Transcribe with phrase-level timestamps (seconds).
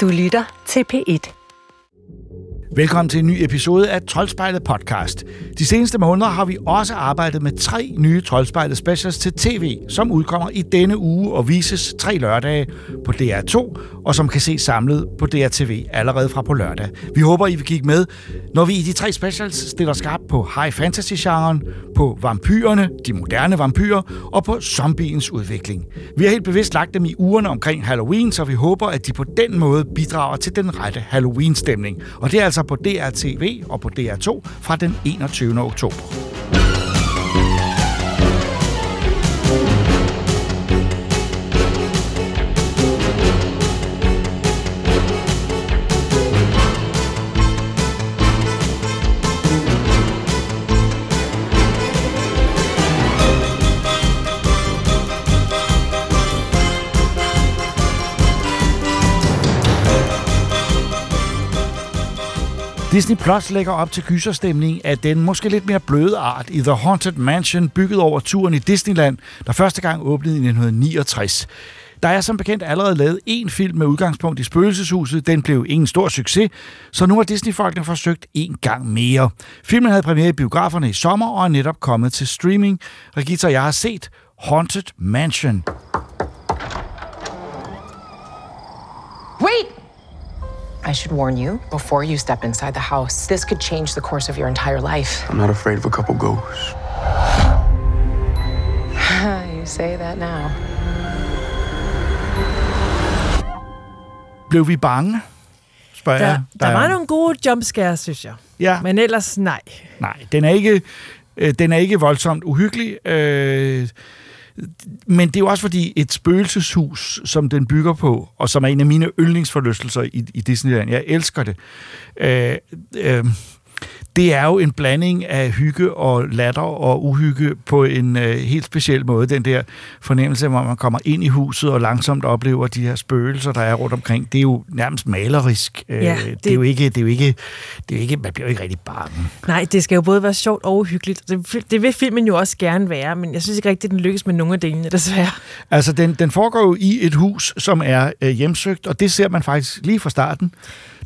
[0.00, 1.39] Du lytter til P1.
[2.76, 5.24] Velkommen til en ny episode af Troldspejlet podcast.
[5.58, 10.12] De seneste måneder har vi også arbejdet med tre nye Troldspejlet specials til tv, som
[10.12, 12.66] udkommer i denne uge og vises tre lørdage
[13.04, 16.88] på DR2, og som kan ses samlet på DRTV allerede fra på lørdag.
[17.14, 18.06] Vi håber, I vil kigge med,
[18.54, 21.62] når vi i de tre specials stiller skarpt på high fantasy-genren,
[21.96, 25.84] på vampyrerne, de moderne vampyrer, og på zombiens udvikling.
[26.16, 29.12] Vi har helt bevidst lagt dem i ugerne omkring Halloween, så vi håber, at de
[29.12, 32.02] på den måde bidrager til den rette Halloween-stemning.
[32.16, 35.60] Og det er altså på DRTV og på DR2 fra den 21.
[35.60, 36.29] oktober.
[62.92, 66.72] Disney Plus lægger op til gyserstemning af den måske lidt mere bløde art i The
[66.72, 71.48] Haunted Mansion, bygget over turen i Disneyland, der første gang åbnede i 1969.
[72.02, 75.26] Der er som bekendt allerede lavet en film med udgangspunkt i spøgelseshuset.
[75.26, 76.50] Den blev ingen stor succes,
[76.92, 79.30] så nu har Disney-folkene forsøgt en gang mere.
[79.64, 82.80] Filmen havde premiere i biograferne i sommer og er netop kommet til streaming.
[83.16, 85.64] Regita jeg har set Haunted Mansion.
[90.84, 93.26] I should warn you before you step inside the house.
[93.26, 95.30] This could change the course of your entire life.
[95.30, 96.74] I'm not afraid of a couple ghosts.
[99.56, 100.50] you say that now.
[104.50, 105.20] Blev vi bange?
[105.94, 106.42] Spørger Der, jeg.
[106.60, 108.34] der var nogle gode jumpscares, synes jeg.
[108.60, 108.80] Ja.
[108.82, 109.60] Men ellers nej.
[109.98, 110.82] Nej, den er ikke,
[111.36, 113.06] øh, den er ikke voldsomt uhyggelig.
[113.08, 113.88] Øh,
[115.06, 118.68] men det er jo også fordi et spøgelseshus, som den bygger på, og som er
[118.68, 121.56] en af mine yndlingsforlystelser i, i Disneyland, jeg elsker det,
[122.20, 122.56] øh,
[122.96, 123.24] øh,
[124.16, 128.64] det er jo en blanding af hygge og latter og uhygge på en øh, helt
[128.64, 129.26] speciel måde.
[129.26, 129.62] Den der
[130.00, 133.74] fornemmelse, hvor man kommer ind i huset og langsomt oplever de her spøgelser, der er
[133.74, 134.32] rundt omkring.
[134.32, 135.82] Det er jo nærmest malerisk.
[135.88, 136.44] Øh, Ja, det...
[136.44, 137.26] det- er jo ikke, det er jo ikke,
[137.88, 139.12] det er jo ikke, man bliver jo ikke rigtig bange.
[139.48, 141.22] Nej, det skal jo både være sjovt og uhyggeligt.
[141.28, 144.26] Det, det vil filmen jo også gerne være, men jeg synes ikke rigtigt, den lykkes
[144.26, 145.30] med nogle af delene, desværre.
[145.70, 149.28] Altså, den, den foregår jo i et hus, som er øh, hjemsøgt, og det ser
[149.28, 150.54] man faktisk lige fra starten.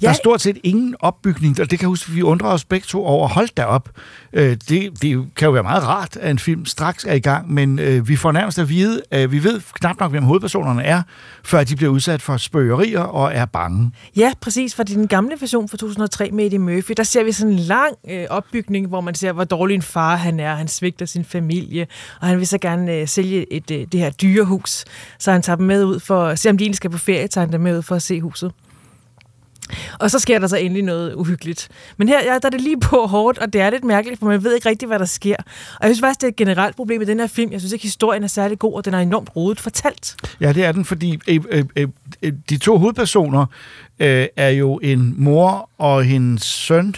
[0.00, 0.15] Der er Ja.
[0.16, 3.28] stort set ingen opbygning, og det kan jeg huske, vi undrer os begge to over,
[3.28, 3.88] hold da op.
[4.32, 7.53] Øh, det, det kan jo være meget rart, at en film straks er i gang,
[7.53, 11.03] men øh, vi får nærmest at vide, øh, vi ved knap nok, hvem hovedpersonerne er,
[11.44, 13.92] før de bliver udsat for spøgerier og er bange.
[14.16, 17.53] Ja, præcis, for den gamle version fra 2003 med Eddie Murphy, der ser vi sådan
[17.53, 20.54] en lang øh, opbygning, hvor man ser, hvor dårlig en far han er.
[20.54, 21.86] Han svigter sin familie,
[22.21, 24.84] og han vil så gerne øh, sælge et, øh, det her dyrehus.
[25.19, 27.28] Så han tager dem med ud for at se, om de egentlig skal på ferie,
[27.28, 28.53] tager han dem med ud for at se huset.
[29.98, 31.69] Og så sker der så endelig noget uhyggeligt.
[31.97, 34.26] Men her ja, der er det lige på hårdt, og det er lidt mærkeligt, for
[34.26, 35.36] man ved ikke rigtigt, hvad der sker.
[35.80, 37.52] Og jeg synes faktisk, det er et generelt problem med den her film.
[37.52, 40.16] Jeg synes ikke, historien er særlig god, og den er enormt rodet fortalt.
[40.41, 41.88] Ja, det er den, fordi øh, øh, øh,
[42.22, 43.47] øh, de to hovedpersoner
[43.98, 46.97] øh, er jo en mor og hendes søn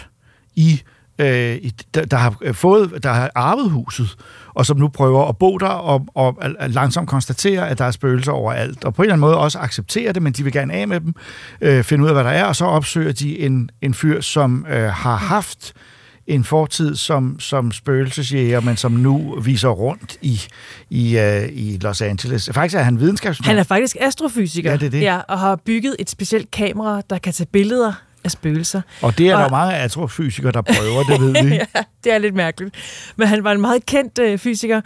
[0.55, 0.81] i
[1.19, 1.57] øh,
[1.93, 4.15] der, der har fået, der har arvet huset,
[4.53, 8.31] og som nu prøver at bo der og, og langsomt konstatere, at der er spøgelser
[8.31, 10.87] overalt, og på en eller anden måde også acceptere det, men de vil gerne af
[10.87, 11.15] med dem,
[11.61, 14.65] øh, finde ud af, hvad der er, og så opsøger de en, en fyr, som
[14.69, 15.73] øh, har haft
[16.27, 20.41] en fortid som, som spøgelsesjæger, men som nu viser rundt i,
[20.89, 22.49] i, uh, i Los Angeles.
[22.53, 23.47] Faktisk er han videnskabsmand.
[23.47, 24.71] Han er faktisk astrofysiker.
[24.71, 25.01] Ja, det er det.
[25.01, 27.93] Ja, og har bygget et specielt kamera, der kan tage billeder
[28.27, 28.81] af spøgelser.
[29.01, 31.53] Og det er der Og- mange astrofysikere, der prøver, det ved vi.
[31.75, 32.75] ja, det er lidt mærkeligt.
[33.15, 34.81] Men han var en meget kendt øh, fysiker,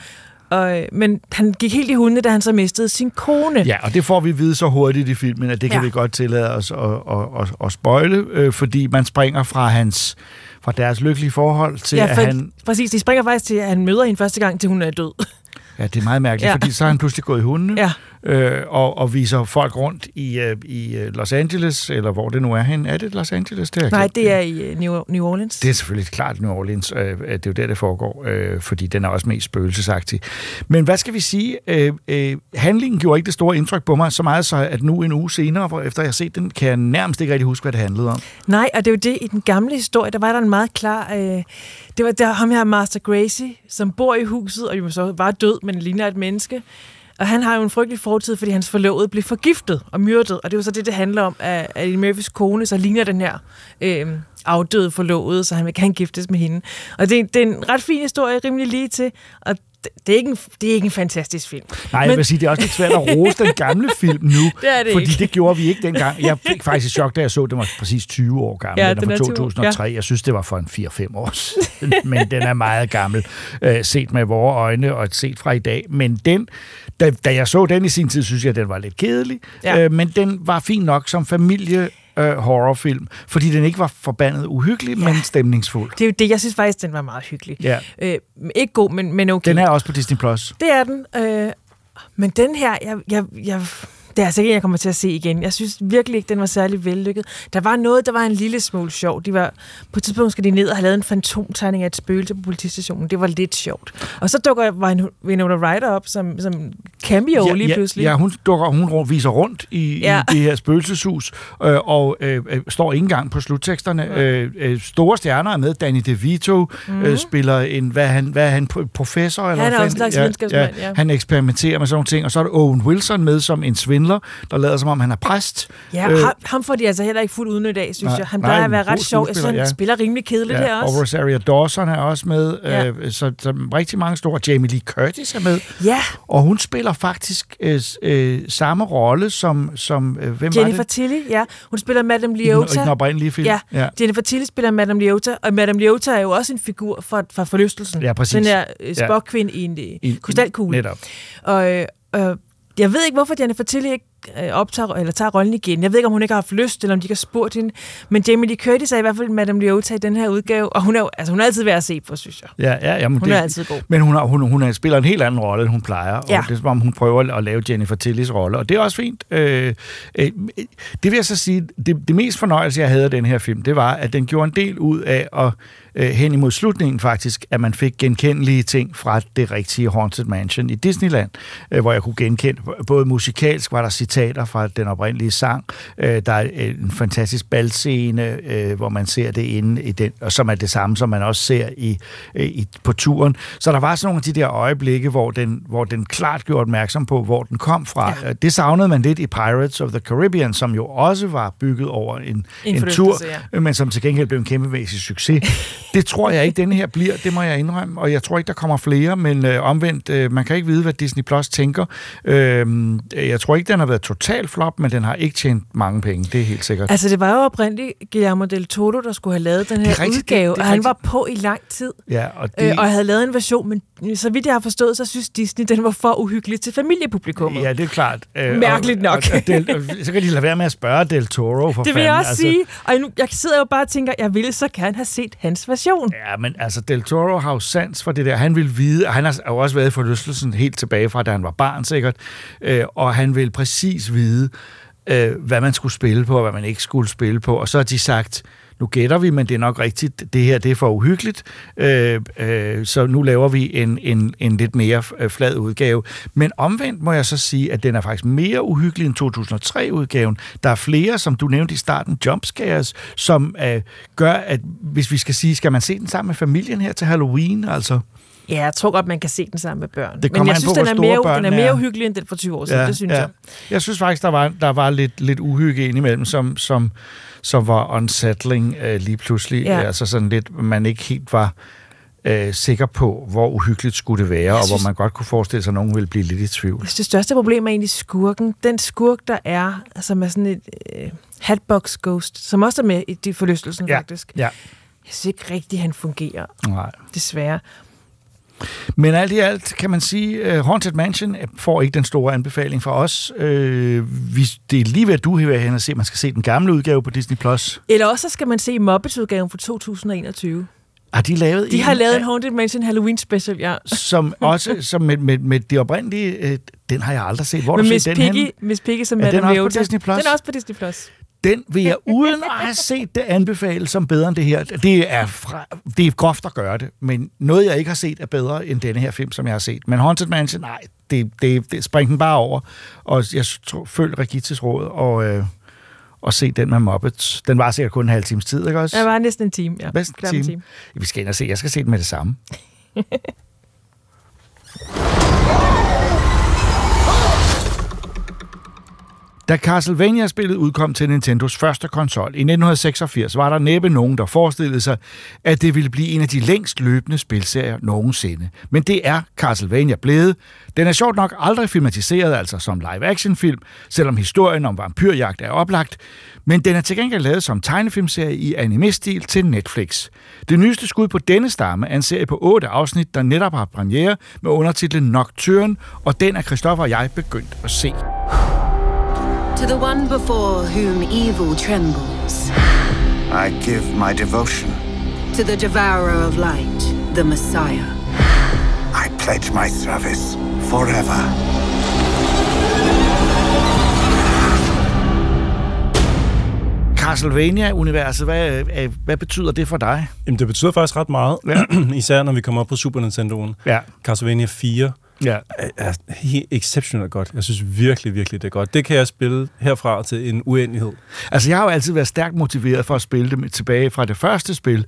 [0.50, 3.60] og, men han gik helt i hunde, da han så mistede sin kone.
[3.62, 5.86] Ja, og det får vi vide så hurtigt i filmen, at det kan Ja.
[5.86, 10.16] vi godt tillade os at, at, at, at spoile, øh, fordi man springer fra hans
[10.64, 12.52] fra deres lykkelige forhold til, ja at for, han...
[12.66, 12.92] præcis.
[12.92, 15.26] De springer faktisk til, at han møder hende første gang, til hun er død.
[15.80, 16.48] Ja, det er meget mærkeligt.
[16.50, 16.54] Ja.
[16.54, 17.92] fordi så er han pludselig gået i hundene Ja.
[18.24, 22.42] Øh, og, og viser folk rundt i, øh, i øh, Los Angeles, eller hvor det
[22.42, 22.86] nu er hen.
[22.86, 23.72] Er det Los Angeles?
[23.72, 25.60] Det er Nej, det er i øh, New, New Orleans.
[25.60, 26.94] Det er selvfølgelig klart New Orleans.
[26.96, 30.20] Øh, det er jo der, det foregår, øh, fordi den er også mest spøgelsesagtig.
[30.68, 31.58] Men hvad skal vi sige?
[31.68, 35.02] Øh, øh, handlingen gjorde ikke det store indtryk på mig, så meget så, at nu
[35.02, 37.64] en uge senere, hvor efter jeg har set den, kan jeg nærmest ikke rigtig huske,
[37.64, 38.20] hvad det handlede om.
[38.48, 40.74] Nej, og det er jo det, i den gamle historie, der var der en meget
[40.74, 41.14] klar...
[41.14, 41.44] Øh,
[41.98, 45.32] det var der ham her, Master Gracie, som bor i huset, og jo så var
[45.32, 46.62] død, men ligner et menneske.
[47.22, 50.42] Og han har jo en frygtelig fortid, fordi hans forlovede blev forgiftet og myrdet.
[50.44, 52.78] Og det er jo så det, det handler om, at, at Eddie Murphys kone så
[52.78, 53.38] ligner den her
[53.82, 54.08] øh,
[54.46, 56.62] afdøde forlovede, så han vil gerne giftes med hende.
[56.98, 59.56] Og det, det er en ret fin historie, rimelig lige til, og
[60.08, 61.66] det, er ikke en, det er ikke en fantastisk film.
[61.94, 64.30] Nej, jeg vil sige, det er også lidt svært at rose den gamle film nu,
[64.62, 65.20] Det er det fordi ikke.
[65.20, 66.22] det gjorde vi ikke dengang.
[66.24, 68.84] Jeg fik faktisk et chok, da jeg så, den var præcis 20 år gammel.
[68.84, 69.36] Ja, den den fra er 20 år.
[69.36, 69.84] 2003.
[69.94, 73.26] Jeg synes, det var for en 4-5 år siden, men den er meget gammel,
[73.62, 75.86] øh, set med vores øjne og set fra i dag.
[75.90, 76.48] Men den,
[77.00, 79.84] da, da jeg så den i sin tid, synes jeg, den var lidt kedelig, Ja.
[79.84, 84.46] øh, men den var fin nok som familie øh, horrorfilm, fordi den ikke var forbandet
[84.46, 85.04] uhyggelig, ja.
[85.04, 85.92] men stemningsfuld.
[85.92, 87.58] Det er jo det, jeg synes faktisk, den var meget hyggelig.
[87.64, 87.80] Ja.
[88.02, 88.18] Øh,
[88.56, 89.50] ikke god, men, men okay.
[89.50, 90.18] Den er også på Disney+.
[90.18, 90.54] Plus.
[90.60, 91.06] Det er den.
[91.16, 91.52] Øh,
[92.16, 93.62] men den her, jeg, jeg, jeg,
[94.18, 95.44] det er altså ikke, jeg kommer til at se igen.
[95.44, 97.26] Jeg synes virkelig ikke, den var særlig vellykket.
[97.54, 99.24] Der var noget, der var en lille smule sjov.
[99.24, 99.54] De var,
[99.92, 102.42] på et tidspunkt skal de ned og have lavet en fantomtegning af et spøgelse på
[102.42, 103.08] politistationen.
[103.08, 103.94] Det var lidt sjovt.
[104.20, 106.54] Og så dukker Winona Ryder op som, som
[107.04, 108.04] cameo ja, lige ja, pludselig.
[108.04, 110.16] Ja, hun, dukker, hun viser rundt i, ja.
[110.16, 110.22] Ja.
[110.34, 111.32] i det her spøgelseshus,
[111.64, 114.06] øh, og øh, øh, står ikke engang på slutteksterne.
[114.06, 114.18] Mhm.
[114.18, 115.74] Øh, øh, store stjerner er med.
[115.74, 117.02] Danny DeVito mm.
[117.02, 119.52] øh, spiller en, hvad han, hvad han, pro- professor?
[119.52, 120.94] Eller Han er også en slags videnskabsmand, ja.
[120.96, 123.76] Han eksperimenterer med sådan nogle ting, og så er der Owen Wilson med som en
[124.02, 124.20] svindler,
[124.52, 125.68] der lader som om han er præst.
[125.94, 128.28] Ja, Øh, ham, ham får de altså heller ikke fuldt udnyttet af, synes Nej, jeg.
[128.28, 129.28] Han nej, plejer at en være ret sjov.
[129.28, 129.66] Jeg synes, han ja.
[129.66, 131.00] spiller rimelig kedeligt her og også.
[131.02, 132.86] Rosario Dawson er også med, Ja.
[132.88, 134.40] øh, så, så rigtig mange store.
[134.48, 139.72] Jamie Lee Curtis er med, Ja, og hun spiller faktisk øh, øh, samme rolle som,
[139.76, 140.92] som øh, hvem var Jennifer det?
[140.92, 141.44] Tilly, ja.
[141.70, 142.80] Hun spiller Madame I den, i Leota.
[142.82, 143.46] den oprindelige film.
[143.46, 143.80] Ja, ja.
[143.82, 143.88] ja.
[144.00, 147.44] Jennifer Tilly spiller Madame Leota, og Madame Leota er jo også en figur fra, fra
[147.44, 148.02] forlystelsen.
[148.02, 148.34] Ja, præcis.
[148.34, 148.94] Den her øh, Ja.
[149.08, 150.78] spokkvinde i en I- I, krystalkugle.
[150.78, 150.98] Netop.
[151.44, 152.36] Og øh, øh,
[152.82, 154.11] jeg ved ikke, hvorfor Jennifer Tilly ikke
[154.54, 155.84] optager, eller tager rollen igen.
[155.84, 157.54] Jeg ved ikke, om hun ikke har haft lyst, eller om de ikke har spurgt
[157.54, 157.74] hende.
[158.10, 160.84] Men Jamie Lee Curtis er i hvert fald Madame Leota i den her udgave, og
[160.84, 162.50] hun er, jo- altså, hun er altid værd at se på, synes jeg.
[162.60, 163.82] Ja, ja, jamen, Hun det, er altid god.
[163.88, 166.14] Men hun, har, hun, hun er- spiller en helt anden rolle, end hun plejer.
[166.14, 166.44] Og Ja.
[166.48, 168.58] det er som om, hun prøver at lave Jennifer Tillys rolle.
[168.58, 169.24] Og det er også fint.
[169.32, 169.74] Øh,
[170.20, 170.32] øh,
[171.04, 173.62] det vil jeg så sige, det, det mest fornøjelse, jeg havde af den her film,
[173.62, 175.52] det var, at den gjorde en del ud af at
[175.96, 180.70] øh, hen imod slutningen faktisk, at man fik genkendelige ting fra det rigtige Haunted Mansion
[180.70, 181.30] i Disneyland,
[181.72, 185.66] øh, hvor jeg kunne genkende, både musikalsk var der citater fra den oprindelige sang,
[185.98, 190.32] øh, der er en fantastisk balscene, øh, hvor man ser det inde i den, og
[190.32, 191.98] som er det samme, som man også ser i,
[192.36, 193.36] øh, i, på turen.
[193.60, 196.62] Så der var sådan nogle af de der øjeblikke, hvor den, hvor den klart gjorde
[196.62, 198.14] opmærksom på, hvor den kom fra.
[198.24, 198.34] Ja.
[198.34, 202.18] Det savnede man lidt i Pirates of the Caribbean, som jo også var bygget over
[202.18, 203.16] en, En tur,
[203.54, 203.60] ja.
[203.60, 205.44] men som til gengæld blev en kæmpemæssig succes.
[205.94, 208.48] Det tror jeg ikke, denne her bliver, det må jeg indrømme, og jeg tror ikke,
[208.48, 211.86] der kommer flere, men øh, omvendt, øh, man kan ikke vide, hvad Disney Plus tænker.
[212.26, 212.68] Øh,
[213.16, 216.30] jeg tror ikke, den har været total flop, men den har ikke tjent mange penge,
[216.32, 216.92] det er helt sikkert.
[216.92, 220.00] Altså, det var jo oprindeligt Guillermo del Toro, der skulle have lavet den her er
[220.00, 221.94] rigtigt, udgave, det- det og han var på i lang tid.
[222.10, 222.60] Ja, og Det...
[222.60, 223.82] det, Øh, og havde lavet en version, men
[224.16, 227.64] så vidt jeg har forstået, så synes Disney, den var for uhyggelig til familiepublikummet.
[227.64, 228.24] Ja, det er klart.
[228.38, 229.24] Øh, Mærkeligt og, nok.
[229.32, 231.84] Og, og del, og, så kan de lade være med at spørge Del Toro, for
[231.84, 232.20] det vil jeg fanden.
[232.20, 232.42] også altså...
[232.42, 232.64] sige.
[232.84, 235.70] Og nu, jeg sidder jo bare og tænker, jeg ville så gerne have set hans
[235.70, 236.12] version.
[236.14, 238.36] Ja, men altså, Del Toro har jo sans for det der.
[238.36, 241.32] Han vil vide, og han har jo også været i forlystelsen helt tilbage fra, da
[241.32, 242.16] han var barn sikkert,
[242.62, 244.50] øh, og han vil præcis vide,
[245.08, 247.56] øh, hvad man skulle spille på, og hvad man ikke skulle spille på.
[247.56, 248.44] Og så har de sagt,
[248.82, 251.44] nu gætter vi, men det er nok rigtigt, det her det er for uhyggeligt,
[251.78, 256.04] øh, øh, så nu laver vi en, en, en lidt mere øh, flad udgave.
[256.34, 260.38] Men omvendt må jeg så sige, at den er faktisk mere uhyggelig end 2003-udgaven.
[260.64, 263.82] Der er flere, som du nævnte i starten, jumpscares, som øh,
[264.16, 267.08] gør, at hvis vi skal sige, skal man se den sammen med familien her til
[267.08, 268.00] Halloween, altså?
[268.52, 270.22] Ja, jeg tror godt, man kan se den sammen med børn.
[270.22, 271.74] Det Men jeg synes, på, den er, mere, den børnene er mere er.
[271.74, 273.30] uhyggelig end den for 20 år siden, det synes jeg.
[273.70, 276.92] Jeg synes faktisk, der var, der var lidt, lidt uhygge indimellem, som, som,
[277.42, 279.64] som var unsettling øh, lige pludselig.
[279.64, 279.80] Ja.
[279.82, 281.54] Altså sådan lidt, man ikke helt var
[282.26, 285.64] øh, sikker på, hvor uhyggeligt skulle det være, og synes- hvor man godt kunne forestille
[285.64, 286.78] sig, at nogen ville blive lidt i tvivl.
[286.82, 288.56] Jeg synes, det største problem er egentlig skurken.
[288.64, 290.62] Den skurk, der er, som er sådan et
[290.96, 291.10] øh,
[291.40, 294.32] hatbox ghost, som også er med i forlystelsen Ja, faktisk.
[294.38, 294.50] ja.
[295.06, 296.92] Jeg synes ikke rigtigt, han fungerer, Nej.
[297.14, 297.60] desværre.
[298.96, 302.84] Men alt i alt kan man sige, uh, Haunted Mansion får ikke den store anbefaling
[302.84, 303.32] fra os.
[303.36, 303.44] Uh,
[304.36, 306.42] vi, det er lige ved, at du vil hen og se, man skal se den
[306.42, 307.38] gamle udgave på Disney+.
[307.38, 307.82] Plus.
[307.90, 310.68] Eller også så skal man se Muppets-udgaven fra 2021.
[311.14, 313.76] Har de lavet De en har lavet en Haunted Mansion Halloween special, ja.
[313.86, 316.58] som også som med, med, med det oprindelige, øh,
[316.90, 317.64] den har jeg aldrig set.
[317.64, 318.52] Hvor Med du Miss set den Piggy, henne?
[318.62, 319.84] Miss Piggy som Er den Madame også på.
[319.84, 320.00] Disney+?
[320.00, 320.76] Den er også på Disney+.
[320.76, 321.12] Plus.
[321.44, 324.64] Den vil jeg uden at have set det anbefale som bedre end det her.
[324.64, 325.66] Det er, fra,
[325.98, 328.82] det er groft at gøre det, men noget, jeg ikke har set, er bedre end
[328.82, 329.88] denne her film, som jeg har set.
[329.88, 330.80] Men Haunted Mansion, nej,
[331.10, 332.60] det, det, det spring den bare over.
[333.04, 335.44] Og jeg tror, følg Regittes råd og, øh,
[336.22, 337.42] og se den med Muppets.
[337.42, 338.98] Den var sikkert kun en halv times tid, ikke også?
[338.98, 339.92] Der var næsten en time, ja.
[339.92, 340.62] Bedst en en time.
[340.96, 341.46] Vi skal ind og se.
[341.46, 342.36] Jeg skal se den med det samme.
[349.52, 354.82] Da Castlevania-spillet udkom til Nintendos første konsol i 1986, var der næppe nogen, der forestillede
[354.82, 354.98] sig,
[355.44, 358.50] at det ville blive en af de længst løbende spilserier nogensinde.
[358.70, 360.36] Men det er Castlevania blevet.
[360.78, 365.98] Den er sjovt nok aldrig filmatiseret, altså som live-action-film, selvom historien om vampyrjagt er oplagt,
[366.46, 370.08] men den er til gengæld lavet som tegnefilmserie i anime-stil til Netflix.
[370.50, 373.66] Det nyeste skud på denne stamme er en serie på otte afsnit, der netop har
[373.66, 377.94] premiere med undertitlen Nocturne, og den er Christoffer og jeg begyndt at se.
[379.62, 382.50] To the one before whom evil trembles,
[383.32, 384.70] I give my devotion.
[385.36, 386.80] to the devourer of light,
[387.16, 387.86] the Messiah.
[388.94, 390.36] I pledge my service
[390.70, 391.22] forever.
[396.98, 400.08] Castlevania-universet, hvad, øh, hvad betyder det for dig?
[400.28, 401.64] Jamen, det betyder faktisk ret meget, Ja.
[402.02, 403.56] især når vi kommer op på Super Nintendoen.
[403.66, 403.80] Ja.
[404.04, 404.92] Castlevania 4
[405.24, 405.38] Ja.
[405.58, 407.32] er, er helt exceptionelt godt.
[407.34, 408.74] Jeg synes virkelig, virkelig, det er godt.
[408.74, 410.92] Det kan jeg spille herfra til en uendelighed.
[411.32, 414.18] Altså, jeg har jo altid været stærkt motiveret for at spille det tilbage fra det
[414.18, 414.86] første spil,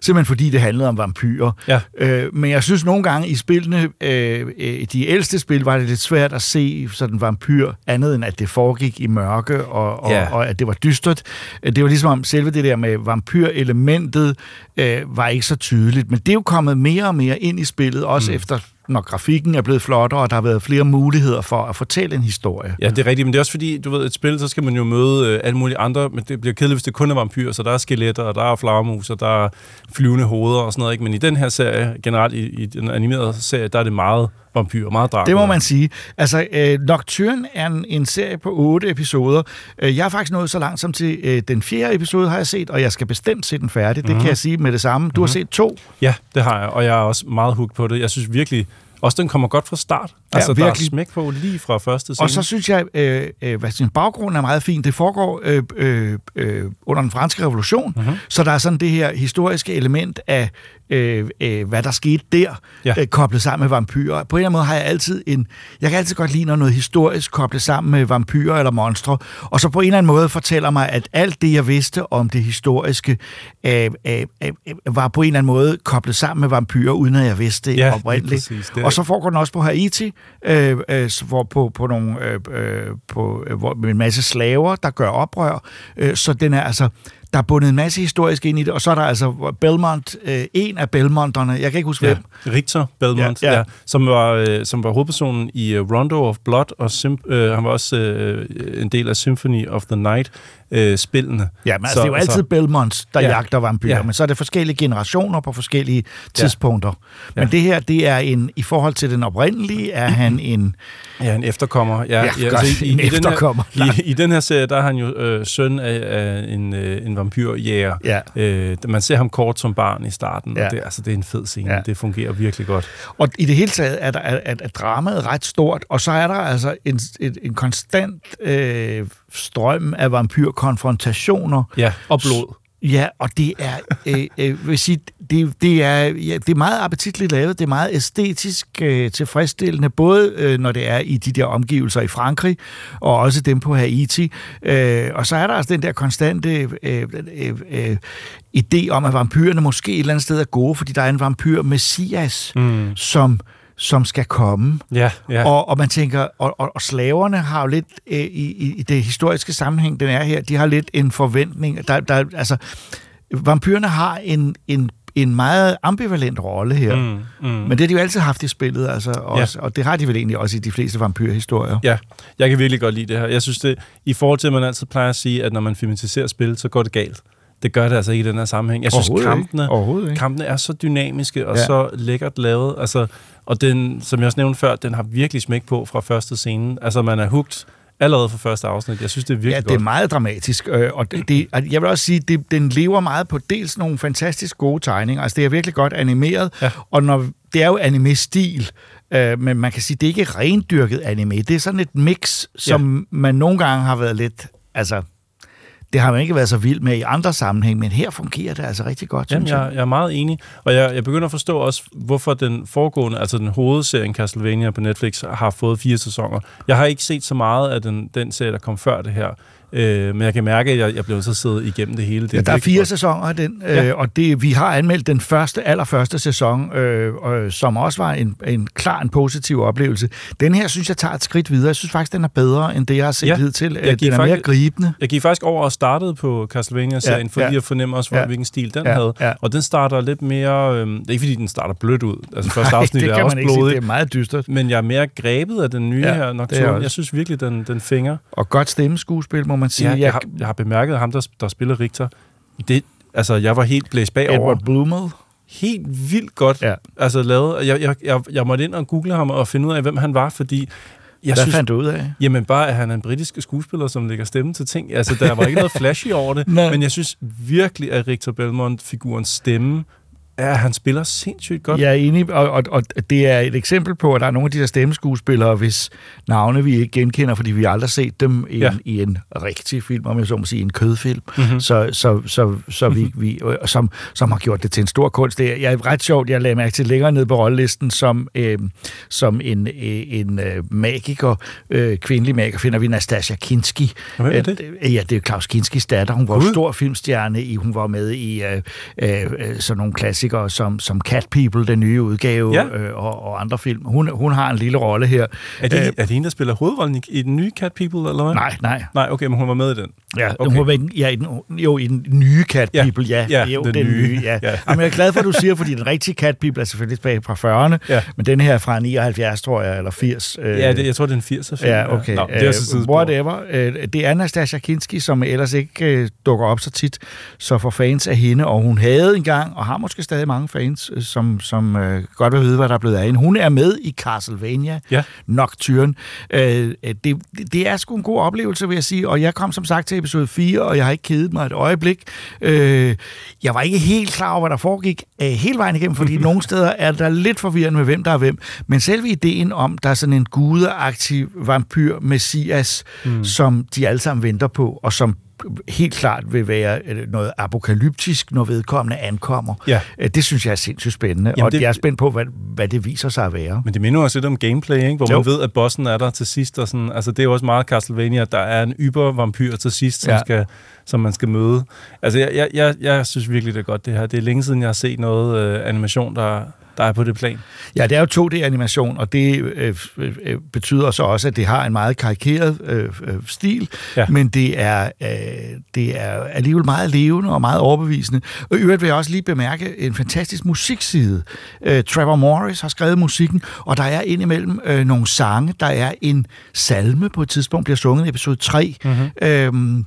[0.00, 1.52] simpelthen fordi det handlede om vampyrer.
[1.68, 1.80] Ja.
[1.98, 5.88] Øh, men jeg synes nogle gange i spillene, øh, øh, de ældste spil, var det
[5.88, 10.02] lidt svært at se sådan en vampyr, andet end at det foregik i mørke, og,
[10.02, 10.28] og, Ja.
[10.32, 11.22] og at det var dystert.
[11.64, 14.36] Det var ligesom om selve det der med vampyrelementet
[14.76, 17.64] øh, var ikke så tydeligt, men det er jo kommet mere og mere ind i
[17.64, 18.36] spillet, også mm.
[18.36, 22.16] efter når grafikken er blevet flottere, og der har været flere muligheder for at fortælle
[22.16, 22.76] en historie.
[22.80, 24.64] Ja, det er rigtigt, men det er også fordi, du ved, et spil, så skal
[24.64, 27.14] man jo møde øh, alle mulige andre, men det bliver kedeligt, hvis det kun er
[27.14, 29.48] vampyrer, så der er skeletter, og der er flagermus, og der er
[29.92, 31.04] flyvende hoveder og sådan noget, ikke?
[31.04, 34.28] Men i den her serie, generelt i, i den animerede serie, der er det meget
[34.56, 35.26] vampyrer, meget Dracula.
[35.34, 35.90] Det må man sige.
[36.16, 39.42] Altså, øh, Nocturne er en, en serie på otte episoder.
[39.78, 42.46] Øh, Jeg har faktisk nået så langt som til øh, den fjerde episode, har jeg
[42.46, 44.02] set, og jeg skal bestemt se den færdig.
[44.02, 44.20] Det Mhm.
[44.20, 45.10] kan jeg sige med det samme.
[45.10, 45.78] Du har set to.
[46.02, 48.00] Ja, det har jeg, og jeg er også meget hooked på det.
[48.00, 48.66] Jeg synes virkelig,
[49.00, 50.10] også den kommer godt fra start.
[50.36, 50.86] Ja, altså, der er virkelig.
[50.86, 52.24] smæk på lige fra første scene.
[52.24, 54.82] Og så synes jeg, øh, øh, hvad sin baggrund er meget fin.
[54.82, 58.04] Det foregår øh, øh, øh, under den franske revolution, Mhm.
[58.04, 58.16] mm-hmm.
[58.28, 60.50] så der er sådan det her historiske element af,
[60.90, 62.38] øh, øh, hvad der skete der,
[62.84, 62.92] Ja.
[62.96, 63.00] ja.
[63.02, 64.24] øh, koblet sammen med vampyrer.
[64.24, 65.46] På en eller anden måde har jeg altid en...
[65.80, 69.60] Jeg kan altid godt lide, når noget historisk koblet sammen med vampyrer eller monstre, og
[69.60, 72.42] så på en eller anden måde fortæller mig, at alt det, jeg vidste om det
[72.42, 73.18] historiske,
[73.66, 74.52] øh, øh, øh,
[74.86, 77.76] var på en eller anden måde koblet sammen med vampyrer, uden at jeg vidste det
[77.76, 78.48] Ja, oprindeligt.
[78.48, 78.70] præcis.
[78.74, 80.12] Det er- Og så foregår den også på Haiti,
[80.44, 84.76] øh, øh, hvor på, på, nogle, øh, øh, på øh, hvor, med en masse slaver,
[84.76, 85.62] der gør oprør.
[85.96, 86.88] Øh, så den er altså,
[87.32, 90.16] der er bundet en masse historisk ind i det, og så er der altså Belmont,
[90.24, 92.54] øh, en af Belmonterne, jeg kan ikke huske Ja, hvem.
[92.54, 93.64] Richter Belmont, Ja, ja, ja.
[93.86, 97.64] som, var, øh, som var hovedpersonen i uh, Rondo of Blood, og Sym- øh, han
[97.64, 98.46] var også øh,
[98.82, 100.32] en del af Symphony of the Night
[100.76, 101.48] øh, spillene.
[101.66, 103.26] Ja, men altså, det er jo altid Belmonts, der Ja.
[103.28, 103.34] ja.
[103.34, 103.96] jagter vampyrer, Ja.
[103.96, 104.02] ja.
[104.02, 106.04] men så er det forskellige generationer på forskellige
[106.34, 106.88] tidspunkter.
[106.88, 107.40] Ja.
[107.40, 107.50] Men Ja.
[107.50, 110.76] det her, det er en, i forhold til den oprindelige, er han en,
[111.20, 112.04] Ja, en efterkommer.
[112.04, 112.82] Ja, Ja, godt.
[112.82, 113.62] En efterkommer.
[113.74, 116.44] Den her, i, I den her serie, der er han jo øh, søn af, af
[116.48, 117.94] en, øh, en vampyrjæger.
[118.04, 118.20] Ja.
[118.36, 120.64] Øh, man ser ham kort som barn i starten, Ja.
[120.64, 121.70] og det, altså, det er en fed scene.
[121.70, 121.76] Ja.
[121.76, 121.82] Ja.
[121.86, 122.86] Det fungerer virkelig godt.
[123.18, 126.10] Og i det hele taget er, der, er, er, er dramaet ret stort, og så
[126.12, 129.06] er der altså en, en, en konstant øh,
[129.36, 131.62] strøm af vampyrkonfrontationer.
[131.76, 132.54] Ja, og blod.
[132.82, 133.74] Ja, og det er,
[134.06, 134.98] øh, øh, vil sige,
[135.30, 139.90] det, det, er, ja, det er meget appetitligt lavet, det er meget æstetisk øh, tilfredsstillende,
[139.90, 142.56] både øh, når det er i de der omgivelser i Frankrig,
[143.00, 144.32] og også dem på Haiti.
[144.62, 147.96] Øh, og så er der altså den der konstante øh, øh, øh,
[148.56, 151.20] idé om, at vampyrerne måske et eller andet sted er gode, fordi der er en
[151.20, 152.96] vampyr messias, mm.
[152.96, 153.40] som
[153.76, 154.78] som skal komme.
[154.92, 155.44] Ja, ja.
[155.44, 158.82] Og, og man tænker, og, og, og slaverne har jo lidt, øh, i, i, i
[158.82, 161.88] det historiske sammenhæng, den er her, de har lidt en forventning.
[161.88, 162.56] Der, der, altså,
[163.34, 166.96] vampyrerne har en, en, en meget ambivalent rolle her.
[166.96, 167.48] Mm, mm.
[167.48, 170.08] Men det har de jo altid haft i spillet, altså, også, og det har de
[170.08, 171.78] vel egentlig også i de fleste vampyrhistorier.
[171.82, 171.98] Ja,
[172.38, 173.26] jeg kan virkelig godt lide det her.
[173.26, 175.76] Jeg synes, det i forhold til, at man altid plejer at sige, at når man
[175.76, 177.20] filmatiserer spil, så går det galt.
[177.62, 178.84] Det gør det altså ikke i den her sammenhæng.
[178.84, 179.22] Jeg synes, ikke.
[179.22, 180.18] kampene, Overhovedet ikke.
[180.18, 181.60] kampene er så dynamiske og Ja.
[181.60, 181.66] ja.
[181.66, 182.74] så lækkert lavet.
[182.78, 183.06] Altså,
[183.46, 186.76] og den, som jeg også nævnte før, den har virkelig smæk på fra første scene.
[186.82, 187.66] Altså, man er hugt
[188.00, 189.00] allerede fra første afsnit.
[189.00, 189.68] Jeg synes, det er virkelig Ja, godt.
[189.68, 193.00] det er meget dramatisk, øh, og det, det, jeg vil også sige, det, den lever
[193.00, 196.70] meget på dels nogle fantastisk gode tegninger, altså det er virkelig godt animeret, Ja.
[196.90, 198.70] og når, det er jo anime-stil,
[199.10, 202.44] øh, men man kan sige, det er ikke rendyrket anime, det er sådan et mix,
[202.56, 205.02] som man nogle gange har været lidt, altså,
[205.92, 208.64] Det har man ikke været så vild med i andre sammenhæng, men her fungerer det
[208.64, 211.30] altså rigtig godt, Jamen, synes jeg, jeg er meget enig, og jeg, jeg begynder at
[211.30, 216.40] forstå også, hvorfor den foregående, altså den hovedserien Castlevania på Netflix, har fået fire sæsoner.
[216.68, 219.28] Jeg har ikke set så meget af den, den serie, der kom før det her,
[219.76, 222.26] øh, men jeg kan mærke, at jeg, jeg blev så siddet igennem det hele.
[222.26, 222.88] Det Ja, der er fire godt.
[222.88, 223.88] sæsoner af den, Ja.
[223.88, 228.12] øh, og det, vi har anmeldt den første, allerførste sæson, øh, øh, som også var
[228.12, 230.08] en, en klar en positiv oplevelse.
[230.40, 231.66] Den her synes jeg tager et skridt videre.
[231.66, 233.36] Jeg synes faktisk, den er bedre, end det, jeg har set Ja.
[233.36, 233.72] hidtil.
[233.72, 234.92] Jeg Øh, Den er mere faktisk- gribende.
[235.00, 237.48] Jeg gik faktisk over og startede på Castlevania-serien, Ja, ja, for ja.
[237.48, 238.22] lige at fornemme også, hvor, Ja.
[238.22, 238.26] ja.
[238.26, 239.12] hvilken stil den Ja, havde.
[239.20, 239.32] ja.
[239.40, 240.74] Og den starter lidt mere...
[240.74, 242.16] Øh, det er ikke, fordi den starter blødt ud.
[242.36, 243.58] Altså, første Nej, afsnit det er kan også man ikke sige.
[243.58, 243.76] blodigt.
[243.76, 244.48] Det er meget dystert.
[244.48, 246.72] Men jeg er mere grebet af den nye Ja, ja, her er Nocturne.
[246.72, 246.82] jeg.
[246.82, 248.16] Jeg synes virkelig, den, den finger.
[248.32, 249.90] Og godt stemmeskuespil, må man sige.
[249.90, 252.08] Ja, jeg, har, jeg har bemærket ham, der, der spiller Richter.
[252.68, 254.38] Det, altså, jeg var helt blæst bagover.
[254.38, 255.10] Edward Blumel.
[255.46, 256.74] Helt vildt godt Ja.
[256.96, 257.66] altså, lavet.
[257.66, 260.14] Jeg, jeg, jeg, jeg måtte ind og google ham og finde ud af, hvem han
[260.14, 260.68] var, fordi
[261.24, 262.12] jeg Hvad synes, fandt du ud af?
[262.20, 264.94] Jamen bare, at han er en britisk skuespiller, som lægger stemme til ting.
[264.94, 267.18] Altså, der var ikke noget flashy over det, men jeg synes
[267.48, 269.84] virkelig, at Richter Belmont-figurens stemme,
[270.38, 271.80] at han spiller sindssygt godt.
[271.80, 274.46] Jeg er enig, og, og, og det er et eksempel på, at der er nogle
[274.46, 275.90] af de der stemmeskuespillere, hvis
[276.28, 278.64] navne vi ikke genkender, fordi vi aldrig har set dem i, ja.
[278.64, 278.70] Ja.
[278.72, 281.44] en, i en rigtig film, om jeg så må sige, en kødfilm, Mhm.
[281.44, 281.60] mm-hmm.
[281.60, 285.08] så, så, så, så vi, vi øh, som, som har gjort det til en stor
[285.08, 285.38] kunst.
[285.38, 288.28] Det er, jeg er ret sjovt, jeg lagde mærke til længere ned på rollelisten, som,
[288.34, 288.58] øh,
[289.08, 289.72] som en, øh,
[290.06, 291.34] en øh, magiker,
[291.70, 293.92] øh, kvindelig magiker, finder vi Nastasia Kinski.
[294.16, 294.60] Hvem er det?
[294.82, 296.14] Øh, Ja, det er Claus Kinskis datter.
[296.14, 297.42] Hun var jo stor filmstjerne.
[297.42, 298.62] I, hun var med i øh,
[299.02, 299.92] øh, øh, sådan nogle
[300.28, 302.64] klassikere som, som Cat People, den nye udgave, Ja.
[302.64, 303.84] øh, og, og andre film.
[303.84, 305.26] Hun, hun har en lille rolle her.
[305.60, 308.10] Er det, Øh, er det hende, der spiller hovedrollen i, i den nye Cat People,
[308.10, 308.34] eller hvad?
[308.34, 308.84] Nej, nej.
[308.94, 309.90] Nej, okay, men hun var med i den.
[310.16, 310.50] Ja, okay.
[310.50, 311.26] Hun var med, i den- ja, i den,
[311.58, 312.82] jo, i den nye Cat Ja.
[312.82, 313.26] People, ja.
[313.30, 314.02] Ja, jo, den den nye.
[314.08, 314.20] nye.
[314.22, 314.38] ja.
[314.42, 314.58] Ja.
[314.68, 316.98] Jamen, jeg er glad for, at du siger, fordi den rigtige Cat People er selvfølgelig
[316.98, 318.02] tilbage fra 40'erne, Ja.
[318.16, 320.38] men den her er fra 79, tror jeg, eller 80.
[320.42, 321.70] øh, Ja, det, jeg tror, det er en 80'er film.
[321.70, 322.14] Ja, okay.
[322.14, 322.82] Nå, det er så Øh.
[322.88, 323.34] Whatever.
[323.50, 326.98] Øh, Det er Nastasia Kinski, som ellers ikke øh, dukker op så tit,
[327.38, 330.90] så for fans af hende, og hun havde engang, og har måske stadig mange fans,
[330.94, 333.18] øh, som, som øh, godt vil vide, hvad der er blevet af hende.
[333.18, 335.02] Hun er med i Castlevania Ja.
[335.26, 335.94] Nocturne.
[336.30, 337.16] Øh, det,
[337.52, 339.98] det er sgu en god oplevelse, vil jeg sige, og jeg kom som sagt til
[339.98, 342.02] episode 4, og jeg har ikke kedet mig et øjeblik.
[342.40, 342.96] Øh,
[343.42, 346.42] jeg var ikke helt klar over, hvad der foregik øh, hele vejen igennem, fordi nogle
[346.42, 348.38] steder er der lidt forvirrende med, hvem der er hvem.
[348.66, 353.24] Men selve ideen om, der er sådan en gudeaktiv vampyr, messias, mm.
[353.24, 355.16] som de alle sammen venter på, og som
[355.68, 359.54] helt klart vil være øh, noget apokalyptisk, når vedkommende ankommer.
[359.68, 359.80] Ja.
[359.98, 362.24] Øh, Det synes jeg er sindssygt spændende, Jamen, og det- jeg er spændt på, hvad,
[362.54, 363.62] hvad det viser sig at være.
[363.64, 364.96] Men det minder også lidt om gameplay, ikke?
[364.96, 365.18] hvor Jo.
[365.18, 366.58] man ved, at bossen er der til sidst.
[366.58, 369.70] Og sådan, altså, det er jo også meget Castlevania, at der er en yber-vampyr til
[369.70, 370.18] sidst, som, ja.
[370.18, 370.44] skal,
[370.86, 371.64] som man skal møde.
[372.02, 374.06] Altså, jeg, jeg, jeg, jeg synes virkelig, det er godt, det her.
[374.06, 376.42] Det er længe siden, jeg har set noget øh, animation, der,
[376.76, 377.38] der er på det plan.
[377.76, 381.66] Ja, det er jo 2D-animation, og det øh, øh, betyder så også, at det har
[381.66, 384.00] en meget karikeret øh, øh, stil, ja.
[384.00, 384.06] Ja.
[384.08, 385.08] men det er, øh,
[385.74, 388.20] det er alligevel meget levende og meget overbevisende.
[388.50, 391.22] Og i øvrigt vil jeg også lige bemærke en fantastisk musikside.
[391.62, 395.54] Øh, Trevor Morris har skrevet musikken, og der er indimellem øh, nogle sange.
[395.60, 399.10] Der er en salme på et tidspunkt, bliver sunget i episode 3, mm-hmm.
[399.22, 399.84] øh,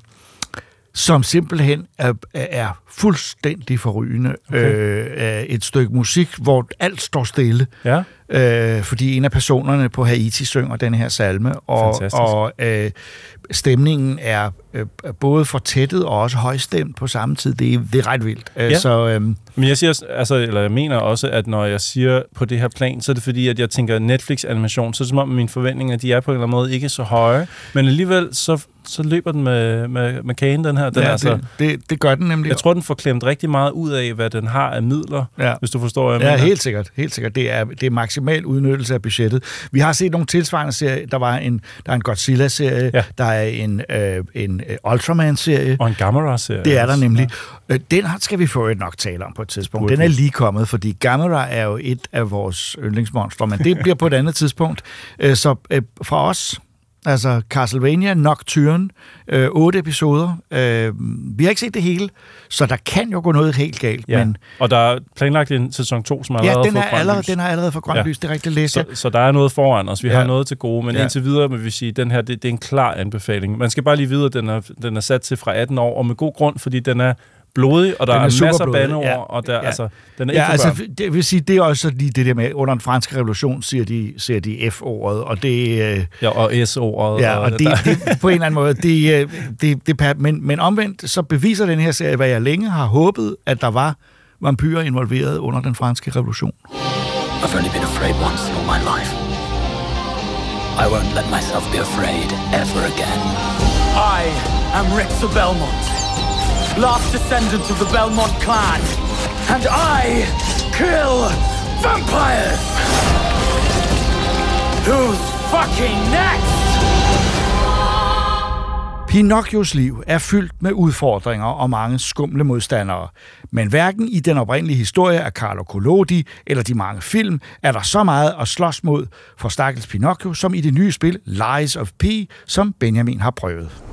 [0.93, 4.35] som simpelthen er, er fuldstændig forrygende.
[4.49, 5.37] Okay.
[5.39, 8.03] Øh, et stykke musik, hvor alt står stille, Ja.
[8.77, 12.21] øh, fordi en af personerne på Haiti synger den her salme, og, Fantastisk.
[12.21, 12.91] og øh,
[13.51, 14.85] stemningen er øh,
[15.19, 17.53] både fortættet og også højstemt på samme tid.
[17.53, 18.51] Det er, det er ret vildt.
[18.57, 18.79] Øh, Ja.
[18.79, 19.35] Så øh, Men
[19.69, 23.01] jeg siger, altså, eller jeg mener også, at når jeg siger på det her plan,
[23.01, 25.49] så er det fordi, at jeg tænker Netflix-animation, så er det som om, at mine
[25.49, 27.47] forventninger, de er på en eller anden måde ikke så høje.
[27.73, 30.89] Men alligevel, så, så løber den med, med, med kagen, den her.
[30.89, 32.49] Den ja, er altså, det, det, det gør den nemlig.
[32.49, 35.53] jeg tror, den får klemt rigtig meget ud af, hvad den har af midler, Ja.
[35.59, 36.45] hvis du forstår, hvad jeg Ja, mener.
[36.47, 36.89] helt sikkert.
[36.95, 37.35] Helt sikkert.
[37.35, 39.43] Det er, det er maksimal udnyttelse af budgettet.
[39.71, 41.07] Vi har set nogle tilsvarende serier.
[41.07, 43.03] Der, var en, der er en Godzilla-serie, Ja.
[43.17, 45.77] der er en, øh, en øh, Ultraman-serie.
[45.79, 46.63] Og en Gamera-serie.
[46.63, 47.29] Det er der nemlig.
[47.69, 49.81] Øh, Den skal vi få et nok tale om på et tidspunkt.
[49.81, 53.77] Burde Den er lige kommet, fordi Gamera er jo et af vores yndlingsmonstre, men det
[53.81, 54.81] bliver på et andet tidspunkt.
[55.19, 56.59] Øh, Så øh, fra os,
[57.05, 58.89] altså Castlevania Nocturne,
[59.27, 60.37] øh, otte episoder.
[60.51, 60.91] Øh,
[61.37, 62.09] vi har ikke set det hele,
[62.49, 64.25] så der kan jo gå noget helt galt, Ja.
[64.25, 66.99] men Og der er planlagt en sæson 2, som ja, allerede den, har er fået
[66.99, 68.03] allerede, den har allerede fået grønt Ja.
[68.03, 68.73] lys, det er rigtigt læst.
[68.73, 70.03] Så, så der er noget foran os.
[70.03, 70.13] Vi Ja.
[70.13, 70.19] ja.
[70.19, 70.99] har noget til gode, men Ja.
[70.99, 71.03] ja.
[71.05, 73.57] indtil videre vil vi sige, at den her, det, det er en klar anbefaling.
[73.57, 75.97] Man skal bare lige vide, at den er, den er sat til fra 18 år,
[75.97, 77.13] og med god grund, fordi den er
[77.59, 79.15] blodig, og der Den er er, super masser af bandeord, ja.
[79.17, 79.65] og der, Ja.
[79.65, 80.93] altså, den er ikke Ja, for altså, børn.
[80.97, 83.85] det vil sige, det er også lige det der med, under den franske revolution siger
[83.85, 85.81] de, siger de F-ordet, og det...
[85.81, 87.21] Øh, Ja, og S-ordet.
[87.23, 89.29] Ja, og det, det, på en eller anden måde, det, øh,
[89.61, 93.35] det, det, men, men omvendt, så beviser den her serie, hvad jeg længe har håbet,
[93.45, 93.95] at der var
[94.41, 96.51] vampyrer involveret under den franske revolution.
[97.43, 99.11] I've only been afraid once in all my life.
[100.83, 102.27] I won't let myself be afraid
[102.61, 103.19] ever again.
[104.17, 104.21] I
[104.79, 105.85] am Richter Belmont,
[106.79, 108.81] last descendant of the Belmont clan,
[109.53, 109.63] and
[109.97, 110.23] I
[110.79, 111.15] kill
[111.83, 112.61] vampires!
[114.87, 115.21] Who's
[115.53, 116.59] fucking next?
[119.09, 123.07] Pinocchios liv er fyldt med udfordringer og mange skumle modstandere.
[123.51, 127.81] Men hverken i den oprindelige historie af Carlo Collodi eller de mange film er der
[127.81, 129.05] så meget at slås mod
[129.37, 132.05] for stakkels Pinocchio, som i det nye spil Lies of P,
[132.45, 133.88] som Benjamin har prøvet.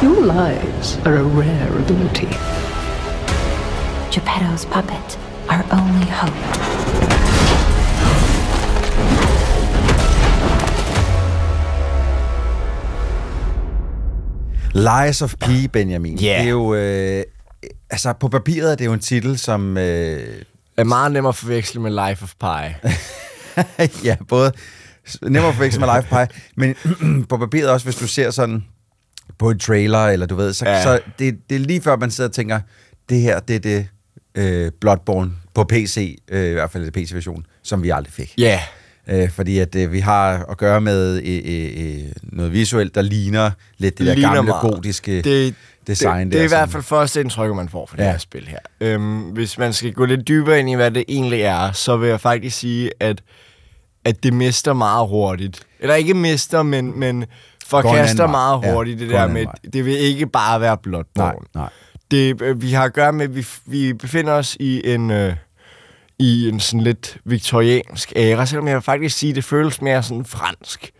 [0.00, 2.28] Your lies are a rare ability.
[4.12, 5.18] Geppetto's puppet,
[5.50, 6.38] our only hope.
[14.74, 16.18] Lies of P, Benjamin.
[16.18, 16.38] Ja.
[16.38, 16.74] Det er jo...
[16.74, 17.24] Øh,
[17.90, 19.76] altså, på papiret er det jo en titel, som...
[19.76, 20.42] Øh,
[20.76, 22.88] er meget nemmere at forveksle med Life of Pi.
[24.08, 24.52] ja, både
[25.22, 26.74] nemmere at forveksle med Life of Pi, men
[27.30, 28.64] på papiret også, hvis du ser sådan
[29.38, 30.82] på en trailer, eller du ved, så, Ja.
[30.82, 32.60] så det, det er lige før, man sidder og tænker,
[33.08, 33.86] det her, det er det
[34.34, 38.34] øh, Bloodborne på PC, øh, i hvert fald det PC-version, som vi aldrig fik.
[38.38, 38.60] Ja.
[39.08, 43.02] Øh, fordi at øh, vi har at gøre med øh, øh, øh, noget visuelt, der
[43.02, 44.74] ligner lidt det der Ligner gamle meget.
[44.74, 45.54] gotiske det,
[45.86, 46.26] design.
[46.26, 48.04] Det, det er i der, hvert fald første indtryk, man får fra ja.
[48.04, 48.58] det her spil her.
[48.80, 52.08] Øhm, hvis man skal gå lidt dybere ind i, hvad det egentlig er, så vil
[52.08, 53.22] jeg faktisk sige, at,
[54.04, 55.62] at det mister meget hurtigt.
[55.80, 57.24] Eller ikke mister, men, men
[57.68, 61.32] forkaster meget Ja, hurtigt det går en der med, det vil ikke bare være Bloodborne.
[61.54, 61.68] Nej, nej.
[62.10, 65.34] Det, øh, vi har at gøre med, at vi, vi befinder os i en, øh,
[66.18, 70.02] i en sådan lidt viktoriansk æra, selvom jeg vil faktisk sige, at det føles mere
[70.02, 70.90] sådan fransk.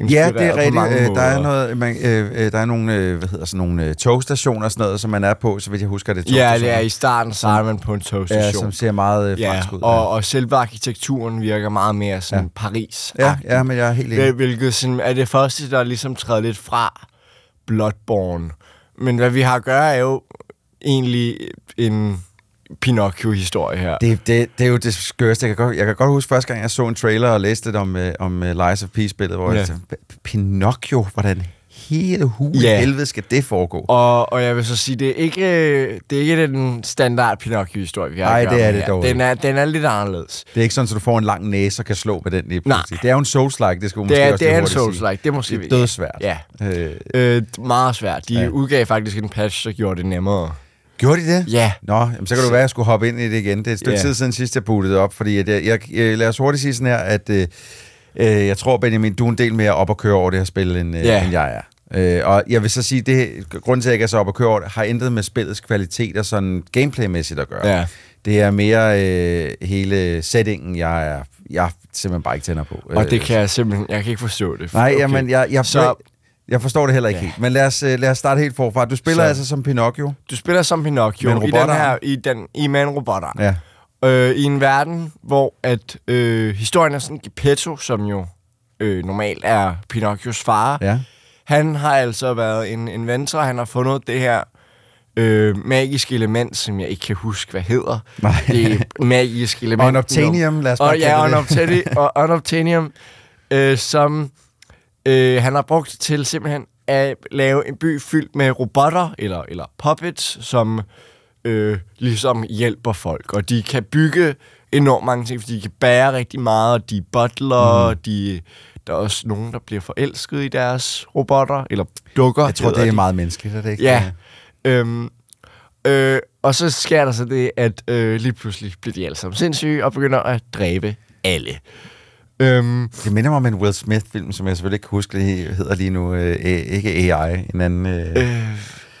[0.00, 1.10] Ja, det er rigtigt.
[1.10, 3.84] Øh, Der er, noget, man, øh, øh, der er nogle, øh, hvad hedder sådan nogle
[3.84, 6.30] øh, togstationer og sådan noget, som man er på, så vidt jeg husker det.
[6.30, 8.44] er Ja, det er i starten, så er man på en togstation.
[8.44, 9.80] Ja, som ser meget øh, Ja, fransk ud.
[9.82, 12.50] og, og selve arkitekturen virker meget mere sådan ja.
[12.54, 13.12] Paris.
[13.18, 14.24] Ja, ja, men jeg er helt enig.
[14.24, 17.08] Hvil- Hvilket sådan, er det første, der ligesom træder lidt fra
[17.66, 18.50] Bloodborne.
[18.98, 20.22] Men hvad vi har at gøre, er jo
[20.84, 21.36] egentlig
[21.76, 22.24] en
[22.80, 23.98] Pinocchio-historie her.
[23.98, 25.46] Det, det, det er jo det skørste.
[25.46, 27.72] Jeg kan, godt, jeg kan godt huske første gang, jeg så en trailer og læste
[27.72, 29.58] det om, øh, om uh, Lies of P-spillet, hvor Ja.
[29.58, 31.42] jeg tænkte, "P- Pinocchio, hvordan
[31.88, 32.80] hele hul Ja.
[32.80, 33.84] helvede skal det foregå?
[33.88, 35.40] Og, og jeg vil så sige, det er ikke,
[36.10, 39.34] det er ikke den standard Pinocchio-historie, vi har Nej, det er det dog Den er,
[39.34, 40.44] den er lidt anderledes.
[40.54, 42.44] Det er ikke sådan, at du får en lang næse og kan slå med den
[42.48, 42.78] lige Nej.
[42.90, 44.60] Det er jo en Souls-like, det skal vi Det måske er, også det er en
[44.60, 45.10] hurtigt sige.
[45.10, 45.58] Souls-like, det må sige.
[45.58, 46.10] Det er dødsvært.
[46.20, 46.36] Ja.
[46.62, 48.28] Øh, Øh, meget svært.
[48.28, 48.48] De ja.
[48.48, 50.50] udgav faktisk en patch, der gjorde det nemmere.
[50.98, 51.52] Gjorde de det?
[51.52, 51.72] Ja.
[51.82, 53.58] Nå, jamen, så kan du være, at jeg skulle hoppe ind i det igen.
[53.58, 54.02] Det er et stykke Ja.
[54.02, 56.74] tid siden sidst, jeg bootede op, fordi at jeg, jeg, jeg, lad os hurtigt sige
[56.74, 57.46] sådan her, at øh,
[58.16, 60.44] øh, jeg tror, Benjamin, du er en del mere op at køre over det her
[60.44, 61.22] spil, end, øh, Ja.
[61.24, 61.60] end jeg er.
[61.94, 63.30] Øh, og jeg vil så sige, det
[63.62, 65.22] grunden til, at jeg ikke er så op at køre over det, har intet med
[65.22, 67.66] spillets kvalitet og sådan gameplaymæssigt at gøre.
[67.66, 67.86] Ja.
[68.24, 72.74] Det er mere øh, hele settingen, jeg er jeg simpelthen bare ikke tænder på.
[72.90, 74.74] Og det Øh, kan jeg simpelthen, jeg kan ikke forstå det.
[74.74, 74.98] Nej, okay.
[75.00, 75.94] jamen, jeg, jeg, så,
[76.48, 77.26] jeg forstår det heller ikke Ja.
[77.26, 77.38] helt.
[77.38, 78.84] Men lad os, øh, lad os starte helt forfra.
[78.84, 79.28] Du spiller Så- så.
[79.28, 80.12] altså som Pinocchio.
[80.30, 83.36] Du spiller som Pinocchio i den her, i, den, i med en robotarm.
[83.38, 83.54] Ja.
[84.08, 88.26] Øh, I en verden, hvor at øh, historien er sådan, Geppetto, som jo
[88.80, 90.98] øh, normalt er Pinocchios far, Ja.
[91.44, 94.40] han har altså været en inventor, han har fundet det her
[95.16, 97.98] øh, magiske element, som jeg ikke kan huske, hvad hedder.
[98.22, 98.32] Nej.
[98.48, 99.88] Det magiske element.
[99.88, 102.92] Unobtainium, lad os bare og, ja, unobtainium, og unobtainium
[103.50, 104.30] øh, som
[105.06, 109.64] øh, han har brugt til simpelthen at lave en by fyldt med robotter, eller, eller
[109.78, 110.80] puppets, som
[111.44, 113.32] øh, ligesom hjælper folk.
[113.32, 114.34] Og de kan bygge
[114.72, 117.96] enormt mange ting, fordi de kan bære rigtig meget, og de er butler, mm.
[117.96, 118.40] de,
[118.86, 121.84] der er også nogen, der bliver forelsket i deres robotter, eller
[122.16, 122.44] dukker.
[122.44, 122.92] Jeg tror, det er de.
[122.92, 123.82] meget menneskeligt, er det ikke?
[123.82, 124.12] Ja.
[124.64, 125.10] Øhm,
[125.86, 129.36] øh, og så sker der så det, at øh, lige pludselig bliver de alle sammen
[129.36, 131.58] sindssyge og begynder at dræbe alle.
[132.40, 135.56] Øhm, Det minder mig om en Will Smith-film, som jeg selvfølgelig ikke kan huske, det
[135.56, 136.14] hedder lige nu.
[136.14, 137.86] Øh, ikke AI, en anden...
[137.86, 138.16] Øh,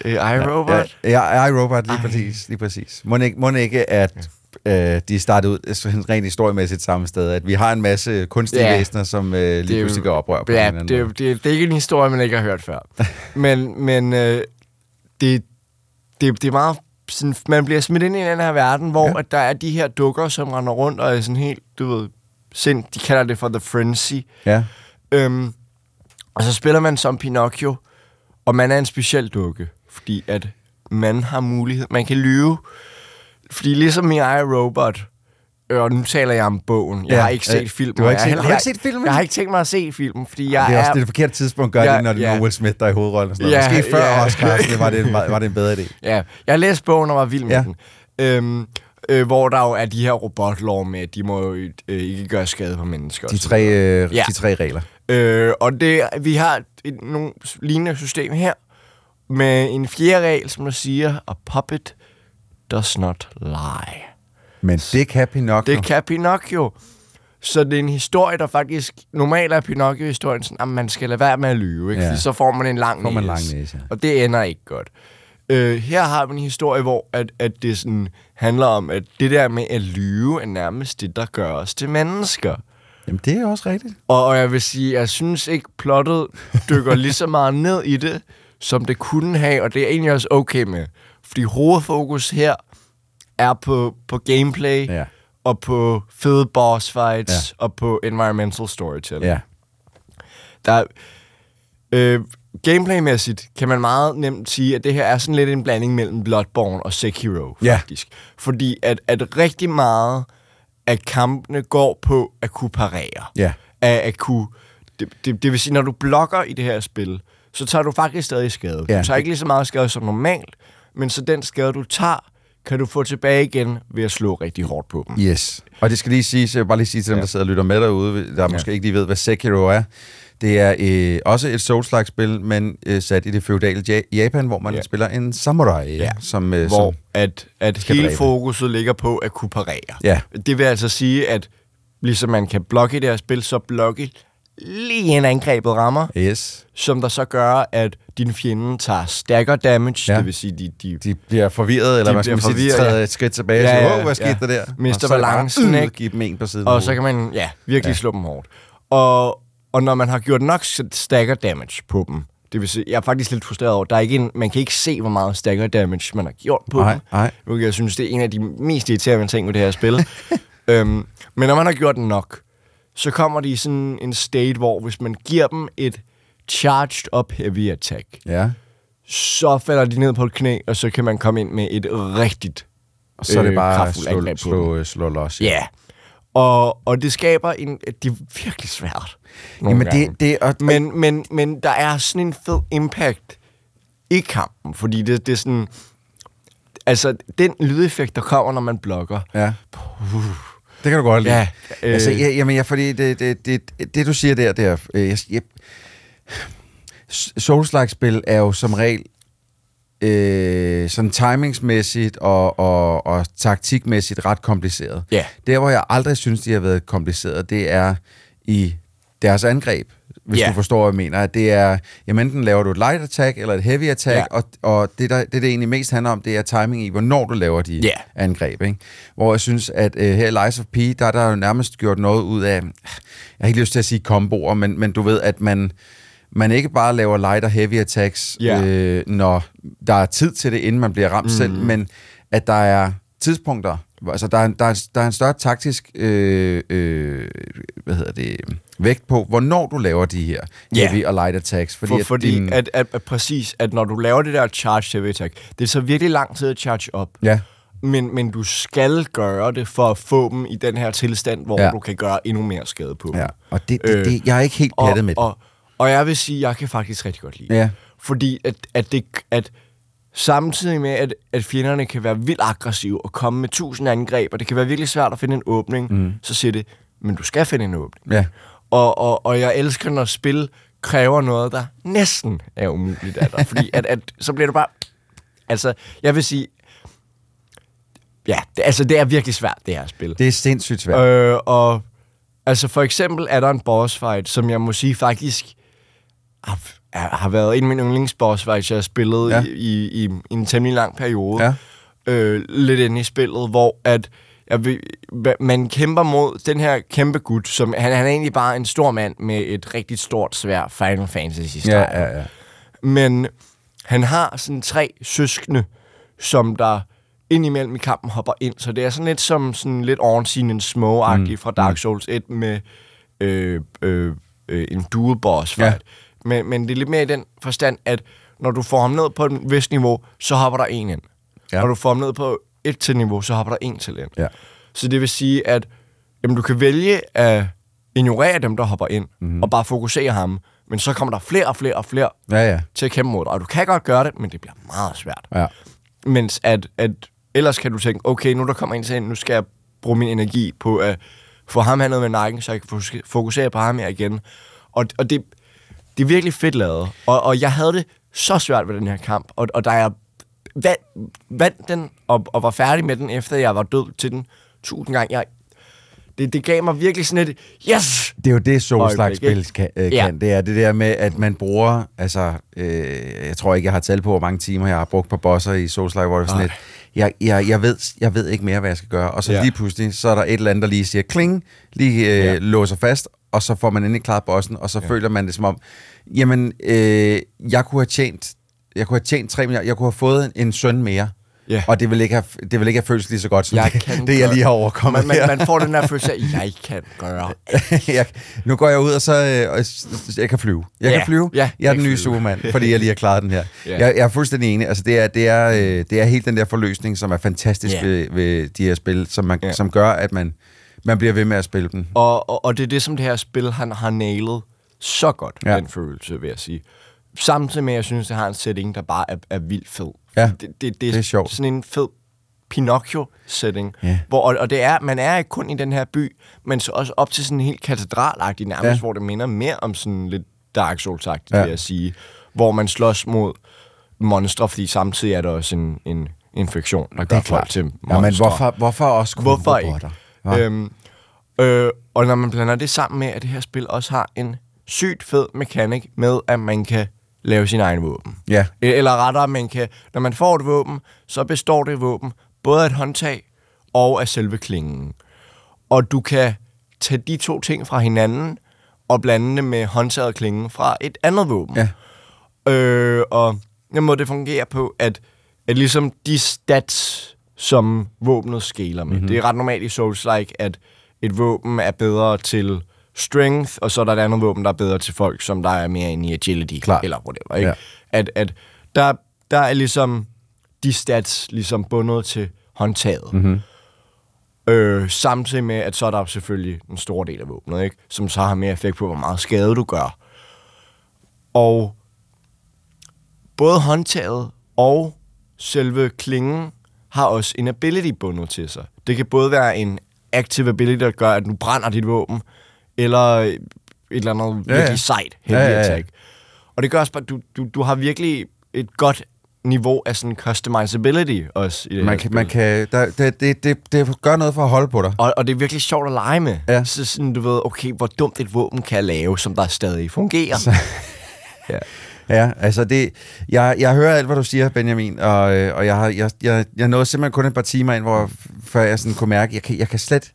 [0.04, 0.96] øh, iRobot?
[1.04, 2.48] Ja, ja, iRobot, lige præcis.
[2.48, 3.02] Lige præcis.
[3.04, 4.28] Må ikke, må ikke at
[4.66, 8.62] øh, de startede ud sådan rent historiemæssigt samme sted, at vi har en masse kunstige
[8.62, 8.72] Ja.
[8.72, 8.78] ja.
[8.78, 11.08] væsener, som øh, lige Det pludselig gør oprør på ja, en eller anden det, måde.
[11.08, 12.88] det, det, det er ikke en historie, man ikke har hørt før.
[13.34, 14.42] men men øh,
[15.20, 15.42] det,
[16.20, 16.76] det, det er meget...
[17.10, 19.18] Sådan, man bliver smidt ind i den her verden, hvor ja.
[19.18, 22.08] at der er de her dukker, som render rundt og er sådan helt, du ved,
[22.54, 22.84] sind.
[22.94, 24.14] De kalder det for The Frenzy.
[24.46, 24.64] Ja.
[25.12, 25.52] Øhm,
[26.34, 27.76] og så spiller man som Pinocchio,
[28.46, 30.48] og man er en speciel dukke, fordi at
[30.90, 32.58] man har mulighed, man kan lyve,
[33.50, 35.04] fordi ligesom i iRobot,
[35.70, 37.96] øh, og nu taler jeg om bogen, jeg Ja, har ikke øh, set filmen.
[37.96, 39.04] du har ikke set- jeg, har du ikke set filmen?
[39.06, 40.92] Jeg har ikke tænkt mig at se filmen, fordi jeg det er også er...
[40.92, 42.34] det, er det forkerte tidspunkt at gøre Ja, det, når det ja.
[42.36, 43.30] er Will Smith, der er i hovedrollen.
[43.30, 43.78] Og sådan Ja, noget.
[43.78, 44.24] Måske før ja.
[44.24, 45.92] Oscar, var det, en, var det en bedre idé.
[46.02, 47.62] Ja, jeg læste bogen og var vild med Ja.
[47.62, 47.74] den.
[48.20, 48.66] Øhm,
[49.08, 51.54] øh, hvor der jo er de her robotlov med, de må jo
[51.88, 53.28] øh, ikke gøre skade på mennesker.
[53.28, 54.80] De tre, øh, de tre regler.
[55.08, 58.52] Øh, og det, vi har et, nogle lignende system her,
[59.28, 61.94] med en fjerde regel, som der siger, a puppet
[62.70, 64.02] does not lie.
[64.60, 65.74] Men det kan Pinocchio.
[65.74, 66.70] Det kan Pinocchio.
[67.40, 68.94] Så det er en historie, der faktisk...
[69.12, 72.00] Normalt er Pinocchio-historien sådan, at man skal lade være med at lyve, ikke?
[72.02, 72.06] Ja.
[72.06, 72.12] Ja.
[72.12, 73.26] Fordi så får man en lang Får man næse.
[73.52, 73.86] lang næse, ja.
[73.90, 74.88] Og det ender ikke godt.
[75.48, 79.30] Øh, her har vi en historie, hvor at, at det sådan handler om, at det
[79.30, 82.56] der med at lyve er nærmest det, der gør os til mennesker.
[83.06, 83.94] Jamen, det er også rigtigt.
[84.08, 86.26] Og, og jeg vil sige, jeg synes ikke, plottet
[86.68, 88.22] dykker lige så meget ned i det,
[88.60, 90.86] som det kunne have, og det er egentlig også okay med.
[91.22, 92.54] Fordi hovedfokus her
[93.38, 95.04] er på, på gameplay, Ja.
[95.44, 97.64] og på fede boss fights, Ja.
[97.64, 99.24] og på environmental storytelling.
[99.32, 99.38] Ja.
[100.66, 100.84] Der, er-
[101.92, 102.20] øh,
[102.62, 106.24] gameplaymæssigt kan man meget nemt sige, at det her er sådan lidt en blanding mellem
[106.24, 107.76] Bloodborne og Sekiro, Ja.
[107.76, 108.08] faktisk.
[108.38, 110.24] Fordi at, at rigtig meget
[110.86, 113.24] af kampene går på at kunne parere.
[113.36, 113.52] Ja.
[113.80, 114.46] At, at kunne,
[115.00, 117.20] det, det, det vil sige, når du blokker i det her spil,
[117.52, 118.86] så tager du faktisk stadig skade.
[118.88, 118.98] Ja.
[118.98, 120.56] Du tager ikke lige så meget skade som normalt,
[120.96, 122.24] men så den skade, du tager,
[122.66, 125.16] kan du få tilbage igen ved at slå rigtig hårdt på dem.
[125.24, 125.60] Yes.
[125.80, 127.20] Og det skal lige sige, så jeg vil bare lige sige til dem, Ja.
[127.20, 129.82] der sidder og lytter med derude, der måske ikke lige ved, hvad Sekiro er.
[130.44, 134.46] Det er øh, også et Souls-like spil, men øh, sat i det feudale ja- Japan,
[134.46, 134.82] hvor man Ja.
[134.82, 136.10] spiller en samurai, ja.
[136.20, 138.16] som, øh, hvor som at, at hele dræbe.
[138.16, 139.80] fokuset ligger på at kunne parere.
[140.04, 140.20] Ja.
[140.46, 141.48] Det vil altså sige, at
[142.02, 144.10] ligesom man kan blokke i det her spil, så blokke
[144.58, 146.66] lige en angrebet rammer, Yes.
[146.74, 150.16] som der så gør, at din fjende tager stagger damage, Ja.
[150.18, 152.96] det vil sige, de, de, De bliver forvirret, eller De hvad skal man sige, træder
[152.96, 153.02] ja.
[153.02, 154.36] et skridt tilbage, Ja, ja, siger, åh, hvad skete ja.
[154.40, 154.64] der der?
[154.78, 155.94] Mister så er balancen, øh, ikke?
[155.94, 157.96] Give dem en på siden og så kan man ja, virkelig ja.
[157.96, 158.46] slå dem hårdt.
[158.90, 159.40] Og,
[159.74, 163.00] og når man har gjort nok stagger damage på dem, det vil sige, jeg er
[163.00, 165.66] faktisk lidt frustreret over, der er ikke en, man kan ikke se, hvor meget stagger
[165.66, 167.00] damage man har gjort på Nej, dem.
[167.12, 167.30] nej.
[167.44, 170.06] Hvilket jeg synes, det er en af de mest irriterende ting ved det her spil.
[170.68, 172.40] øhm, men når man har gjort nok,
[172.94, 176.00] så kommer de i sådan en state, hvor hvis man giver dem et
[176.48, 178.50] charged up heavy attack, Ja.
[179.08, 181.86] så falder de ned på et knæ, og så kan man komme ind med et
[181.92, 182.66] rigtigt
[183.18, 184.36] Og så er det øh, bare slå, slå, dem.
[184.36, 185.40] slå, slå los.
[185.40, 185.66] Ja.
[186.34, 187.78] Og, og det skaber en...
[188.02, 189.16] Det er virkelig svært.
[189.60, 190.06] nogle Jamen, gange.
[190.06, 193.38] det, det, og, Men, men, men der er sådan en fed impact
[194.10, 195.66] i kampen, fordi det, det er sådan...
[196.86, 199.20] Altså, den lydeffekt, der kommer, når man blokker.
[199.34, 199.52] Ja.
[200.84, 201.34] Det kan du godt lide.
[201.34, 201.48] Ja,
[201.82, 202.20] øh, altså, øh.
[202.20, 205.18] ja, jamen, jeg, fordi det, det, det, det, du siger der, det er, øh, jeg,
[205.30, 205.42] jeg,
[207.38, 209.04] Souls-like-spil er jo som regel
[210.00, 215.02] øh, sådan timingsmæssigt og, og, og taktikmæssigt ret kompliceret.
[215.10, 215.24] Ja.
[215.46, 217.94] Der, hvor jeg aldrig synes, de har været kompliceret, det er
[218.44, 218.74] i
[219.22, 219.88] deres angreb,
[220.24, 220.48] hvis Ja.
[220.48, 221.18] du forstår, hvad jeg mener.
[221.18, 224.24] At det er, jamen enten laver du et light attack eller et heavy attack, Ja.
[224.30, 227.24] og, og det, der, det, det egentlig mest handler om, det er timing i, hvornår
[227.26, 227.90] du laver de Ja.
[228.16, 228.62] angreb.
[228.62, 228.76] Ikke?
[229.16, 231.78] Hvor jeg synes, at øh, her i Lies of P, der er der jo nærmest
[231.78, 232.62] gjort noget ud af, jeg
[233.40, 235.72] har ikke lyst til at sige komboer, men, men du ved, at man,
[236.34, 238.62] man ikke bare laver light og heavy attacks, Ja.
[238.64, 239.44] øh, når
[239.86, 241.28] der er tid til det, inden man bliver ramt mm.
[241.30, 241.88] selv, men
[242.32, 243.76] at der er tidspunkter,
[244.08, 247.28] altså der er, der er, der er en større taktisk øh, øh,
[247.84, 248.36] hvad hedder det,
[248.78, 250.40] vægt på, hvornår du laver de her
[250.76, 250.88] Ja.
[250.88, 251.76] heavy og light attacks.
[251.76, 254.84] Fordi, for, fordi din, at, at, at, præcis, at når du laver det der charge
[254.92, 257.08] heavy attack, det er så virkelig lang tid at charge op.
[257.22, 257.40] Ja.
[257.82, 261.60] Men, men du skal gøre det for at få dem i den her tilstand, hvor
[261.60, 261.70] Ja.
[261.70, 263.20] du kan gøre endnu mere skade på dem.
[263.20, 265.18] Ja, og det, det, det, jeg er ikke helt og, pjattet med det.
[265.22, 265.38] og,
[265.84, 267.54] og jeg vil sige, at jeg kan faktisk rigtig godt lide.
[267.54, 267.70] Ja.
[267.98, 269.50] Fordi at, at, det, at
[270.14, 274.38] samtidig med, at, at fjenderne kan være vildt aggressive og komme med tusind angreb, og
[274.38, 276.12] det kan være virkelig svært at finde en åbning, mm.
[276.22, 276.66] så siger det,
[277.00, 278.12] men du skal finde en åbning.
[278.12, 278.24] Ja.
[278.70, 280.48] Og, og, og jeg elsker, når spil
[280.80, 283.46] kræver noget, der næsten er umuligt af dig.
[283.46, 284.66] fordi at, at, så bliver det bare...
[285.48, 286.46] Altså, jeg vil sige...
[288.28, 290.14] Ja, det, altså, det er virkelig svært, det her spil.
[290.18, 291.08] Det er sindssygt svært.
[291.08, 291.82] Øh, og
[292.46, 295.54] altså for eksempel er der en boss fight, som jeg må sige faktisk
[296.44, 296.58] har,
[296.92, 299.42] er- har været en af mine yndlingsboss fights, jeg har spillet Ja.
[299.46, 301.44] i, i, i en temmelig lang periode.
[301.44, 301.54] Ja.
[302.12, 304.10] Øh, lidt inde i spillet, hvor at
[304.50, 304.58] jeg
[305.12, 308.64] hva- man kæmper mod den her kæmpe gut, som han, han er egentlig bare en
[308.64, 311.68] stor mand med et rigtig stort svær Final Fantasy.
[311.68, 312.24] Ja, ja, ja.
[312.82, 313.26] Men
[313.84, 315.64] han har sådan tre søskende,
[316.20, 316.80] som der
[317.30, 318.54] indimellem i kampen hopper ind.
[318.58, 321.38] Så det er sådan lidt som sådan lidt Ornstein and Smoke-agtigt mm.
[321.38, 322.60] fra Dark Souls 1 med
[323.20, 324.12] øh, øh,
[324.48, 325.72] øh, en dual boss fight.
[325.72, 325.78] Ja.
[326.24, 328.02] Men, men det er lidt mere i den forstand, at
[328.40, 331.00] når du får ham ned på et vist niveau, så hopper der en ind.
[331.52, 331.60] Ja.
[331.60, 334.10] Når du får ham ned på et til niveau, så hopper der en til ind.
[334.18, 334.26] Ja.
[334.74, 335.68] Så det vil sige, at
[336.22, 337.44] jamen, du kan vælge at
[337.94, 339.30] ignorere dem, der hopper ind, Mhm.
[339.30, 339.42] mm.
[339.42, 340.38] og bare fokusere ham.
[340.70, 342.60] Men så kommer der flere og flere og flere Ja, ja.
[342.74, 343.32] til at kæmpe mod dig.
[343.32, 345.26] Og du kan godt gøre det, men det bliver meget svært.
[345.34, 345.46] Ja.
[346.06, 346.90] Mens at, at
[347.34, 349.44] ellers kan du tænke, okay, nu der kommer en til ind, nu skal jeg
[349.82, 350.98] bruge min energi på at
[351.48, 354.20] få ham hernede med nakken, så jeg kan fokus- fokusere på ham her igen.
[354.72, 355.22] Og, og det,
[355.96, 356.88] det er virkelig fedt lavet.
[357.06, 359.26] Og, og jeg havde det så svært ved den her kamp.
[359.36, 359.90] Og, og da jeg
[360.54, 360.80] vandt,
[361.30, 364.26] vandt den og, og var færdig med den, efter jeg var død til den
[364.62, 365.24] tusind gange, jeg,
[366.18, 367.38] det, det gav mig virkelig sådan et,
[367.70, 368.14] yes!
[368.16, 369.52] Det er jo det, Souls-like Øjeblik, spil ikke?
[369.52, 370.06] kan, øh, Ja.
[370.06, 370.20] kan.
[370.20, 373.80] Det er det der med, at man bruger, altså, øh, jeg tror ikke, jeg har
[373.80, 376.28] talt på, hvor mange timer jeg har brugt på bosser i Souls-like, hvor det er
[376.28, 376.44] sådan Nej.
[376.44, 376.52] et,
[376.94, 379.10] jeg, jeg, jeg, ved, jeg ved ikke mere, hvad jeg skal gøre.
[379.10, 379.42] Og så Ja.
[379.42, 382.38] lige pludselig, så er der et eller andet, der lige siger kling, lige øh, ja.
[382.38, 384.88] låser fast, og så får man endelig klaret bossen, og så ja.
[384.88, 385.56] føler man det som om,
[386.14, 387.20] jamen, øh,
[387.50, 388.32] jeg kunne have tjent,
[388.76, 391.08] jeg kunne have tjent 3 milliarder, jeg kunne have fået en, en søn mere.
[391.48, 391.62] Ja.
[391.68, 393.70] Og det vil ikke have, det vil ikke have føltes lige så godt, som Jeg
[393.72, 395.26] det, kan det jeg lige har overkommet man, her.
[395.26, 397.32] man, man får den der følelse af, jeg kan gøre
[397.96, 398.06] jeg,
[398.44, 399.64] nu går jeg ud, og så øh, og
[400.18, 400.64] jeg kan flyve.
[400.80, 401.30] Jeg Ja, kan flyve.
[401.34, 401.96] ja, jeg er den nye flyve.
[401.98, 403.44] Superman, fordi jeg lige har klaret den her.
[403.66, 403.72] Ja.
[403.78, 404.68] jeg, jeg er fuldstændig enig.
[404.68, 407.74] Altså, det, er, det, er, øh, det er helt den der forløsning, som er fantastisk
[407.74, 407.86] Ja.
[407.86, 409.52] ved, ved de her spil, som, man, Ja.
[409.52, 410.32] som gør, at man,
[410.84, 411.86] man bliver ved med at spille dem.
[411.94, 414.42] Og, og, og det er det, som det her spil, han har nailet
[414.80, 415.56] så godt, ja.
[415.56, 416.62] Den følelse, vil jeg sige.
[417.18, 419.90] Samtidig med, at jeg synes, det har en setting, der bare er, er vildt fed.
[420.16, 421.30] Ja, det, det, det, det er sjovt.
[421.30, 421.88] sådan en fed
[422.50, 423.74] Pinocchio-setting.
[423.82, 423.98] Ja.
[424.08, 426.72] Hvor, og, og det er, man er ikke kun i den her by, men så
[426.72, 428.78] også op til sådan en helt katedralagtig nærmest, Ja.
[428.78, 430.22] hvor det minder mere om sådan lidt
[430.54, 431.42] Dark Souls-agtigt, Ja.
[431.42, 431.94] vil jeg sige.
[432.32, 433.32] Hvor man slås mod
[433.98, 437.94] monstre, fordi samtidig er der også en, en infektion, der gør folk til monstre.
[437.94, 439.88] Ja, men hvorfor, hvorfor også kun Hvorfor robotter?
[439.88, 440.00] ikke?
[440.38, 440.72] Øhm,
[441.40, 444.36] øh, og når man blander det sammen med, at det her spil også har en
[444.66, 446.86] sygt fed mekanik med, at man kan
[447.22, 448.16] lave sin egen våben.
[448.28, 448.46] Ja.
[448.64, 452.62] E- Eller rettere, man kan, når man får et våben, så består det våben både
[452.62, 453.30] af et håndtag
[453.72, 454.92] og af selve klingen.
[455.70, 456.34] Og du kan
[456.80, 458.38] tage de to ting fra hinanden
[458.88, 461.56] og blande det med håndtaget og klingen fra et andet våben.
[461.56, 461.68] Ja.
[462.52, 463.40] Øh, og
[463.74, 465.00] den måde, det fungerer på, at,
[465.48, 467.13] at ligesom de stats,
[467.44, 468.84] som våbnet skaler med.
[468.84, 468.94] Mhm.
[468.94, 469.08] Mm-hmm.
[469.08, 470.58] Det er ret normalt i Souls-like, at
[471.02, 472.62] et våben er bedre til
[472.94, 475.50] strength, og så er der et andet våben, der er bedre til folk, som der
[475.50, 476.84] er mere inde i agility, Klart.
[476.84, 477.36] eller whatever.
[477.36, 477.48] Ikke?
[477.48, 477.54] Ja.
[477.98, 478.34] At, at
[478.74, 478.92] der,
[479.30, 480.06] der er ligesom
[480.62, 483.12] de stats ligesom bundet til håndtaget.
[483.12, 483.40] Mhm.
[484.46, 487.76] Øh, samtidig med, at så er der selvfølgelig en stor del af våbnet, ikke?
[487.88, 489.98] som så har mere effekt på, hvor meget skade du gør.
[491.34, 491.74] Og
[493.36, 494.94] både håndtaget og
[495.38, 496.52] selve klingen
[496.94, 498.64] har også en ability bundet til sig.
[498.86, 499.78] Det kan både være en
[500.12, 502.20] active ability, der gør, at du brænder dit våben,
[502.76, 503.38] eller et
[503.90, 505.60] eller andet Ja, ja, virkelig sejt heavy Ja, ja, ja.
[505.60, 505.88] attack.
[506.56, 509.02] Og det gør også bare, at du, du, du har virkelig et godt
[509.44, 512.14] niveau af sådan customizability også i det Man kan, spil.
[512.14, 514.92] man kan, der, det, det, det, det gør noget for at holde på dig.
[514.98, 516.38] Og, og det er virkelig sjovt at lege med.
[516.48, 516.64] Ja.
[516.64, 520.36] Så sådan, du ved, okay, hvor dumt et våben kan lave, som der stadig fungerer.
[521.50, 521.58] ja.
[522.08, 522.90] Ja, altså det,
[523.28, 526.44] jeg, jeg hører alt, hvad du siger, Benjamin, og, øh, og jeg, har, jeg, jeg,
[526.56, 528.10] jeg nåede simpelthen kun et par timer ind, hvor,
[528.44, 530.12] før jeg sådan kunne mærke, jeg kan, jeg kan slet,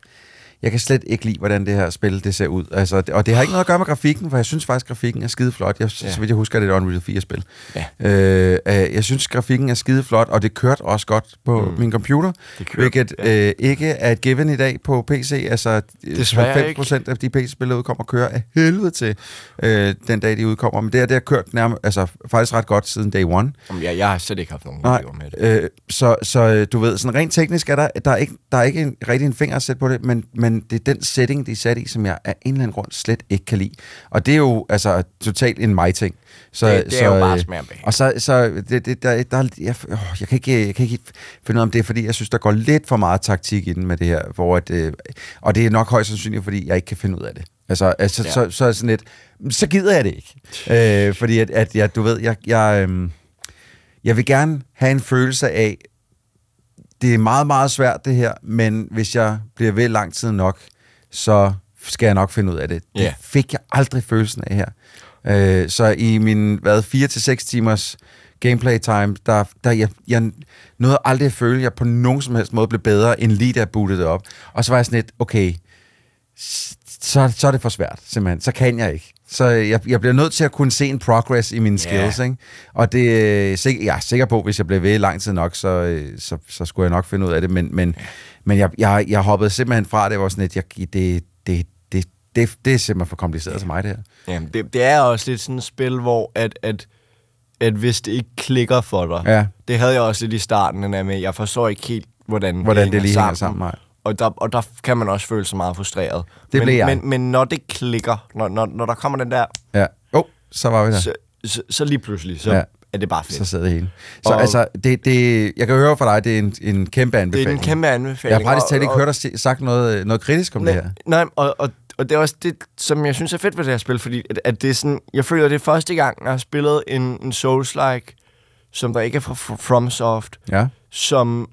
[0.62, 2.64] jeg kan slet ikke lide, hvordan det her spil det ser ud.
[2.72, 5.22] Altså, og det har ikke noget at gøre med grafikken, for jeg synes faktisk, grafikken
[5.22, 5.76] er skide flot.
[5.80, 6.10] Jeg, ja.
[6.12, 7.44] Så vidt jeg husker, det er et Unreal 4-spil.
[7.74, 7.84] Ja.
[8.00, 11.80] Øh, øh, jeg synes, grafikken er skide flot, og det kørte også godt på mm.
[11.80, 13.48] min computer, Det kørte, hvilket ja.
[13.48, 15.46] øh, ikke er et given i dag på PC.
[15.50, 15.80] Altså,
[16.16, 19.16] Desværre 90 af de PC-spil, der udkommer, kører af helvede til
[19.62, 20.80] øh, den dag, de udkommer.
[20.80, 23.52] Men det, her, det har kørt nærmest, altså, faktisk ret godt siden day one.
[23.70, 25.62] Jamen, jeg, jeg har slet ikke haft nogen Nej, med det.
[25.62, 28.58] øh, så, så øh, du ved, sådan rent teknisk er der, der er ikke, der
[28.58, 31.02] er ikke en, rigtig en finger at sætte på det, men, men det er den
[31.02, 33.58] setting, de er sat i, som jeg af en eller anden grund slet ikke kan
[33.58, 33.70] lide.
[34.10, 36.14] Og det er jo altså totalt en mig-ting.
[36.52, 39.22] Så, Det- det er så, jo bare øh, smag og så, så det, det, der,
[39.22, 40.98] der, jeg, åh, jeg, kan ikke, jeg kan ikke
[41.46, 43.68] finde ud af, om det er, fordi jeg synes, der går lidt for meget taktik
[43.68, 44.92] i den med det her, hvor at, øh,
[45.40, 47.44] og det er nok højst sandsynligt, fordi jeg ikke kan finde ud af det.
[47.68, 48.30] Altså, altså Ja.
[48.30, 49.02] så, så er det sådan lidt,
[49.54, 51.08] så gider jeg det ikke.
[51.08, 53.10] øh, fordi at, at jeg, du ved, jeg, jeg, øhm,
[54.04, 55.78] jeg vil gerne have en følelse af,
[57.02, 60.58] det er meget, meget svært det her, men hvis jeg bliver ved lang tid nok,
[61.10, 62.82] så skal jeg nok finde ud af det.
[62.96, 63.14] Det Ja.
[63.20, 64.66] fik jeg aldrig følelsen af her.
[65.26, 67.96] Øh, så i min, hvad, 4-6 timers
[68.40, 70.30] gameplay time, der, der jeg, jeg
[70.78, 73.52] nåede aldrig at føle, at jeg på nogen som helst måde blev bedre, end lige
[73.52, 74.22] da jeg bootede det op.
[74.52, 75.54] Og så var jeg sådan lidt, okay,
[77.00, 78.40] så, så er det for svært, simpelthen.
[78.40, 79.12] Så kan jeg ikke.
[79.32, 82.36] Så jeg, jeg bliver nødt til at kunne se en progress i mine skills, ikke?
[82.74, 85.68] Og det, øh, jeg er sikker på, hvis jeg bliver ved lang tid nok, så,
[85.68, 87.50] øh, så, så skulle jeg nok finde ud af det.
[87.50, 87.96] Men, men,
[88.44, 91.66] men jeg, jeg, jeg hoppede simpelthen fra det, var sådan lidt, jeg, det, det, det,
[91.92, 94.34] det, det, det er simpelthen for kompliceret til mig, det her.
[94.34, 96.86] Jamen, det, det er også lidt sådan et spil, hvor at, at,
[97.60, 99.46] at hvis det ikke klikker for dig, Ja.
[99.68, 102.56] det havde jeg også lidt i starten, den der med, jeg forstår ikke helt, hvordan,
[102.62, 103.74] Hvordan det lige hænger sammen, nej.
[104.04, 106.24] Og der, og der kan man også føle sig meget frustreret.
[106.52, 106.86] Det men, blev jeg.
[106.86, 109.86] Men, men når det klikker, når, når, når der kommer den der, Ja.
[110.12, 110.98] Oh, så var vi der.
[110.98, 111.12] så,
[111.44, 112.62] så, så lige pludselig, så Ja.
[112.92, 113.36] er det bare fedt.
[113.38, 113.90] Så sidder det hele.
[114.26, 117.12] Så Og- altså, det, det, jeg kan høre fra dig, det er en, en kæmpe
[117.16, 117.58] det er anbefaling.
[117.58, 118.42] en kæmpe Jeg anbefaling.
[118.42, 120.84] har faktisk talt ikke hørt dig sagt noget, noget kritisk om det her.
[121.06, 123.72] Nej, og, og, og det er også det, som jeg synes er fedt ved det
[123.72, 126.30] her spil, fordi at, at det er sådan, jeg føler, det er første gang, jeg
[126.30, 128.16] har spillet en, en Souls-like,
[128.72, 130.66] som der ikke er fra FromSoft, Ja.
[130.90, 131.48] som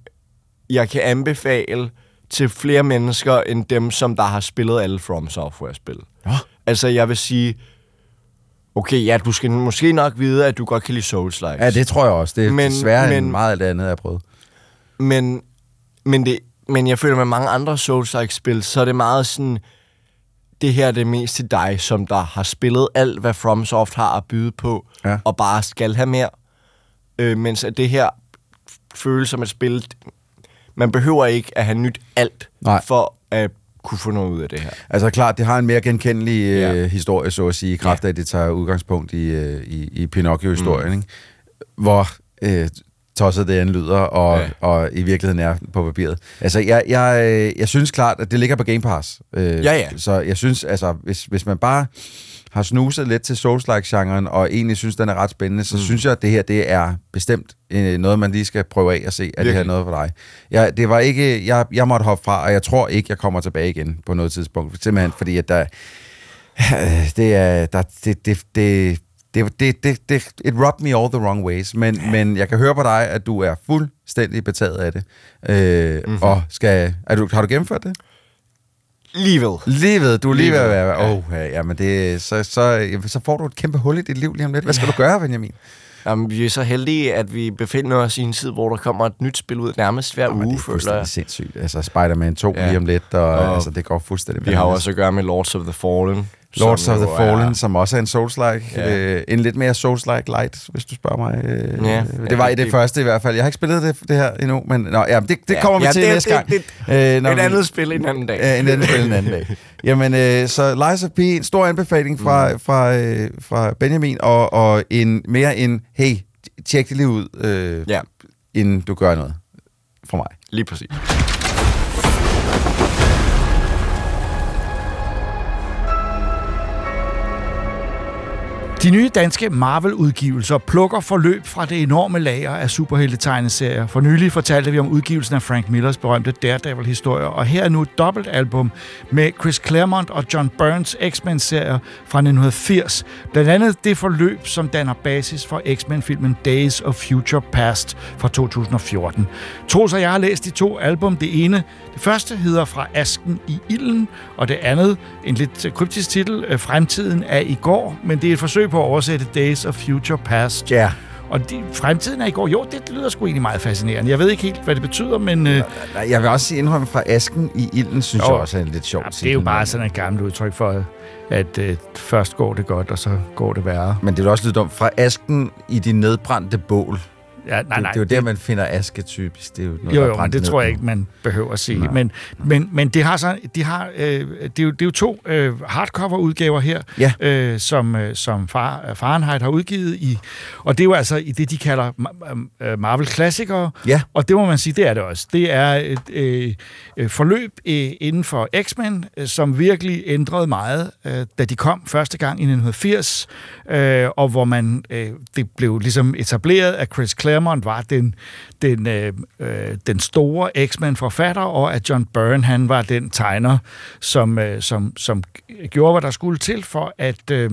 [0.70, 1.89] jeg kan anbefale
[2.30, 5.98] til flere mennesker, end dem, som der har spillet alle From Software-spil.
[6.26, 6.38] Ja.
[6.66, 7.58] Altså, jeg vil sige,
[8.76, 11.64] okay, ja, du skal måske nok vide, at du godt kan lide Souls-likes.
[11.64, 12.34] Ja, det tror jeg også.
[12.38, 14.22] Det er men, desværre men, end meget af det andet, jeg har prøvet.
[15.00, 15.42] Men,
[16.06, 19.60] men, det, men jeg føler med mange andre Souls-like-spil, så er det meget sådan,
[20.62, 24.18] det her er det mest til dig, som der har spillet alt, hvad FromSoft har
[24.18, 25.18] at byde på, Ja.
[25.26, 26.30] og bare skal have mere.
[27.20, 28.10] Øh, mens at det her
[28.96, 29.86] føles som et spil,
[30.78, 32.82] man behøver ikke at have nyt alt, Nej.
[32.86, 33.52] for at
[33.84, 34.70] kunne få noget ud af det her.
[34.90, 36.74] Altså klart, det har en mere genkendelig Ja.
[36.74, 39.90] øh, historie, så at sige, i kraft af, at det tager udgangspunkt i, øh, i,
[39.94, 40.94] i Pinocchio-historien, mm.
[40.94, 41.08] ikke?
[41.78, 42.08] hvor
[42.42, 42.70] øh,
[43.18, 44.44] tosset det end lyder, og, Ja.
[44.44, 44.50] ja.
[44.68, 46.20] og i virkeligheden er på papiret.
[46.42, 49.22] Altså, jeg, jeg, øh, jeg synes klart, at det ligger på Game Pass.
[49.34, 49.88] Øh, Ja, ja.
[49.98, 51.86] Så jeg synes, altså, hvis, hvis man bare
[52.52, 55.82] har snuset lidt til Souls-like-genren, og egentlig synes, den er ret spændende, så mm.
[55.82, 59.04] synes jeg, at det her, det er bestemt øh, noget, man lige skal prøve af
[59.08, 59.68] og se, er det her Virkelig.
[59.68, 60.12] noget for dig?
[60.52, 63.41] Jeg, det var ikke, jeg, jeg måtte hoppe fra, og jeg tror ikke, jeg kommer
[63.41, 64.84] tilbage igen på noget tidspunkt.
[64.84, 65.66] Simpelthen fordi, at der,
[67.18, 69.00] det er, der, det, det, det,
[69.34, 72.58] det, det, det, det, it rubbed me all the wrong ways, men, men jeg kan
[72.58, 75.04] høre på dig, at du er fuldstændig betaget af det.
[75.50, 76.04] Øh, Mhm.
[76.10, 76.24] mm-hmm.
[76.24, 77.95] Og skal, er du, har du gennemført det?
[79.18, 79.57] Lige ved.
[79.65, 81.03] Lige ved, du er lige Lige ved at være...
[81.03, 81.11] ja.
[81.13, 84.34] Oh, ja, jamen det, så, så, så får du et kæmpe hul i dit liv
[84.34, 84.63] lige om lidt.
[84.65, 85.51] Hvad skal du gøre, Benjamin?
[86.05, 89.05] Jamen, vi er så heldige, at vi befinder os i en tid, hvor der kommer
[89.05, 91.07] et nyt spil ud nærmest hver Jamen, det uge, er føler jeg.
[91.07, 91.55] sindssygt.
[91.61, 92.61] Altså, Spider-Man 2 Ja.
[92.61, 92.68] ja.
[92.68, 95.24] lige om lidt, og, Og altså, det går fuldstændig Vi har også at gøre med
[95.24, 96.30] Lords of the Fallen.
[96.56, 98.72] Lords som of the Fallen, er- som også er en Souls-like.
[98.76, 98.95] Ja.
[98.98, 101.43] Øh, en lidt mere Souls-like light, hvis du spørger mig.
[101.45, 102.04] Øh, Ja.
[102.30, 103.36] det var i Ja, det, det- første i hvert fald.
[103.36, 105.62] Jeg har ikke spillet det, det her endnu, men nå, ja, det, det Ja.
[105.62, 106.50] kommer vi Ja, til det- næste det- gang.
[106.88, 108.39] det- Øh, når Et vi- andet spil en anden dag.
[108.39, 109.48] Ja, en anden spil en anden dag.
[109.84, 112.60] Jamen, øh, så Lies of P, en stor anbefaling fra, mm.
[112.60, 116.16] fra, øh, fra Benjamin, og, og en mere en, hey,
[116.66, 118.02] tjek det lige ud, øh, Ja.
[118.54, 119.34] inden du gør noget
[120.10, 120.28] for mig.
[120.52, 120.88] Lige præcis.
[128.88, 133.88] De nye danske Marvel-udgivelser plukker forløb fra det enorme lager af superhelte-tegneserier.
[133.88, 137.82] For nylig fortalte vi om udgivelsen af Frank Millers berømte Daredevil-historier, og her er nu
[137.82, 138.72] et dobbeltalbum
[139.12, 143.06] med Chris Claremont og John Burns X-Men-serier fra 1980.
[143.34, 149.28] Blandt andet det forløb, som danner basis for X-Men-filmen Days of Future Past fra 2014.
[149.68, 151.16] Troels og jeg har læst de to album.
[151.16, 151.64] Det ene,
[151.94, 154.08] det første hedder Fra Asken i Ilden,
[154.38, 158.40] og det andet, en lidt kryptisk titel, Fremtiden er i går, men det er et
[158.40, 160.72] forsøg på at oversætte Days of Future Past.
[160.72, 160.92] Ja.
[161.30, 162.48] Og de, fremtiden er i går.
[162.48, 164.12] Jo, det lyder sgu egentlig meget fascinerende.
[164.12, 165.62] Jeg ved ikke helt, hvad det betyder, men øh,
[165.94, 168.34] Nej, Jeg vil også indrømme fra asken i ilden, synes Jo.
[168.34, 170.54] jeg også er en lidt sjov ja, det er jo bare sådan et gammelt udtryk
[170.54, 170.84] for,
[171.30, 173.98] at øh, først går det godt, og så går det værre.
[174.02, 174.72] Men det vil også lyde dumt.
[174.74, 177.00] Fra asken i de nedbrændte bål.
[177.48, 179.58] Ja, nej, det, nej, det er jo det- der, man finder aske typisk.
[179.58, 181.80] Det er jo, noget, Jo, jo, men det tror jeg ikke, man behøver at sige.
[181.80, 181.91] Nej.
[181.91, 184.91] Men, men, men det har så, de har, øh, det, er jo, det er jo
[184.91, 187.14] to øh, hardcover-udgaver her, Ja.
[187.20, 190.18] øh, som, øh, som far, Fahrenheit har udgivet i,
[190.60, 191.91] og det er jo altså i det, de kalder
[192.62, 194.02] øh, Marvel-klassikere, Ja.
[194.14, 195.28] og det må man sige, det er det også.
[195.34, 196.10] Det er et
[196.98, 201.82] øh, forløb øh, inden for X-Men, øh, som virkelig ændrede meget, øh, da de kom
[201.88, 203.28] første gang i 1980,
[203.70, 208.16] øh, og hvor man øh, det blev ligesom etableret, at Chris Claremont var den,
[208.62, 213.58] den, øh, øh, den store X-Men-forfatter, og at John Byrne han var den tegner,
[214.00, 215.24] som, øh, som, som
[215.70, 217.52] gjorde, hvad der skulle til for at, øh,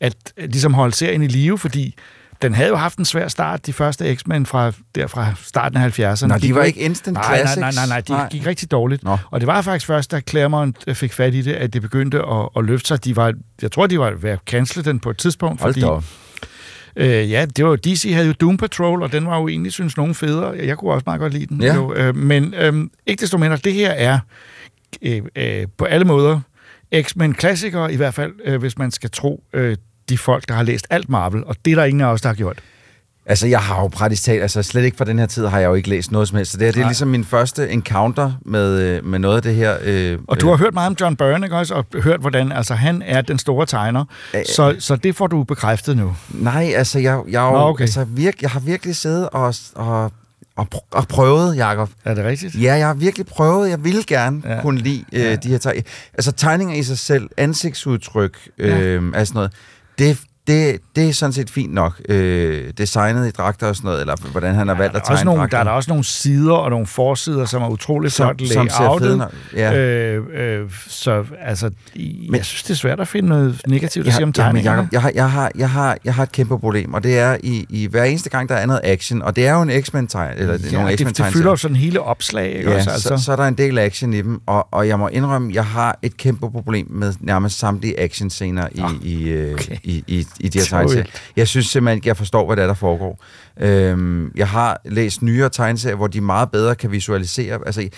[0.00, 1.94] at ligesom holde serien i live, fordi
[2.42, 5.98] den havde jo haft en svær start, de første X-Men fra, der fra starten af
[5.98, 6.26] 70'erne.
[6.26, 7.60] Nå, de var ikke instant nej, classics?
[7.60, 8.28] Nej, nej, nej, nej, de Nej.
[8.28, 9.04] gik rigtig dårligt.
[9.04, 9.18] Nå.
[9.30, 12.18] Og det var faktisk først, da Claremont øh, fik fat i det, at det begyndte
[12.18, 13.04] at, at løfte sig.
[13.04, 15.86] De var, jeg tror, de var ved at cancele den på et tidspunkt, Hold fordi...
[15.86, 16.00] da.
[16.96, 19.96] Øh, ja, det var, DC havde jo Doom Patrol, og den var jo egentlig, synes
[19.96, 20.56] nogen federe.
[20.66, 21.62] Jeg kunne også meget godt lide den.
[21.62, 21.74] Ja.
[21.74, 22.74] Jo, øh, men øh,
[23.06, 24.18] ikke desto mindre, det her er
[25.02, 26.40] øh, øh, på alle måder
[27.02, 29.76] X-Men klassikere, i hvert fald, øh, hvis man skal tro øh,
[30.08, 32.28] de folk, der har læst alt Marvel, og det er der ingen af os, der
[32.28, 32.58] har gjort.
[33.26, 35.66] Altså, jeg har jo praktisk talt, altså slet ikke fra den her tid har jeg
[35.68, 36.52] jo ikke læst noget som helst.
[36.52, 36.88] Så det her, det er Nej.
[36.90, 39.76] ligesom min første encounter med, øh, med noget af det her.
[39.82, 41.74] Øh, Og du har hørt meget om John Byrne, ikke også?
[41.74, 44.04] Og hørt, hvordan altså, han er den store tegner.
[44.56, 46.16] Så, så det får du bekræftet nu.
[46.28, 47.82] Nej, altså, jeg, jeg, jeg, Nå, okay.
[47.82, 50.12] altså, virk, jeg har virkelig siddet og, og,
[50.56, 51.90] og, pr- og prøvet, Jacob.
[52.04, 52.54] Er det rigtigt?
[52.62, 53.70] Ja, jeg har virkelig prøvet.
[53.70, 54.54] Jeg ville gerne Ja.
[54.54, 54.62] ja.
[54.62, 55.90] kunne lide øh, de her tegninger.
[56.14, 59.00] Altså, tegninger i sig selv, ansigtsudtryk, øh, ja.
[59.18, 59.52] altså noget,
[59.98, 62.00] det, det, det er sådan set fint nok.
[62.08, 65.10] Øh, designet i dragter og sådan noget, eller hvordan han har valgt Der at er,
[65.10, 65.56] også tegne nogle, dragter.
[65.56, 68.68] der er der også nogle sider og nogle forsider, som er utroligt Som- flot som
[68.78, 69.28] layoutet.
[69.56, 69.78] ja.
[69.78, 74.12] øh, øh, så altså, men, jeg synes, det er svært at finde noget negativt at
[74.14, 74.78] sige om tegningerne.
[74.78, 77.36] Jacob, jeg, har, jeg, har, jeg, har, jeg har et kæmpe problem, og det er
[77.42, 80.06] i, i hver eneste gang, der er noget action, og det er jo en X-Men
[80.06, 81.32] tegn, eller ja, nogle det, X-Men det tegn.
[81.32, 82.90] fylder jo sådan hele opslag, ikke Ja, også?
[82.90, 83.08] Altså.
[83.08, 85.64] så, så er der en del action i dem, og, og jeg må indrømme, jeg
[85.66, 88.68] har et kæmpe problem med nærmest samtlige actionscener
[89.02, 89.76] i, øh, okay.
[89.82, 91.04] i, i, i de her tegneserier.
[91.36, 93.24] Jeg synes simpelthen ikke, jeg forstår, hvad det er, der foregår.
[93.60, 97.88] Øhm, jeg har læst nyere tegneserier, hvor de meget bedre kan visualisere, altså,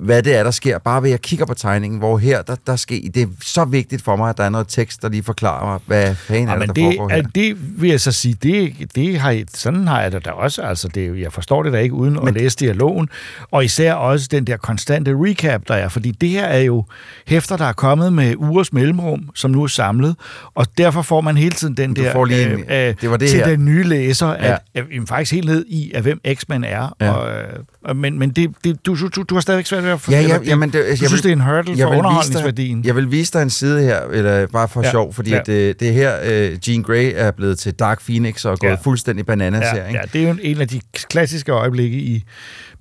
[0.00, 2.56] hvad det er, der sker, bare ved at jeg kigger på tegningen, hvor her, der,
[2.66, 5.22] der sker, det er så vigtigt for mig, at der er noget tekst, der lige
[5.22, 7.16] forklarer mig, hvad fanden er Ja, det, men der det, foregår her.
[7.16, 10.30] er, det vil jeg så sige, det, det har, jeg- sådan har jeg det da
[10.30, 10.62] også.
[10.62, 13.08] Altså, det, er jeg forstår det da ikke uden men, at læse dialogen.
[13.50, 15.88] Og især også den der konstante recap, der er.
[15.88, 16.84] Fordi det her er jo
[17.26, 20.16] hæfter, der er kommet med ugers mellemrum, som nu er samlet.
[20.54, 23.28] Og derfor får man hele tiden den der får lige en- øh, det var det
[23.28, 23.46] til her.
[23.46, 24.34] den nye læser, Ja.
[24.34, 26.94] at, at, at, faktisk helt ned i, at hvem X-Men er.
[27.00, 27.10] Ja.
[27.10, 27.30] Og,
[27.88, 30.38] øh, men men det, det, du, du, du har stadigvæk svært ved at Ja, ja,
[30.44, 32.78] jamen, det, du synes, det er en hurdle jeg for underholdningsværdien.
[32.82, 35.38] Dig, jeg vil vise dig en side her, eller bare for Ja, sjov, fordi ja.
[35.40, 38.56] at det, det er her, uh, Jean Grey er blevet til Dark Phoenix og er
[38.56, 38.76] gået Ja.
[38.84, 39.86] fuldstændig bananas ja, her.
[39.86, 39.98] Ikke?
[39.98, 42.24] ja, det er jo en af de klassiske øjeblikke i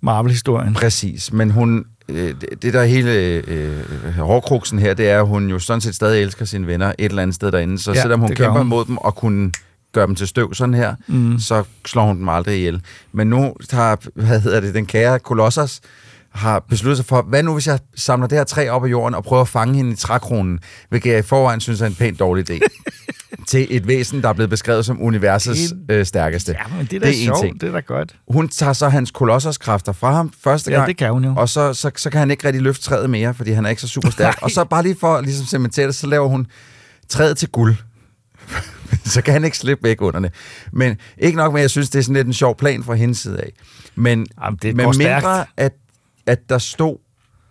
[0.01, 0.73] Marvel-historien.
[0.73, 3.11] Præcis, men hun, øh, det, der er hele
[3.47, 3.73] øh,
[4.17, 7.21] hårdkruksen her, det er, at hun jo sådan set stadig elsker sine venner et eller
[7.21, 8.67] andet sted derinde, så Ja, selvom hun kæmper hun.
[8.67, 9.51] mod dem og kunne
[9.93, 11.39] gøre dem til støv sådan her, Mm.
[11.39, 12.81] så slår hun dem aldrig ihjel.
[13.11, 15.79] Men nu har, hvad hedder det, den kære Kolossos
[16.39, 19.15] har besluttet sig for, hvad nu hvis jeg samler det her træ op af jorden
[19.15, 20.59] og prøver at fange hende i trækronen,
[20.89, 22.59] hvilket jeg i forvejen synes er en pænt dårlig idé,
[23.47, 26.55] til et væsen, der er blevet beskrevet som universets øh, stærkeste.
[26.59, 27.61] Ja, men det er da en sjovt, ting.
[27.61, 28.15] det er da godt.
[28.27, 30.87] Hun tager så hans kolosserskræfter fra ham første Ja, gang.
[30.87, 31.33] det kan hun jo.
[31.37, 33.81] Og så, så, så kan han ikke rigtig løfte træet mere, fordi han er ikke
[33.81, 34.37] så super stærk.
[34.41, 36.47] og så bare lige for ligesom cementere det, så laver hun
[37.09, 37.75] træet til guld.
[39.05, 40.31] så kan han ikke slippe væk under det.
[40.73, 42.93] Men ikke nok med, at jeg synes, det er sådan lidt en sjov plan fra
[42.93, 43.51] hendes side af.
[43.95, 45.49] Men Jamen, det med mindre, stærkt.
[45.57, 45.71] at,
[46.29, 46.97] at der stod,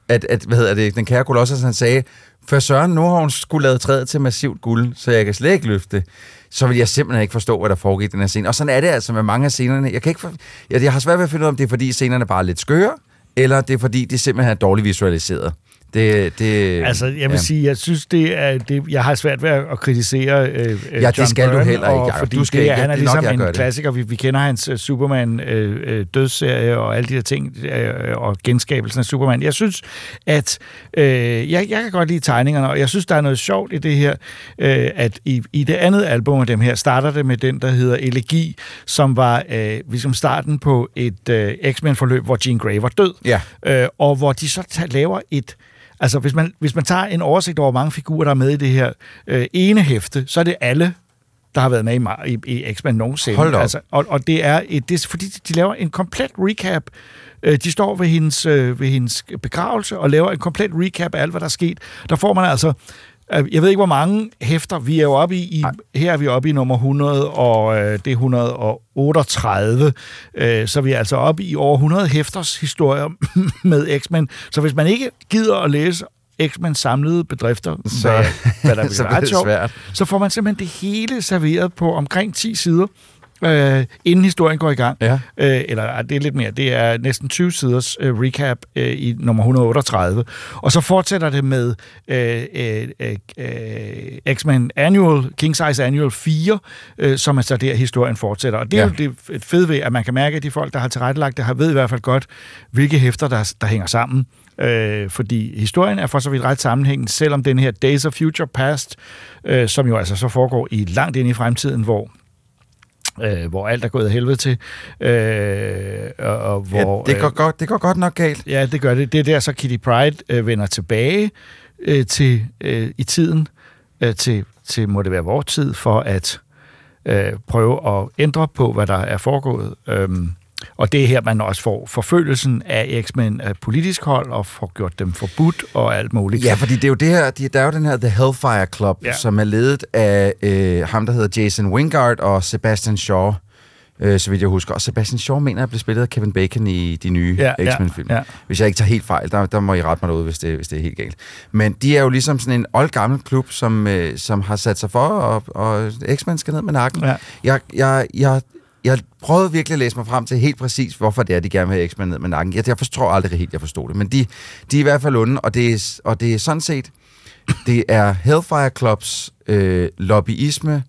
[0.09, 2.03] at, at hvad hedder det, den kære Kolossus, altså, han sagde,
[2.49, 5.53] for Søren, nu har hun skulle lavet træet til massivt guld, så jeg kan slet
[5.53, 6.03] ikke løfte.
[6.51, 8.49] Så vil jeg simpelthen ikke forstå, hvad der foregik i den her scene.
[8.49, 9.91] Og sådan er det altså med mange af scenerne.
[9.93, 10.33] Jeg, kan ikke for,
[10.70, 12.39] jeg, jeg har svært ved at finde ud af, om det er fordi scenerne bare
[12.39, 12.95] er lidt skøre,
[13.37, 15.53] eller det er fordi, de simpelthen er dårligt visualiseret.
[15.95, 17.36] Det, det, Altså, jeg vil ja.
[17.36, 21.07] sige, jeg synes, det er, det, jeg har svært ved at kritisere øh, øh, Ja,
[21.11, 22.18] det John skal du Byrne, heller ikke, Jacob.
[22.18, 22.74] Fordi Du skal det, ikke.
[22.74, 23.55] han er Det nok, ligesom gør en det.
[23.57, 23.91] klassiker.
[23.91, 28.16] Vi, vi kender hans uh, Superman øh, øh, dødsserie og alle de her ting, øh,
[28.16, 29.43] og genskabelsen af Superman.
[29.43, 29.82] Jeg synes,
[30.26, 30.59] at
[30.97, 31.05] øh,
[31.53, 33.95] jeg, jeg kan godt lide tegningerne, og jeg synes, der er noget sjovt i det
[33.97, 34.14] her,
[34.59, 37.68] øh, at i, i det andet album af dem her, starter det med den, der
[37.70, 42.89] hedder Elegi, som var øh, ligesom starten på et øh, X-Men-forløb, hvor Jean Grey var
[42.89, 43.14] død.
[43.24, 43.41] Ja.
[43.66, 45.57] Øh, og hvor de så laver et...
[46.01, 48.51] Altså, hvis man, hvis man tager en oversigt over, hvor mange figurer, der er med
[48.51, 48.93] i det her
[49.27, 50.95] øh, ene hæfte, så er det alle,
[51.55, 51.95] der har været med
[52.27, 53.37] i, i, i X-Men nogensinde.
[53.37, 53.61] Hold op.
[53.61, 56.83] Altså, og, og det er, et, det er fordi, de laver en komplet recap.
[57.43, 61.23] Øh, De står ved hendes, øh, ved hendes begravelse og laver en komplet recap af
[61.23, 61.79] alt, hvad der er sket.
[62.09, 62.73] Der får man altså
[63.33, 65.41] jeg ved ikke, hvor mange hæfter vi er jo oppe i.
[65.43, 65.64] i
[65.99, 69.93] her er vi oppe i nummer 100, og øh, det er 138.
[70.35, 73.09] Øh, så vi er altså oppe i over 100 hæfters historier
[73.68, 74.29] med X-Men.
[74.51, 76.05] Så hvis man ikke gider at læse
[76.47, 78.24] X-Men samlede bedrifter, Så- hvad,
[78.74, 79.72] hvad der så bliver ret det sjovt, svært.
[79.95, 82.87] så får man simpelthen det hele serveret på omkring 10 sider,
[83.45, 84.97] øh, inden historien går i gang.
[85.01, 85.18] Ja.
[85.39, 86.51] Øh, eller det er lidt mere.
[86.51, 90.24] Det er næsten 20 siders øh, recap øh, i nummer 138.
[90.55, 91.74] Og så fortsætter det med
[92.09, 96.59] øh, øh, øh, øh, X-Men Annual, King Size Annual 4,
[96.99, 98.59] øh, som er så der, historien fortsætter.
[98.59, 98.89] Og det er Ja.
[98.89, 101.45] jo det fede ved, at man kan mærke, at de folk, der har tilrettelagt det,
[101.45, 102.26] har ved i hvert fald godt,
[102.70, 104.26] hvilke hæfter, der, der hænger sammen.
[104.61, 108.49] Øh, fordi historien er for så vidt ret sammenhængende, selvom den her Days of Future
[108.55, 108.97] Past,
[109.45, 112.11] øh, som jo altså så foregår i langt ind i fremtiden, hvor
[113.23, 114.59] øh, hvor alt er gået af helvede til,
[115.01, 117.05] øh, og, og hvor...
[117.07, 118.47] ja, det, går godt, det går godt nok galt.
[118.47, 119.12] Ja, det gør det.
[119.12, 121.31] Det er der, så Kitty Pride øh, vender tilbage
[121.79, 123.49] øh, til øh, i tiden,
[124.01, 126.41] øh, til, til, må det være vores tid, for at
[127.05, 129.75] øh, prøve at ændre på, hvad der er foregået.
[129.87, 130.33] Øhm,
[130.79, 134.72] og det er her, man også får forfølgelsen af X-Men af politisk hold, og får
[134.74, 136.45] gjort dem forbudt og alt muligt.
[136.45, 138.66] Ja, fordi det er jo det her, de- der er jo den her The Hellfire
[138.76, 139.09] Club, Ja.
[139.09, 139.14] ja.
[139.16, 143.33] som er ledet af øh, ham, der hedder Jason Wingard og Sebastian Shaw,
[144.01, 144.74] øh, så vidt jeg husker.
[144.74, 147.74] Og Sebastian Shaw mener, at blev spillet af Kevin Bacon i de nye Ja, ja,
[147.76, 148.07] X-Men-film.
[148.11, 148.22] ja.
[148.47, 150.57] Hvis jeg ikke tager helt fejl, der, der må I rette mig ud, hvis det,
[150.57, 151.16] hvis det er helt galt.
[151.53, 154.91] Men de er jo ligesom sådan en oldgammel klub, som, øh, som har sat sig
[154.91, 157.03] for, og, og X-Men skal ned med nakken.
[157.05, 157.14] Ja.
[157.45, 158.41] Jeg, jeg, jeg,
[158.85, 161.68] jeg prøvede virkelig at læse mig frem til helt præcis, hvorfor det er, de gerne
[161.68, 162.55] vil have X-Men ned med nakken.
[162.55, 163.97] Jeg, jeg forstår aldrig helt, jeg forstod det.
[163.97, 164.26] Men de,
[164.70, 166.91] de er i hvert fald onde, og det er, og det er sådan set,
[167.66, 170.83] det er Hellfire Clubs øh, lobbyisme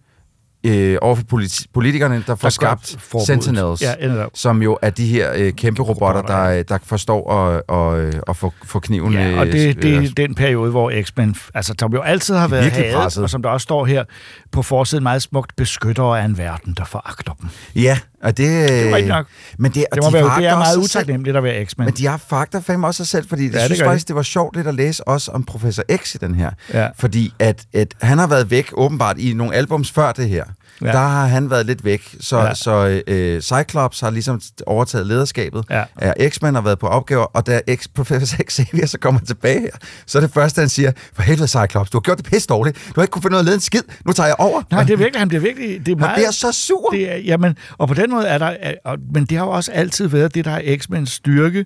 [0.64, 3.28] øh, overfor politi- politikerne, der får gør skabt forbuddet.
[3.28, 8.00] Sentinels, Ja, som jo er de her øh, kæmpe robotter, der, der forstår at, og,
[8.30, 9.14] at få, få kniven...
[9.14, 12.36] Ja, og øh, det, det øh, er den periode, hvor X-Men, altså som jo altid
[12.36, 13.24] har været hadet, presset.
[13.24, 14.04] og som der også står her
[14.52, 17.50] på forsiden meget smukt, beskyttere af en verden, der foragter dem.
[17.76, 18.70] Ja, og det...
[18.70, 19.26] Det er rigtigt nok.
[19.58, 21.86] Men det, og Det, må de være, det er meget utaknemmeligt at være X-Men.
[21.86, 23.90] Men de har fakta fandme også sig selv, fordi Ja, jeg det synes gør de.
[23.90, 26.52] faktisk, det var sjovt lidt at læse også om Professor X i den her.
[26.74, 26.88] Ja.
[27.00, 30.44] Fordi at, at han har været væk åbenbart i nogle albums før det her.
[30.82, 30.88] Ja.
[30.88, 32.16] Der har han været lidt væk.
[32.20, 32.54] Så, Ja.
[32.54, 35.64] så øh, Cyclops har ligesom overtaget lederskabet.
[35.70, 35.84] Ja.
[36.02, 36.30] Ja.
[36.30, 39.70] X-Men har været på opgaver, og da X, Professor Xavier så kommer tilbage her,
[40.06, 42.78] så er det første, han siger, for helvede Cyclops, du har gjort det pisse dårligt.
[42.88, 43.82] Du har ikke kunne finde noget at lede en skid.
[44.06, 44.62] Nu tager jeg over.
[44.72, 45.86] Nej, det er virkelig, han bliver virkelig...
[45.86, 46.90] Det er meget, bliver så sur.
[46.90, 48.56] Det er, jamen, og på den måde er der...
[48.62, 51.66] er- men det har jo også altid været det, der er X-Men's styrke, øh,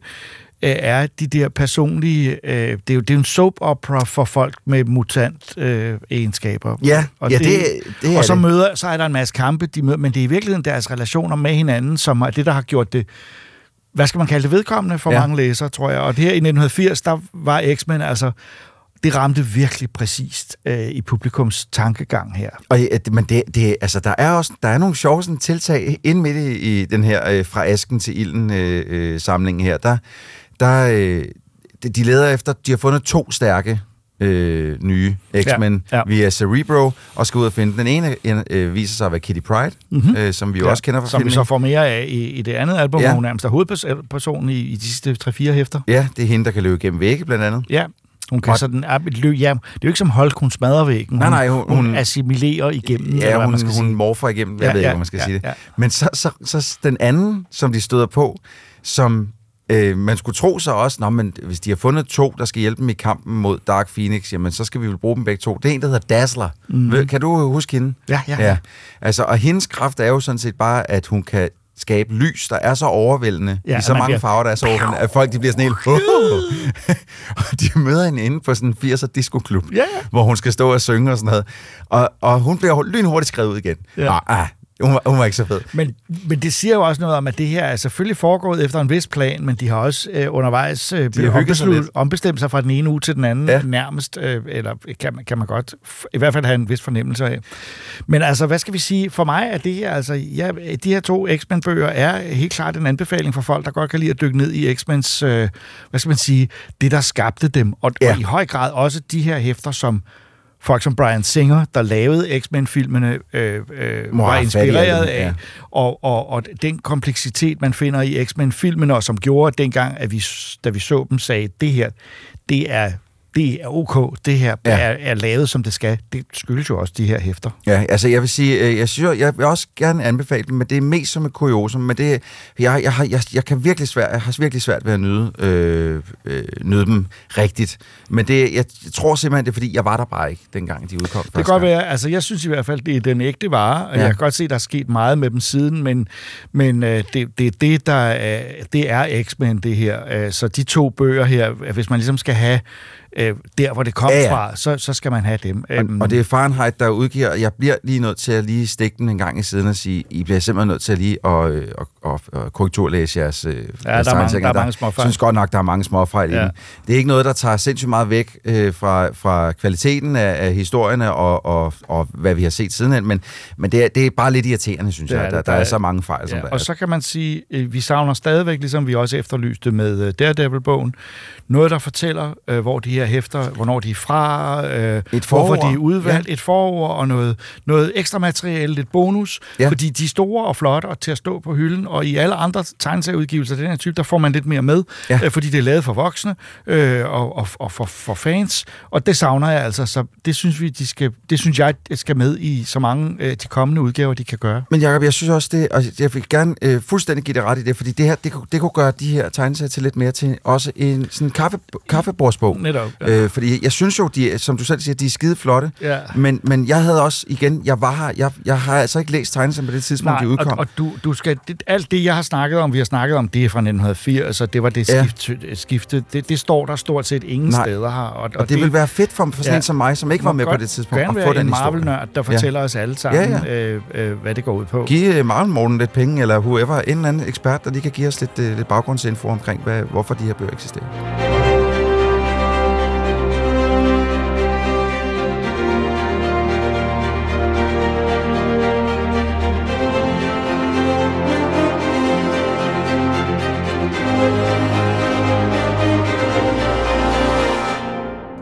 [0.61, 2.39] er de der personlige...
[2.43, 5.97] Øh, det, er jo, det er jo en soap opera for folk med mutant øh,
[6.11, 6.77] egenskaber.
[6.83, 7.47] Ja, og ja, det-
[8.01, 8.41] det er Og så, det.
[8.41, 10.91] møder, så er der en masse kampe, de møder, men det er i virkeligheden deres
[10.91, 13.07] relationer med hinanden, som er det, der har gjort det
[13.93, 15.11] hvad skal man kalde det, vedkommende for.
[15.11, 15.19] Ja.
[15.19, 15.99] mange læsere, tror jeg.
[15.99, 18.31] Og det her i 1980, der var X-Men altså,
[19.03, 22.49] det ramte virkelig præcist øh, i publikums tankegang her.
[22.69, 25.37] Og, ja, det- men det, det, altså, der er også der er nogle sjove sådan,
[25.37, 29.63] tiltag ind midt i, i den her øh, fra asken til ilden øh, øh, samling
[29.63, 29.77] her.
[29.77, 29.97] Der,
[30.59, 31.25] der, øh,
[31.83, 33.79] de- de leder efter, de har fundet to stærke
[34.19, 35.97] øh, nye X-Men Ja, ja, ja.
[35.97, 36.03] ja.
[36.07, 38.15] via Cerebro, og skal ud og finde den ene,
[38.49, 40.01] øh, viser sig at være Kitty Pride, Mhm.
[40.01, 40.15] mm-hmm.
[40.17, 41.33] øh, som vi jo også kender fra Som vi filmen.
[41.33, 43.05] så får mere af i, i det andet album, ja.
[43.05, 43.11] Ja.
[43.11, 45.81] hvor hun nærmest er hovedpersonen i, i de sidste 3-4 hæfter.
[45.87, 47.65] Ja, det er hende, der kan løbe gennem vægge, blandt andet.
[47.69, 47.85] Ja,
[48.29, 49.39] hun kan Og- sådan et løb.
[49.39, 51.17] Ja, det er jo ikke som Hulk, hun smadrer væggen.
[51.17, 53.07] Nej, hun, nej, hun- hun, hun- assimilerer igennem.
[53.13, 55.05] eller Ja, hvad hun, man hun morfer igennem, jeg Ja, ved ikke, ja, hvad man
[55.05, 55.43] skal ja, sige det.
[55.43, 55.53] ja.
[55.77, 58.39] Men så, så, så den anden, som de støder på,
[58.83, 59.27] som
[59.71, 62.59] øh, man skulle tro så også, Nå, men hvis de har fundet to, der skal
[62.61, 65.39] hjælpe dem i kampen mod Dark Phoenix, jamen så skal vi vel bruge dem begge
[65.41, 65.57] to.
[65.63, 66.49] Det er en, der hedder Dazzler.
[66.69, 67.07] Mm.
[67.07, 67.93] Kan du huske hende?
[68.09, 68.35] Ja, ja.
[68.39, 68.57] ja.
[69.01, 72.55] Altså, og hendes kraft er jo sådan set bare, at hun kan skabe lys, der
[72.55, 75.11] er så overvældende, Ja, i så man mange bliver- farver, der er så overvældende, at
[75.11, 75.87] folk de bliver sådan helt...
[75.87, 75.95] Oh!
[77.37, 79.83] og de møder hende inde på sådan en 80'er disco-klub, Ja, ja.
[80.09, 81.45] hvor hun skal stå og synge og sådan noget.
[81.85, 83.75] Og, og hun bliver lynhurtigt skrevet ud igen.
[83.97, 84.03] Ja.
[84.03, 84.09] Ja.
[84.09, 84.47] Nå, ah,
[84.83, 85.61] hun, var, hun var ikke så fed.
[85.73, 85.95] Men,
[86.27, 88.89] men det siger jo også noget om, at det her er selvfølgelig foregået efter en
[88.89, 91.89] vis plan, men de har også øh, undervejs øh, sig ombeslut- lidt.
[91.93, 93.61] ombestemt sig fra den ene uge til den anden, ja.
[93.63, 95.75] Nærmest, øh, eller kan man, kan man godt
[96.13, 97.39] i hvert fald have en vis fornemmelse af.
[98.07, 99.09] Men altså, hvad skal vi sige?
[99.09, 100.51] For mig er det her, altså, ja,
[100.83, 104.11] de her to X-Men-bøger er helt klart en anbefaling for folk, der godt kan lide
[104.11, 105.49] at dykke ned i X-Mens, øh,
[105.89, 106.49] hvad skal man sige,
[106.81, 107.91] det der skabte dem, og.
[108.01, 108.13] Ja.
[108.13, 110.03] og i høj grad også de her hæfter, som
[110.63, 115.25] folk som Brian Singer, der lavede X-Men-filmene, øh, øh, Må var inspireret af.
[115.25, 115.33] ja.
[115.71, 120.23] Og, og, og den kompleksitet, man finder i X-Men-filmene, og som gjorde dengang, at vi,
[120.63, 121.89] da vi så dem, sagde, det her,
[122.49, 122.91] det er,
[123.35, 124.71] det er ok, det her ja.
[124.71, 125.97] Er, er lavet, som det skal.
[126.13, 127.49] Det skyldes jo også de her hæfter.
[127.67, 130.67] Ja, altså jeg vil sige, øh, jeg synes, jeg vil også gerne anbefale dem, men
[130.67, 132.21] det er mest som et kuriosum, men det,
[132.59, 135.31] jeg, jeg, har, jeg, jeg kan virkelig svært, jeg har virkelig svært ved at nyde,
[135.39, 137.05] øh, øh, nyde dem
[137.37, 137.77] rigtigt.
[138.09, 140.95] Men det, jeg, tror simpelthen, det er fordi, jeg var der bare ikke, dengang de
[140.95, 141.23] udkom.
[141.23, 143.87] Det kan godt være, altså jeg synes i hvert fald, det er den ægte vare,
[143.87, 144.01] og ja.
[144.01, 146.07] Jeg kan godt se, der er sket meget med dem siden, men,
[146.51, 149.99] men øh, det, det er det, der er, det er X-Men, det her.
[150.11, 152.59] Øh, så de to bøger her, øh, hvis man ligesom skal have
[153.17, 154.33] øh, der, hvor det kom Ja, ja.
[154.33, 155.63] fra, så, så skal man have dem.
[155.69, 158.67] Og, og det er Fahrenheit, der udgiver, og jeg bliver lige nødt til at lige
[158.67, 161.17] stikke den en gang i siden og sige, I bliver simpelthen nødt til at lige
[161.27, 163.67] øh, at, at, at korrekturlæse jeres, øh, jeres
[164.07, 165.03] der er mange- der er mange småfejl.
[165.05, 166.39] Jeg synes godt nok, der er mange småfejl Ja.
[166.39, 166.51] i den.
[166.87, 170.53] Det er ikke noget, der tager sindssygt meget væk øh, fra, fra kvaliteten af, af
[170.53, 173.21] historierne og, og, og hvad vi har set sidenhen, men,
[173.57, 175.31] men det, er, det er bare lidt irriterende, synes Det er jeg.
[175.31, 176.51] Der, der, Der er er- så mange fejl, som Ja, der er.
[176.53, 180.13] og så kan man sige, øh, vi savner stadigvæk, ligesom vi også efterlyste med øh,
[180.19, 180.95] Daredevil-bogen,
[181.47, 185.25] noget, der fortæller, øh, hvor de her hæfter, hvornår de er fra, øh, Et hvorfor
[185.55, 185.69] forord.
[185.69, 186.33] de er udvalgt, ja.
[186.33, 189.69] et forord og noget, noget ekstra materiale, lidt bonus, ja.
[189.69, 192.35] Fordi de er store og flotte og til at stå på hylden, og i alle
[192.35, 195.19] andre tegneserieudgivelser af den her type, der får man lidt mere med, ja.
[195.23, 196.35] Øh, fordi det er lavet for voksne
[196.67, 200.61] øh, og, og, og for, for fans, og det savner jeg altså, så det synes,
[200.61, 204.13] vi, de skal, det synes jeg skal med i så mange øh, de kommende udgaver,
[204.13, 204.63] de kan gøre.
[204.71, 207.57] Men Jacob, jeg synes også det, og jeg vil gerne øh, fuldstændig give det ret
[207.57, 209.95] i det, fordi det her, det, kunne- det kunne gøre de her tegneserier til lidt
[209.95, 212.57] mere til også en sådan kaffe, kaffebordsbog.
[212.61, 213.09] Netop, ja.
[213.23, 215.97] Øh, fordi jeg synes jo, de, som du selv siger, de er skide flotte, Ja.
[216.15, 219.33] men, men jeg havde også, igen, jeg var her, jeg, jeg har altså ikke læst
[219.33, 220.51] tegneserier på det tidspunkt, de udkom.
[220.51, 223.17] Og, og du, du skal, det, alt det, jeg har snakket om, vi har snakket
[223.17, 225.05] om, det er fra 1980, og det var det Ja.
[225.15, 226.03] skift, skifte.
[226.13, 227.63] Det, det står der stort set ingen Nej.
[227.65, 227.97] steder her.
[227.97, 229.55] Og, Og det vil være fedt for, for sådan Ja.
[229.55, 231.71] en som mig, som ikke var med på det tidspunkt, at få den en historie.
[231.71, 233.73] Marvel-nørd, der fortæller os alle sammen, ja, ja.
[233.73, 234.83] Øh, øh, hvad det går ud på.
[234.87, 237.91] Giv øh, Marvel Morten lidt penge, eller whoever, en eller anden ekspert, der lige kan
[237.91, 241.32] give os lidt, øh, lidt baggrundsinfo omkring, hvad, hvorfor de her bøger eksisterer.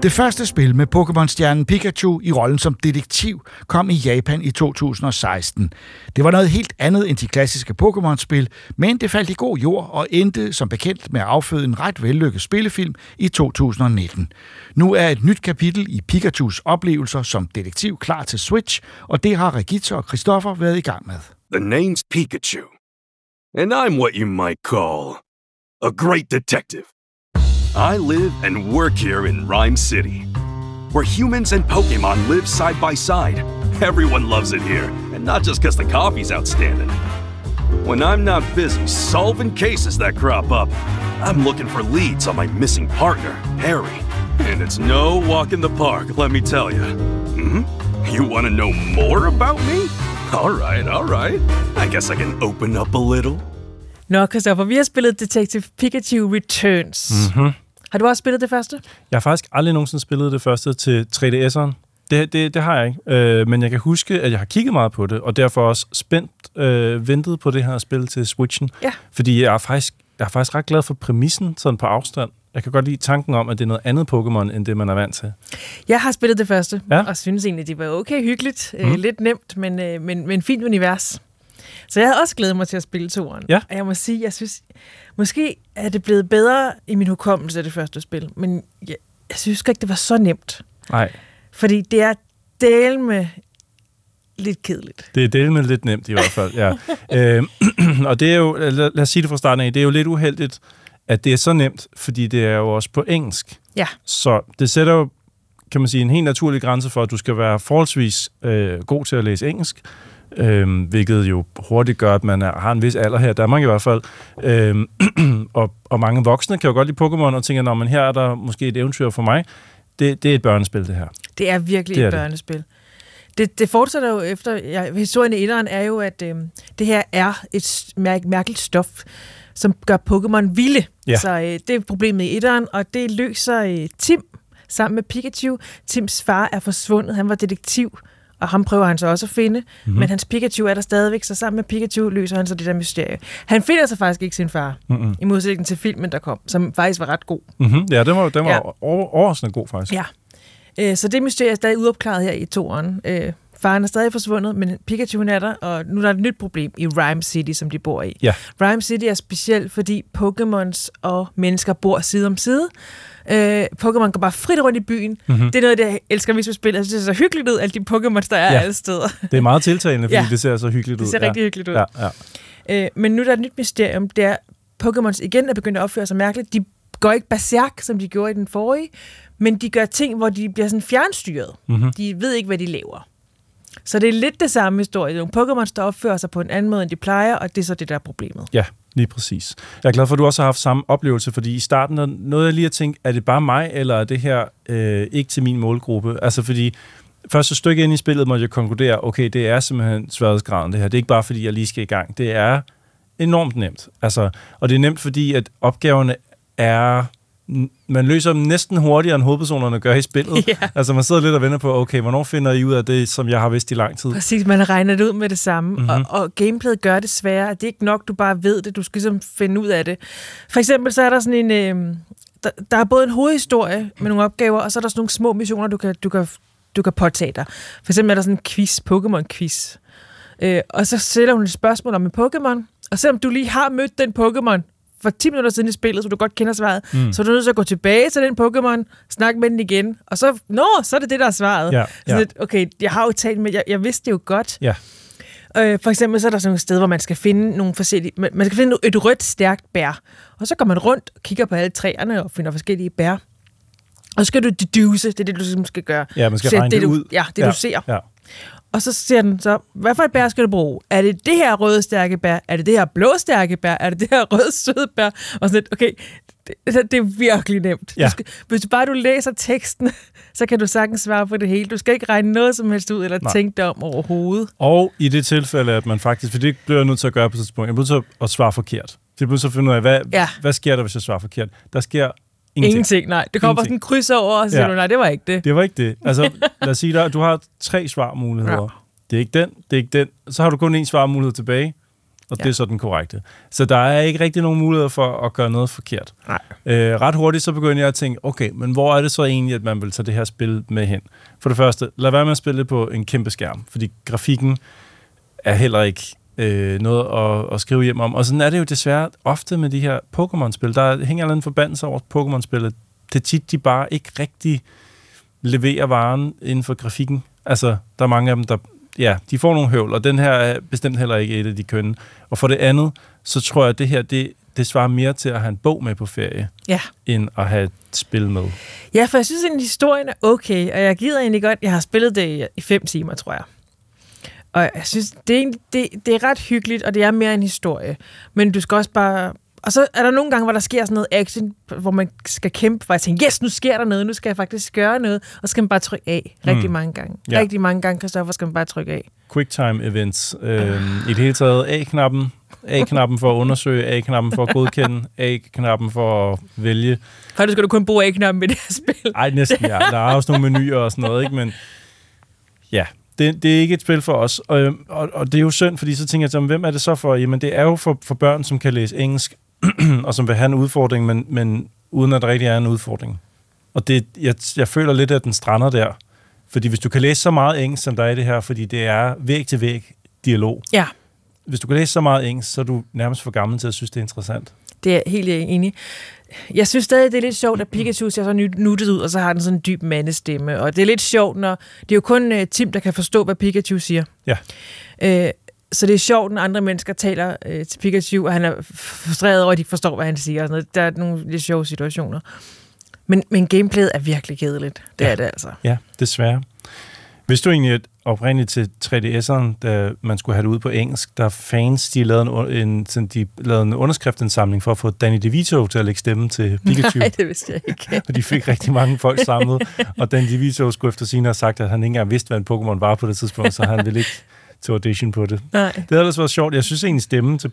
[0.03, 5.73] Det første spil med Pokémon-stjernen Pikachu i rollen som detektiv kom i Japan i 2016.
[6.15, 8.47] Det var noget helt andet end de klassiske Pokémon-spil,
[8.77, 12.03] men det faldt i god jord og endte som bekendt med at afføde en ret
[12.03, 14.31] vellykket spillefilm i 2019.
[14.75, 19.37] Nu er et nyt kapitel i Pikachus oplevelser som detektiv klar til Switch, og det
[19.37, 21.19] har Regitta og Christoffer været i gang med.
[21.53, 22.65] The name's Pikachu,
[23.57, 25.15] and I'm what you might call
[25.81, 26.83] a great detective.
[27.75, 30.23] I live and work here in Rhyme City,
[30.91, 33.39] where humans and Pokemon live side by side.
[33.81, 36.89] Everyone loves it here, and not just because the coffee's outstanding.
[37.85, 40.67] When I'm not busy solving cases that crop up,
[41.25, 44.01] I'm looking for leads on my missing partner, Harry.
[44.39, 46.83] And it's no walk in the park, let me tell you.
[46.83, 47.61] Hmm?
[48.13, 49.87] You want to know more about me?
[50.33, 51.39] All right, all right.
[51.77, 53.39] I guess I can open up a little.
[54.07, 57.09] Nå, Christoffer, vi har spillet Detective Pikachu Returns.
[57.11, 57.60] Mm-hmm.
[57.91, 58.81] Har du også spillet det første?
[59.11, 61.71] Jeg har faktisk aldrig nogensinde spillet det første til 3DS'eren.
[62.11, 62.99] Det, det, det har jeg ikke.
[63.07, 65.85] Øh, men jeg kan huske, at jeg har kigget meget på det, og derfor også
[65.93, 68.69] spændt øh, ventet på det her spil til Switchen.
[68.83, 68.91] Ja.
[69.11, 72.29] Fordi jeg er, faktisk, jeg er faktisk ret glad for præmissen sådan på afstand.
[72.53, 74.89] Jeg kan godt lide tanken om, at det er noget andet Pokémon, end det man
[74.89, 75.31] er vant til.
[75.87, 77.03] Jeg har spillet det første, Ja.
[77.07, 78.75] og synes egentlig, det var okay hyggeligt.
[78.79, 78.85] Mm.
[78.85, 78.91] Mhm.
[78.93, 81.21] Øh, lidt nemt, men, øh, men, men fint univers.
[81.91, 83.43] Så jeg havde også glædet mig til at spille toeren.
[83.49, 83.59] Ja.
[83.69, 84.61] Og jeg må sige, jeg synes,
[85.17, 88.95] måske er det blevet bedre i min hukommelse af det første spil, men jeg,
[89.29, 90.61] jeg synes ikke, det var så nemt.
[90.91, 91.11] Nej,
[91.51, 92.13] Fordi det er
[92.61, 93.25] del med
[94.37, 95.11] lidt kedeligt.
[95.15, 96.73] det er det med lidt nemt i hvert fald, ja.
[97.37, 97.43] øh,
[98.09, 99.89] og det er jo, lad, lad os sige det fra starten af, det er jo
[99.89, 100.59] lidt uheldigt,
[101.07, 103.59] at det er så nemt, fordi det er jo også på engelsk.
[103.75, 103.87] Ja.
[104.05, 105.09] Så det sætter jo,
[105.71, 109.05] kan man sige, en helt naturlig grænse for, at du skal være forholdsvis øh, god
[109.05, 109.81] til at læse engelsk,
[110.37, 113.61] øh, hvilket jo hurtigt gør, at man er, har en vis alder her i Danmark
[113.61, 114.01] i hvert fald.
[114.43, 114.75] Øh,
[115.53, 118.35] og, og mange voksne kan jo godt lide Pokémon og tænker, men her er der
[118.35, 119.45] måske et eventyr for mig.
[119.99, 121.07] Det, det er et børnespil, det her.
[121.37, 122.63] Det er virkelig Det er et børnespil.
[123.37, 124.55] Det, det fortsætter jo efter...
[124.55, 126.35] Ja, historien i etteren er jo, at øh,
[126.79, 129.03] det her er et mær- mærkeligt stof,
[129.55, 130.85] som gør Pokémon vilde.
[131.07, 131.17] Ja.
[131.17, 134.23] Så øh, det er problemet i etteren, og det løser øh, Tim
[134.67, 135.57] sammen med Pikachu.
[135.87, 137.97] Tims far er forsvundet, han var detektiv,
[138.41, 139.59] og ham prøver han så også at finde.
[139.59, 139.65] Mhm.
[139.85, 139.99] Mm-hmm.
[139.99, 142.73] Men hans Pikachu er der stadigvæk, så sammen med Pikachu løser han så det der
[142.73, 143.17] mysterie.
[143.45, 145.15] Han finder så faktisk ikke sin far, Mhm.
[145.21, 147.39] i modsætning til filmen, der kom, som faktisk var ret god.
[147.59, 147.85] Mm-hmm.
[147.91, 148.59] Ja, den var, den var Ja.
[148.81, 149.93] over, overraskende god, faktisk.
[149.93, 150.03] Ja.
[150.79, 153.01] Øh, så det mysterie er stadig uopklaret her i toeren.
[153.05, 156.35] Øh, faren er stadig forsvundet, men Pikachu er der, og nu er der et nyt
[156.39, 158.15] problem i Rhyme City, som de bor i.
[158.21, 158.33] Ja.
[158.61, 162.67] Rhyme City er specielt, fordi Pokémons og mennesker bor side om side.
[163.31, 165.11] Øh, Pokémon går bare frit rundt i byen.
[165.11, 165.35] Mhm.
[165.35, 165.51] Mm-hmm.
[165.51, 166.77] Det er noget, jeg elsker ved spillet.
[166.77, 168.59] Jeg synes, det ser så hyggeligt ud, alle de Pokémons, der er Ja.
[168.59, 169.07] alle steder.
[169.21, 170.21] Det er meget tiltalende, fordi Ja.
[170.23, 170.27] ja.
[170.29, 171.11] det ser så hyggeligt Det ud.
[171.11, 171.27] ser ja.
[171.27, 171.73] rigtig hyggeligt ud.
[171.73, 171.83] Ja,
[172.69, 172.83] ja.
[172.83, 174.35] Øh, men nu er der et nyt mysterium, det er,
[174.83, 176.53] Pokémons igen er begyndt at opføre sig mærkeligt.
[176.53, 176.65] De
[176.99, 178.89] går ikke berserk, som de gjorde i den forrige,
[179.37, 181.49] men de gør ting, hvor de bliver sådan fjernstyret.
[181.67, 181.93] Mhm.
[181.97, 183.07] De ved ikke, hvad de laver.
[183.85, 185.15] Så det er lidt det samme historie.
[185.15, 187.65] Nogle Pokémon, der opfører sig på en anden måde, end de plejer, og det er
[187.65, 188.47] så det, der er problemet.
[188.53, 188.65] Ja,
[188.95, 189.55] lige præcis.
[189.83, 192.05] Jeg er glad for, at du også har haft samme oplevelse, fordi i starten der
[192.05, 195.29] nåede jeg lige at tænke, er det bare mig, eller er det her øh, ikke
[195.29, 196.23] til min målgruppe?
[196.23, 196.75] Altså fordi
[197.31, 200.87] første stykke ind i spillet må jeg konkludere, okay, det er simpelthen sværhedsgraden det her.
[200.87, 202.17] Det er ikke bare, fordi jeg lige skal i gang.
[202.17, 202.61] Det er
[203.19, 203.89] enormt nemt.
[204.01, 206.15] Altså, og det er nemt, fordi at opgaverne
[206.57, 207.03] er...
[207.87, 210.47] Man løser dem næsten hurtigere, end hovedpersonerne gør i spillet.
[210.47, 210.55] Ja.
[210.75, 213.29] Altså, man sidder lidt og venter på, okay, hvornår finder I ud af det, som
[213.29, 214.11] jeg har vidst i lang tid?
[214.13, 215.79] Præcis, man regner det ud med det samme, Mhm.
[215.79, 216.05] mm-hmm.
[216.09, 217.49] og, og gameplayet gør det sværere.
[217.53, 219.97] Det er ikke nok, du bare ved det, du skal ligesom finde ud af det.
[220.49, 221.51] For eksempel så er der sådan en...
[221.51, 221.95] Øh,
[222.43, 225.09] der, der er både en hovedhistorie med nogle opgaver, og så er der sådan nogle
[225.09, 226.27] små missioner, du kan, du kan,
[226.75, 227.45] du kan påtage dig.
[227.83, 229.77] For eksempel er der sådan en quiz, Pokémon-quiz.
[230.41, 233.69] Øh, og så stiller hun et spørgsmål om en Pokémon, og selvom du lige har
[233.69, 234.61] mødt den Pokémon
[235.01, 237.13] for 10 minutter siden i spillet, så du godt kender svaret, Mm.
[237.13, 239.97] så er du nødt til at gå tilbage til den Pokémon, snakke med den igen,
[240.07, 241.73] og så, nå, så er det det, der er svaret.
[241.73, 242.17] Ja, Så ja.
[242.19, 244.57] lidt, okay, jeg har jo talt med, jeg, jeg vidste det jo godt.
[244.61, 244.73] Ja.
[245.57, 248.11] Øh, for eksempel så er der sådan et sted, hvor man skal finde nogle forskellige,
[248.17, 249.99] man skal finde et rødt, stærkt bær.
[250.39, 253.11] Og så går man rundt og kigger på alle træerne og finder forskellige bær.
[253.11, 253.19] Og
[254.17, 256.05] så skal du deduce, det er det, du ligesom skal gøre.
[256.15, 257.03] Ja, man skal regne det du, ud.
[257.11, 257.81] Ja, det Ja, du ser.
[257.87, 257.97] ja.
[258.73, 260.79] Og så siger den så, hvad for et bær skal du bruge?
[260.89, 262.39] Er det det her røde stærke bær?
[262.47, 263.77] Er det det her blå stærke bær?
[263.79, 265.05] Er det det her røde søde bær?
[265.41, 265.91] Og sådan lidt, okay,
[266.47, 267.93] det, det er virkelig nemt.
[267.97, 268.05] Ja.
[268.05, 269.91] Du skal, hvis du bare du læser teksten,
[270.33, 271.65] så kan du sagtens svare på det hele.
[271.65, 273.33] Du skal ikke regne noget som helst ud, eller Nej.
[273.33, 274.49] tænke dig om overhovedet.
[274.59, 277.29] Og i det tilfælde, at man faktisk, for det bliver jeg nødt til at gøre
[277.29, 278.97] på et tidspunkt, jeg bliver nødt til at svare forkert.
[279.19, 280.27] Jeg bliver nødt til at finde ud af, hvad, Ja.
[280.41, 281.49] hvad sker der, hvis jeg svarer forkert?
[281.73, 282.11] Der sker
[282.55, 282.71] ingenting.
[282.73, 283.25] Ingenting, nej.
[283.33, 284.69] Det kommer bare sådan en kryds over, og så siger Ja.
[284.71, 285.43] du, nej, det var ikke det.
[285.43, 285.95] Det var ikke det.
[286.05, 286.21] Altså,
[286.61, 288.61] lad os sige, at du har tre svarmuligheder.
[288.61, 288.67] Ja.
[289.11, 290.07] Det er ikke den, det er ikke den.
[290.29, 291.73] Så har du kun én svarmulighed tilbage.
[292.31, 292.43] og ja.
[292.43, 293.21] det er så den korrekte.
[293.51, 296.13] Så der er ikke rigtig nogen muligheder for at gøre noget forkert.
[296.27, 296.39] Nej.
[296.65, 299.55] Øh, ret hurtigt så begynder jeg at tænke, okay, men hvor er det så egentlig,
[299.55, 301.01] at man vil tage det her spil med hen?
[301.39, 304.57] For det første, lad være med at spille det på en kæmpe skærm, fordi grafikken
[305.43, 306.01] er heller ikke
[306.41, 307.05] øh, noget
[307.49, 308.15] at, at skrive hjem om.
[308.15, 310.75] Og sådan er det jo desværre ofte med de her Pokémon-spil.
[310.75, 312.73] Der hænger en eller anden forbandelse over Pokémon-spillet.
[313.13, 314.61] Det er tit, de bare ikke rigtig
[315.41, 317.23] leverer varen inden for grafikken.
[317.45, 318.57] Altså, der er mange af dem, der
[318.99, 321.63] ja, de får nogle høvl, og den her er bestemt heller ikke et af de
[321.63, 321.95] kønne.
[322.29, 322.91] Og for det andet,
[323.23, 325.83] så tror jeg, at det her, det, det svarer mere til at have en bog
[325.83, 326.79] med på ferie, Ja.
[327.05, 328.43] end at have et spil med.
[328.93, 331.79] Ja, for jeg synes, at historien er okay, og jeg gider egentlig godt, jeg har
[331.79, 333.43] spillet det i fem timer, tror jeg.
[334.53, 337.33] Og jeg synes, det er, egentlig- det, det er ret hyggeligt, og det er mere
[337.33, 337.97] en historie.
[338.33, 339.33] Men du skal også bare...
[339.63, 342.51] Og så er der nogle gange, hvor der sker sådan noget action, hvor man skal
[342.51, 345.21] kæmpe, hvor jeg tænker, yes, nu sker der noget, nu skal jeg faktisk gøre noget,
[345.43, 346.73] og så skal man bare trykke af rigtig Mm.
[346.73, 347.15] mange gange.
[347.31, 347.39] Ja.
[347.39, 349.09] Rigtig mange gange, Christoffer, skal man bare trykke af.
[349.33, 350.35] Quicktime events.
[350.41, 352.31] Øh, I det hele taget A-knappen.
[352.67, 356.97] A-knappen for at undersøge, A-knappen for at godkende, A-knappen for at vælge.
[357.33, 359.11] Faktisk skal du kun bruge A-knappen med det her spil.
[359.15, 359.79] Ej, næsten ja.
[359.79, 361.35] Der er også nogle menuer og sådan noget, ikke?
[361.35, 361.53] Men
[362.71, 362.85] ja,
[363.17, 364.39] det, det er ikke et spil for os.
[364.39, 366.71] Og, øhm, og, og det er jo synd, fordi så tænker jeg, jamen, hvem er
[366.71, 367.15] det så for?
[367.15, 369.35] Jamen, det er jo for, for børn, som kan læse engelsk,
[370.03, 373.21] og som vil have en udfordring, men, men uden at der rigtig er en udfordring.
[373.73, 375.97] Og det, jeg, jeg føler lidt, at den strander der.
[376.49, 378.65] Fordi hvis du kan læse så meget engelsk, som der er i det her, fordi
[378.65, 379.95] det er væg til væg
[380.25, 380.63] dialog.
[380.73, 380.85] Ja.
[381.45, 383.73] Hvis du kan læse så meget engelsk, så er du nærmest for gammel til at
[383.73, 384.53] synes, det er interessant.
[384.83, 385.73] Det er helt enig.
[386.53, 389.19] Jeg synes stadig, det er lidt sjovt, at Pikachu ser så nuttet ud, og så
[389.19, 390.61] har den sådan en dyb mandestemme.
[390.61, 391.55] Og det er lidt sjovt, når...
[391.81, 394.03] Det er jo kun uh, Tim, der kan forstå, hvad Pikachu siger.
[394.27, 394.37] Ja.
[395.03, 395.29] Øh,
[395.71, 399.43] så det er sjovt, når andre mennesker taler øh, til Pikachu, og han er frustreret
[399.43, 400.41] over, at de ikke forstår, hvad han siger.
[400.41, 400.75] Og sådan noget.
[400.75, 402.19] Der er nogle lidt sjove situationer.
[403.07, 404.83] Men, men gameplayet er virkelig kedeligt.
[404.99, 405.11] Det Ja.
[405.11, 405.47] er det altså.
[405.63, 406.41] Ja, desværre.
[407.25, 411.17] Hvis du egentlig at oprindeligt til 3DS'eren, da man skulle have det ud på engelsk,
[411.17, 415.17] der fans, de lavede en, en, sådan, de lavede en underskriftindsamling for at få Danny
[415.17, 416.99] DeVito til at lægge stemme til Pikachu.
[416.99, 418.01] Nej, det vidste jeg ikke.
[418.07, 419.61] og de fik rigtig mange folk samlet.
[419.97, 422.45] Og Danny DeVito skulle efter sine have sagt, at han ikke engang vidste, hvad en
[422.51, 424.11] Pokémon var på det tidspunkt, så han ville ikke
[424.61, 425.41] til audition på det.
[425.53, 425.71] Nej.
[425.71, 426.53] Det havde ellers været sjovt.
[426.55, 427.51] Jeg synes egentlig, stemmen til,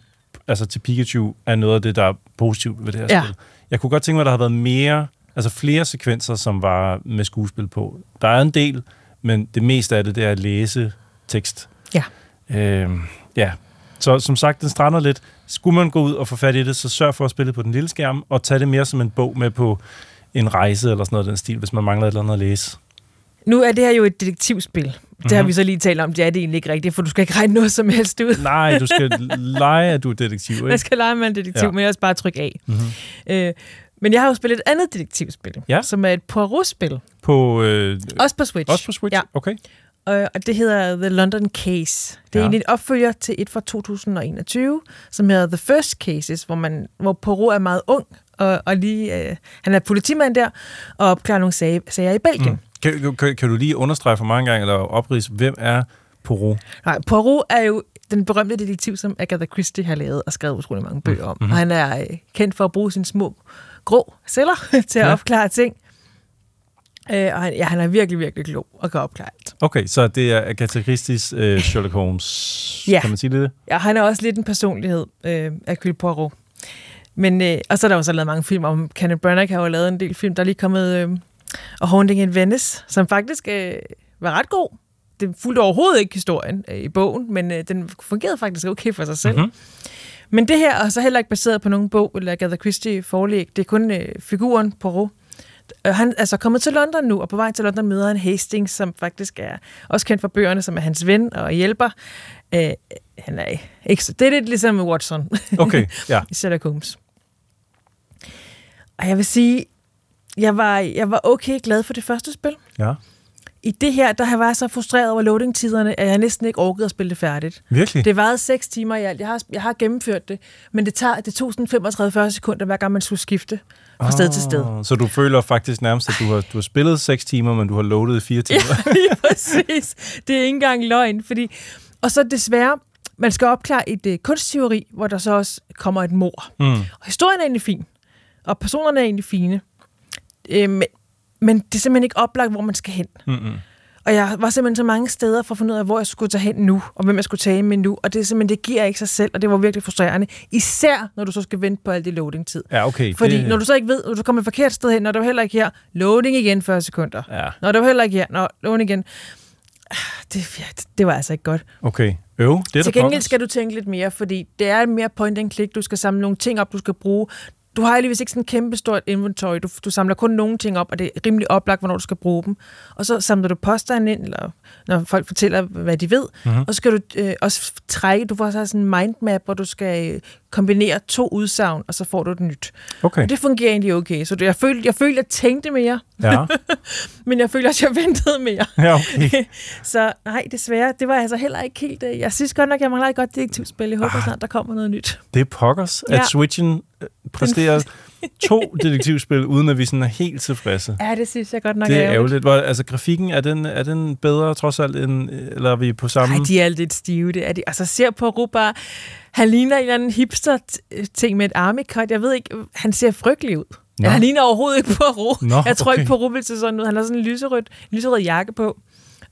[0.48, 3.22] altså til Pikachu er noget af det, der er positivt ved det her Ja.
[3.22, 3.34] spil.
[3.70, 5.06] Jeg kunne godt tænke mig, at der havde været mere,
[5.36, 8.00] altså flere sekvenser, som var med skuespil på.
[8.22, 8.82] Der er en del,
[9.28, 10.92] men det meste af det, det er at læse
[11.28, 11.68] tekst.
[11.94, 12.02] Ja.
[12.50, 13.00] Øhm,
[13.36, 13.52] ja.
[13.98, 15.20] Så som sagt, den strander lidt.
[15.46, 17.62] Skulle man gå ud og få fat i det, så sørg for at spille på
[17.62, 19.78] den lille skærm, og tage det mere som en bog med på
[20.34, 22.76] en rejse eller sådan noget den stil, hvis man mangler et eller andet at læse.
[23.46, 24.84] Nu er det her jo et detektivspil.
[24.84, 25.34] Det mm-hmm.
[25.36, 25.48] har Mhm.
[25.48, 26.12] vi så lige talt om.
[26.12, 28.42] Det er det egentlig ikke rigtigt, for du skal ikke regne noget som helst ud.
[28.42, 30.66] Nej, du skal lege, at du er detektiv, ikke?
[30.66, 31.70] Man skal lege med en detektiv, Ja.
[31.70, 32.60] men ellers bare trykke af.
[32.66, 32.76] Mhm.
[33.30, 33.52] Øh,
[34.02, 35.82] men jeg har jo spillet et andet detektivspil, Ja.
[35.82, 37.00] som er et Poirot-spil.
[37.22, 38.72] På, øh, Også på Switch.
[38.72, 39.14] Også på Switch?
[39.14, 39.20] Ja.
[39.34, 39.56] Okay.
[40.08, 42.18] Øh, og det hedder The London Case.
[42.26, 42.44] Det er Ja.
[42.44, 44.80] egentlig en opfølger til et fra 2021,
[45.10, 48.06] som hedder The First Cases, hvor, man, hvor Poirot er meget ung,
[48.38, 50.50] og, og lige, øh, han er politimand der,
[50.98, 52.52] og opklarer nogle sager, sager i Belgien.
[52.52, 52.58] Mm.
[52.82, 55.82] Kan, kan, kan du lige understrege for mange gange, eller oprise, hvem er
[56.22, 56.58] Poirot?
[56.86, 60.84] Nej, Poirot er jo den berømte detektiv, som Agatha Christie har lavet og skrevet utrolig
[60.84, 61.36] mange bøger om.
[61.40, 61.44] Mhm.
[61.44, 61.52] Mm-hmm.
[61.52, 63.34] Og han er øh, kendt for at bruge sine små
[63.88, 65.12] grå celler til at Ja.
[65.12, 65.76] opklare ting.
[67.12, 69.54] Øh, og han, ja, han er virkelig, virkelig klog og kan opklare alt.
[69.60, 72.84] Okay, så det er Agatha Christie's øh, Sherlock Holmes.
[72.88, 73.00] Ja.
[73.00, 73.50] Kan man sige det?
[73.70, 76.32] Ja, han er også lidt en personlighed, øh, Hercule Poirot.
[77.14, 79.68] Men, øh, og så er der også lavet mange film om, Kenneth Branagh har jo
[79.68, 81.08] lavet en del film, der er lige kommet, øh,
[81.80, 83.74] og Haunting in Venice, som faktisk øh,
[84.20, 84.76] var ret god.
[85.20, 89.04] Det fulgte overhovedet ikke historien øh, i bogen, men øh, den fungerede faktisk okay for
[89.04, 89.34] sig selv.
[89.36, 89.40] Mhm.
[89.44, 89.52] Mm-hmm.
[90.30, 93.48] Men det her er så heller ikke baseret på nogen bog eller Agatha Christie forlæg.
[93.56, 95.10] Det er kun øh, figuren Poirot.
[95.86, 98.16] Øh, Han er altså kommet til London nu, og på vej til London møder han
[98.16, 99.58] Hastings, som faktisk er
[99.88, 101.90] også kendt for bøgerne, som er hans ven og hjælper.
[102.54, 102.70] Øh,
[103.18, 103.56] han er
[103.86, 104.12] ikke så...
[104.12, 105.28] Det er lidt ligesom Watson.
[105.58, 106.20] Okay, ja.
[106.30, 106.98] I Sherlock Holmes.
[108.98, 109.66] Og jeg vil sige,
[110.36, 112.56] jeg var, jeg var okay glad for det første spil.
[112.78, 112.94] Ja.
[113.62, 116.84] I det her, der har jeg så frustreret over loading-tiderne, at jeg næsten ikke orkede
[116.84, 117.62] at spille det færdigt.
[117.70, 118.04] Virkelig?
[118.04, 119.20] Det varede 6 timer i alt.
[119.20, 120.38] Jeg har, jeg har gennemført det,
[120.72, 123.60] men det, tager, det tog sådan 35-40 sekunder, hver gang man skulle skifte
[124.02, 124.64] fra sted til sted.
[124.78, 127.68] Ah, Så du føler faktisk nærmest, at du har, du har spillet 6 timer, men
[127.68, 128.60] du har loadet i 4 timer?
[128.86, 129.94] Ja, lige præcis.
[130.26, 131.50] Det er ikke engang løgn, fordi...
[132.00, 132.78] Og så desværre,
[133.16, 136.44] man skal opklare et uh, kunstteori, hvor der så også kommer et mor.
[136.60, 136.66] Mm.
[136.72, 137.84] Og historien er egentlig fin,
[138.46, 139.60] og personerne er egentlig fine,
[140.50, 140.82] øh, men,
[141.40, 143.06] men det er simpelthen ikke oplagt, hvor man skal hen.
[143.26, 143.52] Mm-mm.
[144.06, 146.30] Og jeg var simpelthen så mange steder for at finde ud af, hvor jeg skulle
[146.30, 147.98] tage hen nu, og hvem jeg skulle tage med nu.
[148.02, 150.26] Og det er simpelthen, det giver ikke sig selv, og det var virkelig frustrerende.
[150.52, 152.64] Især, når du så skal vente på al det loading-tid.
[152.72, 153.14] Ja, okay.
[153.14, 153.48] Fordi det...
[153.48, 155.42] når du så ikke ved, når du kommer et forkert sted hen, når du heller
[155.42, 157.22] ikke her, loading igen 40 sekunder.
[157.30, 157.48] Ja.
[157.62, 159.04] Når du heller ikke her, når loading igen.
[160.32, 160.64] Det, ja,
[160.98, 161.64] det- var altså ikke godt.
[161.82, 162.14] Okay.
[162.38, 165.38] Øv, det er Til gengæld skal du tænke lidt mere, fordi det er mere point
[165.38, 165.74] and click.
[165.74, 167.26] Du skal samle nogle ting op, du skal bruge.
[167.76, 169.58] Du har alligevel ikke sådan en kæmpe stort inventory.
[169.62, 172.16] Du, du samler kun nogle ting op, og det er rimelig oplagt, hvornår du skal
[172.16, 172.56] bruge dem.
[172.94, 174.50] Og så samler du påstanden ind, eller
[174.88, 176.22] når folk fortæller, hvad de ved.
[176.44, 176.50] Mhm.
[176.52, 176.64] Mm-hmm.
[176.68, 179.64] Og så skal du øh, også trække, du får også sådan en mindmap, hvor du
[179.64, 182.72] skal øh, kombinere to udsagn, og så får du et nyt.
[183.02, 183.22] Okay.
[183.22, 184.24] Og det fungerer egentlig okay.
[184.24, 186.00] Så det, jeg følte, jeg følte, jeg tænkte mere.
[186.22, 186.46] Ja.
[187.26, 188.64] Men jeg følte også, at jeg ventede mere.
[188.88, 189.44] Ja, okay.
[189.82, 192.02] så nej, desværre, det var altså heller ikke helt...
[192.02, 193.88] øh, Jeg synes godt nok, jeg mangler et godt detektivspil.
[193.88, 194.22] Jeg håber Ah.
[194.24, 195.20] snart, der kommer noget nyt.
[195.34, 196.24] Det er pokkers, at Ja.
[196.24, 196.78] Switchen øh,
[197.32, 197.82] præsterer
[198.40, 200.96] to detektivspil, uden at vi sådan er helt tilfredse.
[201.00, 202.44] Ja, det synes jeg godt nok Det er ærgerligt.
[202.44, 206.08] Hvor, altså, grafikken, er den, er den bedre trods alt, end, eller er vi på
[206.08, 206.36] samme?
[206.36, 207.62] Nej, de er lidt stive, det er de.
[207.66, 208.72] Altså, ser på Ruba,
[209.32, 212.10] han ligner en eller anden hipster-ting med et army cut.
[212.10, 213.76] Jeg ved ikke, han ser frygtelig ud.
[213.98, 214.08] Nå.
[214.08, 215.36] Han ligner overhovedet ikke på Ro.
[215.40, 216.00] Nå, jeg tror okay.
[216.00, 216.86] ikke på Ruba til sådan ud.
[216.86, 218.78] Han har sådan en lyserød, lyserød jakke på.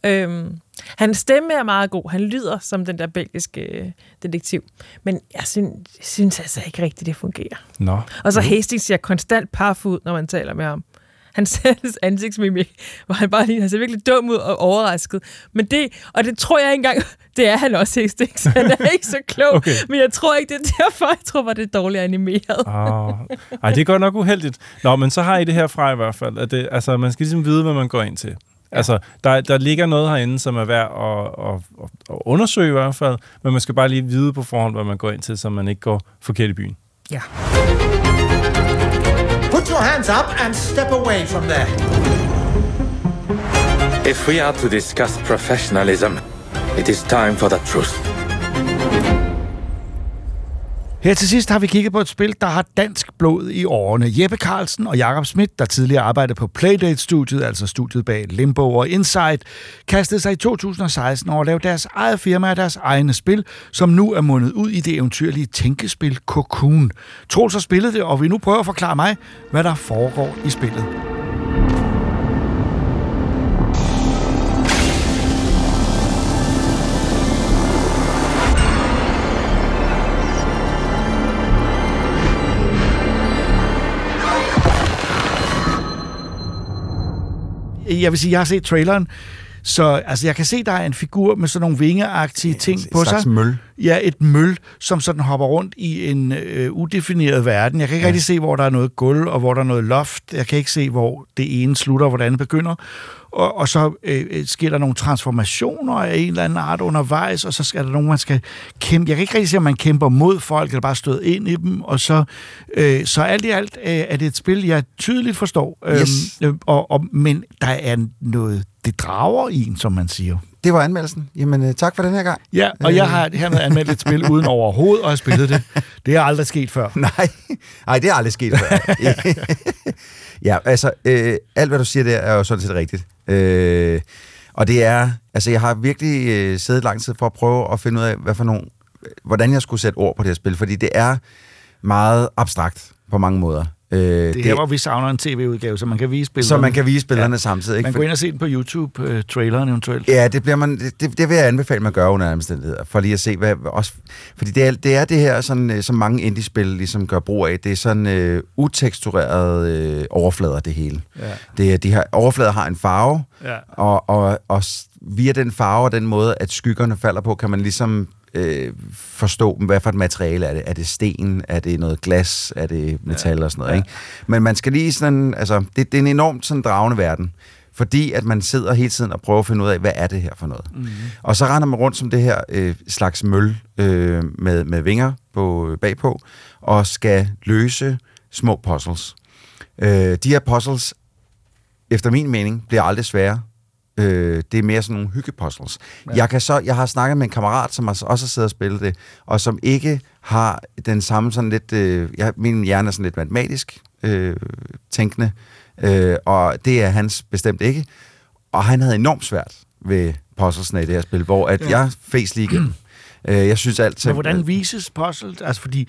[0.06, 0.58] Øhm,
[0.98, 2.10] hans stemme er meget god.
[2.10, 3.90] Han lyder som den der belgiske øh,
[4.22, 4.62] detektiv.
[5.04, 7.56] Men jeg synes, synes altså ikke rigtigt, det fungerer.
[7.78, 8.00] Nå.
[8.24, 10.84] Og så Hastings ser konstant paf ud, når man taler med ham.
[11.36, 11.62] Hans
[12.02, 12.74] ansigtsmimik,
[13.06, 15.22] hvor han bare lige, han ser virkelig dum ud og overrasket.
[15.52, 17.02] Men det, og det tror jeg ikke engang,
[17.36, 18.44] det er han også, Hastings.
[18.44, 19.70] Han er ikke så klog, Okay.
[19.88, 22.64] men jeg tror ikke, det er derfor, jeg tror bare, det er dårligt animeret.
[22.66, 23.14] Ah.
[23.62, 24.58] Ej, det er godt nok uheldigt.
[24.84, 26.38] Nå, men så har I det her fra i hvert fald.
[26.38, 28.36] At det, altså, man skal ligesom vide, hvad man går ind til.
[28.72, 28.76] Ja.
[28.76, 31.54] Altså, der, der ligger noget herinde, som er værd at, at,
[31.84, 34.84] at, at undersøge i hvert fald, men man skal bare lige vide på forhånd, hvad
[34.84, 36.76] man går ind til, så man ikke går forkert i byen.
[37.10, 37.20] Ja.
[39.50, 41.66] Put your hands up and step away from there.
[44.10, 46.12] If we are to discuss professionalism,
[46.78, 48.15] it is time for the truth.
[51.06, 54.06] Her til sidst har vi kigget på et spil, der har dansk blod i årene.
[54.18, 58.88] Jeppe Carlsen og Jakob Schmidt, der tidligere arbejdede på Playdate-studiet, altså studiet bag Limbo og
[58.88, 59.44] Insight,
[59.88, 63.88] kastede sig i 2016 over at lave deres eget firma og deres egne spil, som
[63.88, 66.90] nu er mundet ud i det eventyrlige tænkespil Cocoon.
[67.28, 69.16] Troels har spillet det, og vi nu prøver at forklare mig,
[69.50, 70.84] hvad der foregår i spillet.
[87.88, 89.08] Jeg vil sige, jeg har set traileren,
[89.66, 93.04] så altså, jeg kan se, der er en figur med sådan nogle vingeagtige ting på
[93.04, 93.28] sig.
[93.28, 93.58] møl.
[93.78, 97.80] Ja, et møl, som sådan hopper rundt i en øh, udefineret verden.
[97.80, 98.08] Jeg kan ikke ja.
[98.08, 100.22] rigtig se, hvor der er noget gulv, og hvor der er noget loft.
[100.32, 102.74] Jeg kan ikke se, hvor det ene slutter, og hvor det andet begynder.
[103.32, 107.44] Og, og så øh, øh, sker der nogle transformationer af en eller anden art undervejs,
[107.44, 108.40] og så skal der nogen, man skal
[108.80, 109.08] kæmpe.
[109.08, 111.56] Jeg kan ikke rigtig se, om man kæmper mod folk, eller bare støder ind i
[111.56, 111.80] dem.
[111.80, 112.24] Og så,
[112.76, 115.78] øh, så alt i alt øh, er det et spil, jeg tydeligt forstår.
[116.00, 116.10] Yes.
[116.42, 120.38] øh, og, og, men der er noget, det drager i en, som man siger.
[120.64, 121.30] Det var anmeldelsen.
[121.36, 122.40] Jamen, øh, tak for den her gang.
[122.52, 125.62] Ja, og jeg har hermed anmeldt et spil uden overhovedet at have spillet det.
[126.06, 126.88] Det er aldrig sket før.
[127.18, 127.28] Nej,
[127.86, 128.94] nej det er aldrig sket før.
[130.48, 133.06] ja, altså, øh, alt hvad du siger der er jo sådan set rigtigt.
[133.28, 134.00] Øh,
[134.52, 137.80] og det er, altså jeg har virkelig øh, siddet lang tid for at prøve at
[137.80, 138.62] finde ud af, hvad for nogle,
[139.24, 141.16] hvordan jeg skulle sætte ord på det her spil, fordi det er
[141.82, 143.64] meget abstrakt på mange måder.
[143.90, 146.48] Øh, Det er her, hvor vi savner en tv-udgave, så man kan vise billederne.
[146.58, 147.38] Så man kan vise billederne ja.
[147.38, 147.78] samtidig.
[147.78, 147.86] Ikke?
[147.86, 150.08] Man går ind og se den på YouTube, uh, traileren eventuelt.
[150.08, 153.14] Ja, det, bliver man, det, det vil jeg anbefale, man gør under omstændigheder, for lige
[153.14, 153.92] at se, hvad, også,
[154.36, 157.46] fordi det er, det er det her, sådan, øh, som mange indie-spil ligesom gør brug
[157.46, 161.00] af, det er sådan øh, uteksturerede øh, overflader, det hele.
[161.18, 161.22] Ja.
[161.56, 163.56] Det er, de her overflader har en farve, Ja.
[163.68, 164.62] og, og, og
[165.02, 169.56] via den farve og den måde, at skyggerne falder på, kan man ligesom øh, forstå,
[169.60, 170.62] hvad for et materiale er det.
[170.66, 171.42] Er det sten?
[171.48, 172.52] Er det noget glas?
[172.56, 173.72] Er det metal og sådan noget?
[173.72, 173.76] Ja.
[173.76, 173.88] Ikke?
[174.26, 177.32] Men man skal lige sådan, altså, det, det er en enormt sådan dragende verden.
[177.72, 180.22] Fordi at man sidder hele tiden og prøver at finde ud af, hvad er det
[180.22, 180.64] her for noget.
[180.74, 180.88] Mhm.
[181.22, 185.12] Og så render man rundt som det her øh, slags møl øh, med, med vinger
[185.34, 186.20] på, øh, bagpå,
[186.60, 187.98] og skal løse
[188.30, 189.14] små puzzles.
[189.78, 190.94] Øh, de her puzzles,
[191.90, 193.40] efter min mening, bliver aldrig svære.
[193.98, 195.78] Øh, det er mere sådan nogle hyggepuzzles.
[196.10, 196.16] Ja.
[196.16, 198.50] Jeg, kan så, jeg har snakket med en kammerat, som har- også har siddet og
[198.50, 201.72] spillet det, og som ikke har den samme sådan lidt...
[201.72, 204.36] Øh, jeg, min hjerne er sådan lidt matematisk øh,
[204.90, 205.32] tænkende,
[205.82, 207.84] øh, og det er hans bestemt ikke.
[208.52, 211.78] Og han havde enormt svært ved puzzlesene i det her spil, hvor at Ja.
[211.78, 212.74] jeg fes lige igennem.
[213.28, 214.06] Øh, jeg synes alt...
[214.06, 215.40] Men hvordan vises puzzles?
[215.40, 215.88] Altså, fordi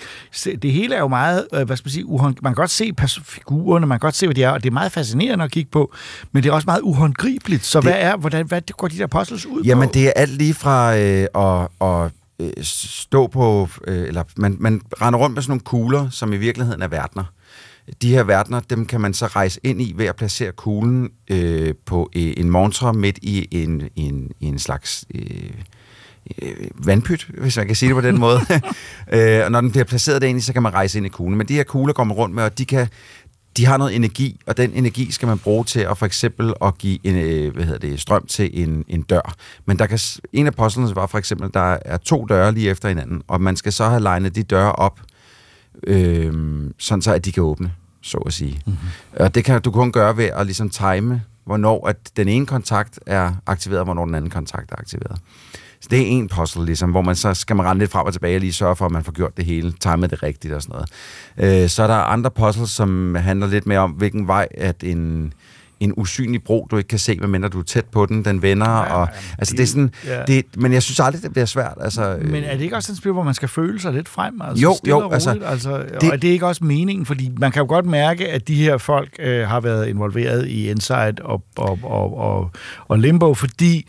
[0.61, 2.35] det hele er jo meget, øh, hvad skal man sige, uhånd...
[2.41, 4.73] man kan godt se figurerne, man kan godt se, hvad de er, og det er
[4.73, 5.93] meget fascinerende at kigge på,
[6.31, 7.65] men det er også meget uhåndgribeligt.
[7.65, 9.93] Så det, hvad er, hvordan, hvad går de der puzzles ud Jamen, på?
[9.93, 14.81] det er alt lige fra øh, at, at øh, stå på, øh, eller man, man
[15.01, 17.23] render rundt med sådan nogle kugler, som i virkeligheden er verdener.
[18.01, 21.73] De her verdener, dem kan man så rejse ind i ved at placere kuglen øh,
[21.85, 25.05] på øh, en montre midt i en, en, en slags...
[25.15, 25.51] Øh,
[26.41, 28.39] øh, vandpyt, hvis man kan sige det på den måde.
[29.13, 31.37] øh, og når den bliver placeret derinde, så kan man rejse ind i kuglen.
[31.37, 32.87] Men de her kugler går man rundt med, og de kan
[33.57, 36.77] de har noget energi, og den energi skal man bruge til at for eksempel at
[36.77, 39.35] give en, øh, hvad hedder det, strøm til en, en dør.
[39.65, 39.99] Men der kan,
[40.33, 43.55] en af puzzlerne var for eksempel, der er to døre lige efter hinanden, og man
[43.55, 44.99] skal så have legnet de døre op,
[45.87, 46.33] øh,
[46.77, 47.71] sådan så at de kan åbne,
[48.01, 48.61] så at sige.
[48.65, 48.89] Mm-hmm.
[49.19, 52.99] Og det kan du kun gøre ved at ligesom time, hvornår at den ene kontakt
[53.05, 55.19] er aktiveret, og hvornår den anden kontakt er aktiveret.
[55.81, 58.13] Så det er en puzzle, ligesom, hvor man så skal man rende lidt frem og
[58.13, 60.61] tilbage og lige sørge for, at man får gjort det hele, timet det rigtigt og
[60.61, 60.81] sådan
[61.37, 61.63] noget.
[61.63, 65.33] Øh, så er der andre puzzles, som handler lidt mere om, hvilken vej at en,
[65.79, 68.69] en usynlig bro, du ikke kan se, medmindre du er tæt på den, den vender.
[68.69, 69.07] Ja, og,
[69.37, 70.23] altså, det er sådan, ja.
[70.27, 71.73] det, men jeg synes aldrig, det bliver svært.
[71.81, 74.41] Altså, Men er det ikke også et spil, hvor man skal føle sig lidt frem?
[74.41, 77.05] Altså, Jo, jo, altså, roligt, altså, det- det, og er det ikke også meningen?
[77.05, 80.69] Fordi man kan jo godt mærke, at de her folk øh, har været involveret i
[80.69, 82.51] Inside og, og, og, og,
[82.87, 83.87] og Limbo, fordi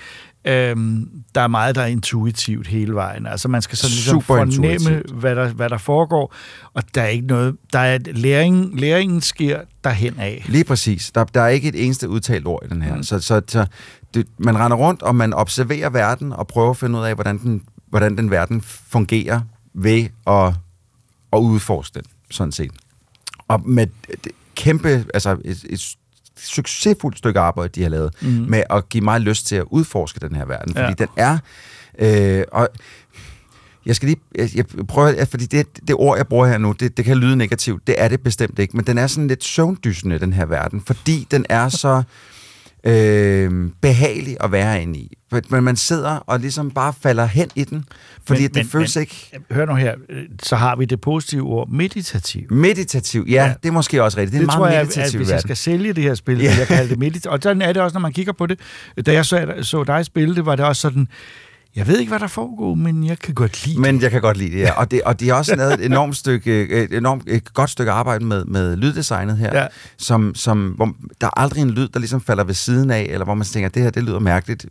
[0.48, 3.26] Øhm, der er meget, der er intuitivt hele vejen.
[3.26, 5.10] Altså man skal sådan ligesom Super fornemme, intuitivt.
[5.10, 6.34] hvad der, hvad der foregår,
[6.74, 10.44] og der er ikke noget, der er læring, læringen sker derhen af.
[10.48, 11.10] Lige præcis.
[11.10, 12.96] Der, der er ikke et eneste udtalt ord i den her.
[12.96, 13.02] Mm.
[13.02, 13.66] Så, så, så
[14.14, 17.38] det, man render rundt, og man observerer verden, og prøver at finde ud af, hvordan
[17.38, 19.40] den, hvordan den verden fungerer
[19.74, 20.54] ved at,
[21.32, 22.70] at udforske den, sådan set.
[23.48, 23.86] Og med
[24.54, 25.96] kæmpe, altså et, et
[26.38, 28.28] succesfuldt stykke arbejde, de har lavet, mm.
[28.28, 30.74] med at give mig lyst til at udforske den her verden.
[30.74, 30.94] Fordi Ja.
[30.98, 31.38] den er...
[31.98, 32.68] Øh, og
[33.86, 36.96] jeg skal lige, jeg, jeg prøver, fordi det, det ord, jeg bruger her nu, det,
[36.96, 37.86] det kan lyde negativt.
[37.86, 41.26] Det er det bestemt ikke, men den er sådan lidt søvndysende, den her verden, fordi
[41.30, 42.02] den er så
[42.88, 45.12] øh, behagelig at være inde i.
[45.50, 47.84] Men man sidder og ligesom bare falder hen i den,
[48.26, 49.40] fordi men, det føles men, ikke...
[49.50, 52.52] Hør nu her, øh, så har vi det positive ord, meditativ.
[52.52, 54.32] Meditativ, ja, ja, det er måske også rigtigt.
[54.32, 56.14] Det er det en tror meget jeg, at meditativ hvis jeg skal sælge det her
[56.14, 56.54] spil, Ja.
[56.58, 57.30] jeg kalde det meditativ.
[57.30, 58.60] Og sådan er det også, når man kigger på det.
[59.06, 61.08] Da jeg så, så dig spille det, var det også sådan,
[61.78, 64.36] jeg ved ikke, hvad der foregår, men jeg kan godt lide Men jeg kan godt
[64.36, 64.72] lide det, ja.
[64.72, 67.92] Og, det, og de har også lavet et enormt, stykke, et enormt et godt stykke
[67.92, 69.66] arbejde med, med lyddesignet her, Ja.
[69.98, 73.24] som, som, hvor der er aldrig en lyd, der ligesom falder ved siden af, eller
[73.24, 74.66] hvor man tænker, det her, det lyder mærkeligt.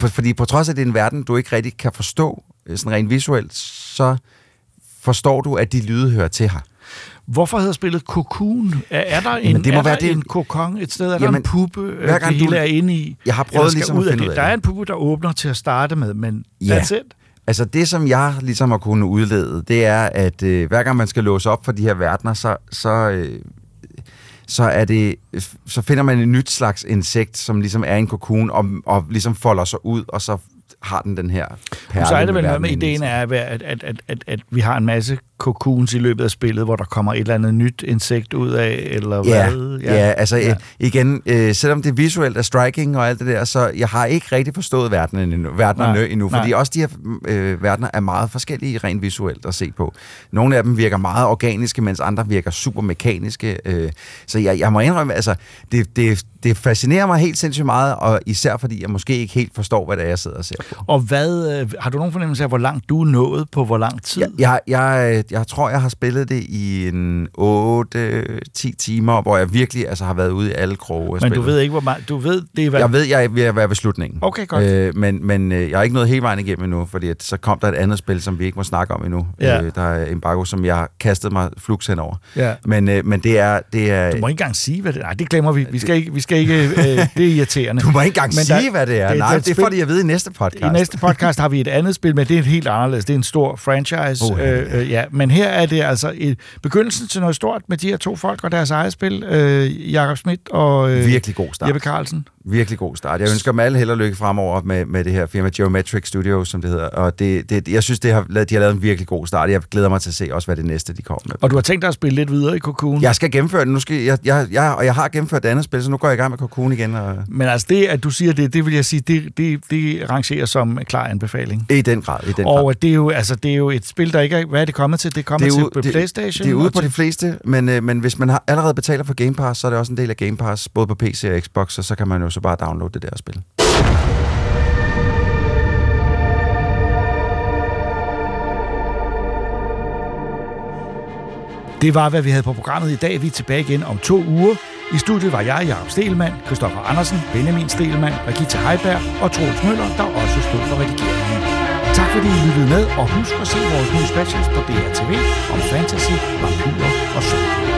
[0.00, 2.78] Fordi på trods af, at det er en verden, du ikke rigtig kan forstå, øh,
[2.78, 4.16] sådan rent visuelt, så
[5.00, 6.60] forstår du, at de lyde hører til her.
[7.28, 8.74] Hvorfor hedder spillet Cocoon?
[8.90, 11.06] Er, er der en, Men det må er være der det- en kokon et sted?
[11.06, 13.16] Er der Jamen, en puppe, hver hver gang det hele du- er inde i?
[13.26, 14.28] Jeg har prøvet ligesom at ud af finde det?
[14.28, 14.50] ud af Der det.
[14.50, 16.78] er en puppe, der åbner til at starte med, men Ja.
[16.78, 17.02] that's it.
[17.46, 21.06] Altså det, som jeg ligesom har kunnet udlede, det er, at øh, hver gang man
[21.06, 23.40] skal låse op for de her verdener, så, så, øh,
[24.46, 25.14] så, er det,
[25.66, 29.34] så finder man et nyt slags insekt, som ligesom er en kokon, og, og ligesom
[29.34, 30.36] folder sig ud, og så
[30.82, 31.46] har den den her
[31.90, 32.06] perle.
[32.06, 34.76] så er det vel noget med ideen er, at, at, at, at, at, vi har
[34.76, 38.34] en masse cocoons i løbet af spillet, hvor der kommer et eller andet nyt insekt
[38.34, 39.78] ud af, eller Ja, hvad?
[39.78, 40.54] ja, ja altså ja.
[40.80, 44.26] igen, øh, selvom det visuelt er striking og alt det der, så jeg har ikke
[44.32, 46.40] rigtig forstået verdenen endnu, verdenerne Nej, endnu, nej.
[46.40, 46.88] fordi også de her
[47.28, 49.94] øh, verdener er meget forskellige rent visuelt at se på.
[50.32, 53.58] Nogle af dem virker meget organiske, mens andre virker super mekaniske.
[53.64, 53.90] Øh,
[54.26, 55.34] så jeg, jeg må indrømme, altså,
[55.72, 59.54] det, det, det fascinerer mig helt sindssygt meget, og især fordi jeg måske ikke helt
[59.54, 60.56] forstår, hvad det er, jeg sidder og ser.
[60.86, 63.78] Og hvad, øh, har du nogen fornemmelse af, hvor langt du er nået på hvor
[63.78, 64.22] lang tid?
[64.38, 69.88] Jeg, jeg, jeg tror, jeg har spillet det i en 8-10 timer, hvor jeg virkelig
[69.88, 71.36] altså, har været ude i alle kroge Men spillet.
[71.36, 72.08] du ved ikke, hvor meget...
[72.08, 72.80] Du ved, det er, hvad...
[72.80, 74.18] Jeg ved, jeg er ved at være ved slutningen.
[74.22, 74.64] Okay, godt.
[74.64, 77.36] Øh, men men øh, jeg har ikke nået hele vejen igennem endnu, fordi at, så
[77.36, 79.26] kom der et andet spil, som vi ikke må snakke om endnu.
[79.40, 79.62] Ja.
[79.62, 82.16] Øh, der er Embargo, som jeg kastet mig flux henover.
[82.36, 82.54] Ja.
[82.64, 83.60] Men, øh, men det er...
[83.72, 85.04] Det er Du må ikke engang sige, hvad det er.
[85.04, 85.66] Nej, det glemmer vi.
[85.70, 86.12] Vi skal ikke...
[86.14, 86.74] Vi skal ikke øh,
[87.16, 87.82] det er irriterende.
[87.82, 89.14] du må ikke engang Men sige, der- hvad det er.
[89.14, 90.57] Nej, et det, det får de at vide i næste podcast.
[90.66, 93.04] I næste podcast har vi et andet spil, men det er helt anderledes.
[93.04, 94.24] Det er en stor franchise.
[94.24, 95.04] Oh, ja, øh, øh, ja.
[95.10, 98.44] Men her er det altså et, begyndelsen til noget stort med de her to folk
[98.44, 99.24] og deres eget spil.
[99.24, 101.68] Øh, Jakob Schmidt og øh, Virkelig god start.
[101.68, 102.28] Jeppe Carlsen.
[102.44, 103.20] Virkelig god start.
[103.20, 106.44] Jeg ønsker dem alle held og lykke fremover med, med det her firma Geometric Studio,
[106.44, 106.86] som det hedder.
[106.86, 109.50] Og det, det, jeg synes, det har, de har lavet en virkelig god start.
[109.50, 111.34] Jeg glæder mig til at se også, hvad det næste, de kommer med.
[111.40, 113.02] Og du har tænkt dig at spille lidt videre i Cocoon.
[113.02, 113.68] Jeg skal gennemføre det.
[113.68, 116.08] Nu skal, jeg, jeg, jeg, og jeg har gennemført det andet spil, så nu går
[116.08, 116.94] jeg i gang med Cocoon igen.
[116.94, 120.10] Og, Men altså det, at du siger det, det vil jeg sige, det, det, det
[120.10, 121.66] rangerer som klar anbefaling.
[121.70, 122.20] I den grad.
[122.28, 122.62] I den grad.
[122.64, 124.46] Og det er, jo, altså, det er jo et spil, der ikke er...
[124.46, 125.10] Hvad er det kommet til?
[125.14, 126.44] Det er kommet Det er til på Playstation?
[126.46, 128.74] Det er ude og på til- de fleste, men, øh, men hvis man har allerede
[128.74, 130.94] betaler for Game Pass, så er det også en del af Game Pass, både på
[130.94, 133.42] PC og Xbox, og så kan man jo så bare downloade det der spil.
[141.82, 143.22] Det var, hvad vi havde på programmet i dag.
[143.22, 144.54] Vi er tilbage igen om to uger.
[144.94, 149.88] I studiet var jeg, Jacob Stelmann, Christoffer Andersen, Benjamin Stelmann, Regita Heiberg og Troels Møller,
[149.96, 151.40] der også stod for redigeringen.
[151.98, 155.12] Tak fordi I lyttede med, og husk at se vores nye specials på DRTV
[155.54, 157.77] om fantasy, vampyrer og zombie.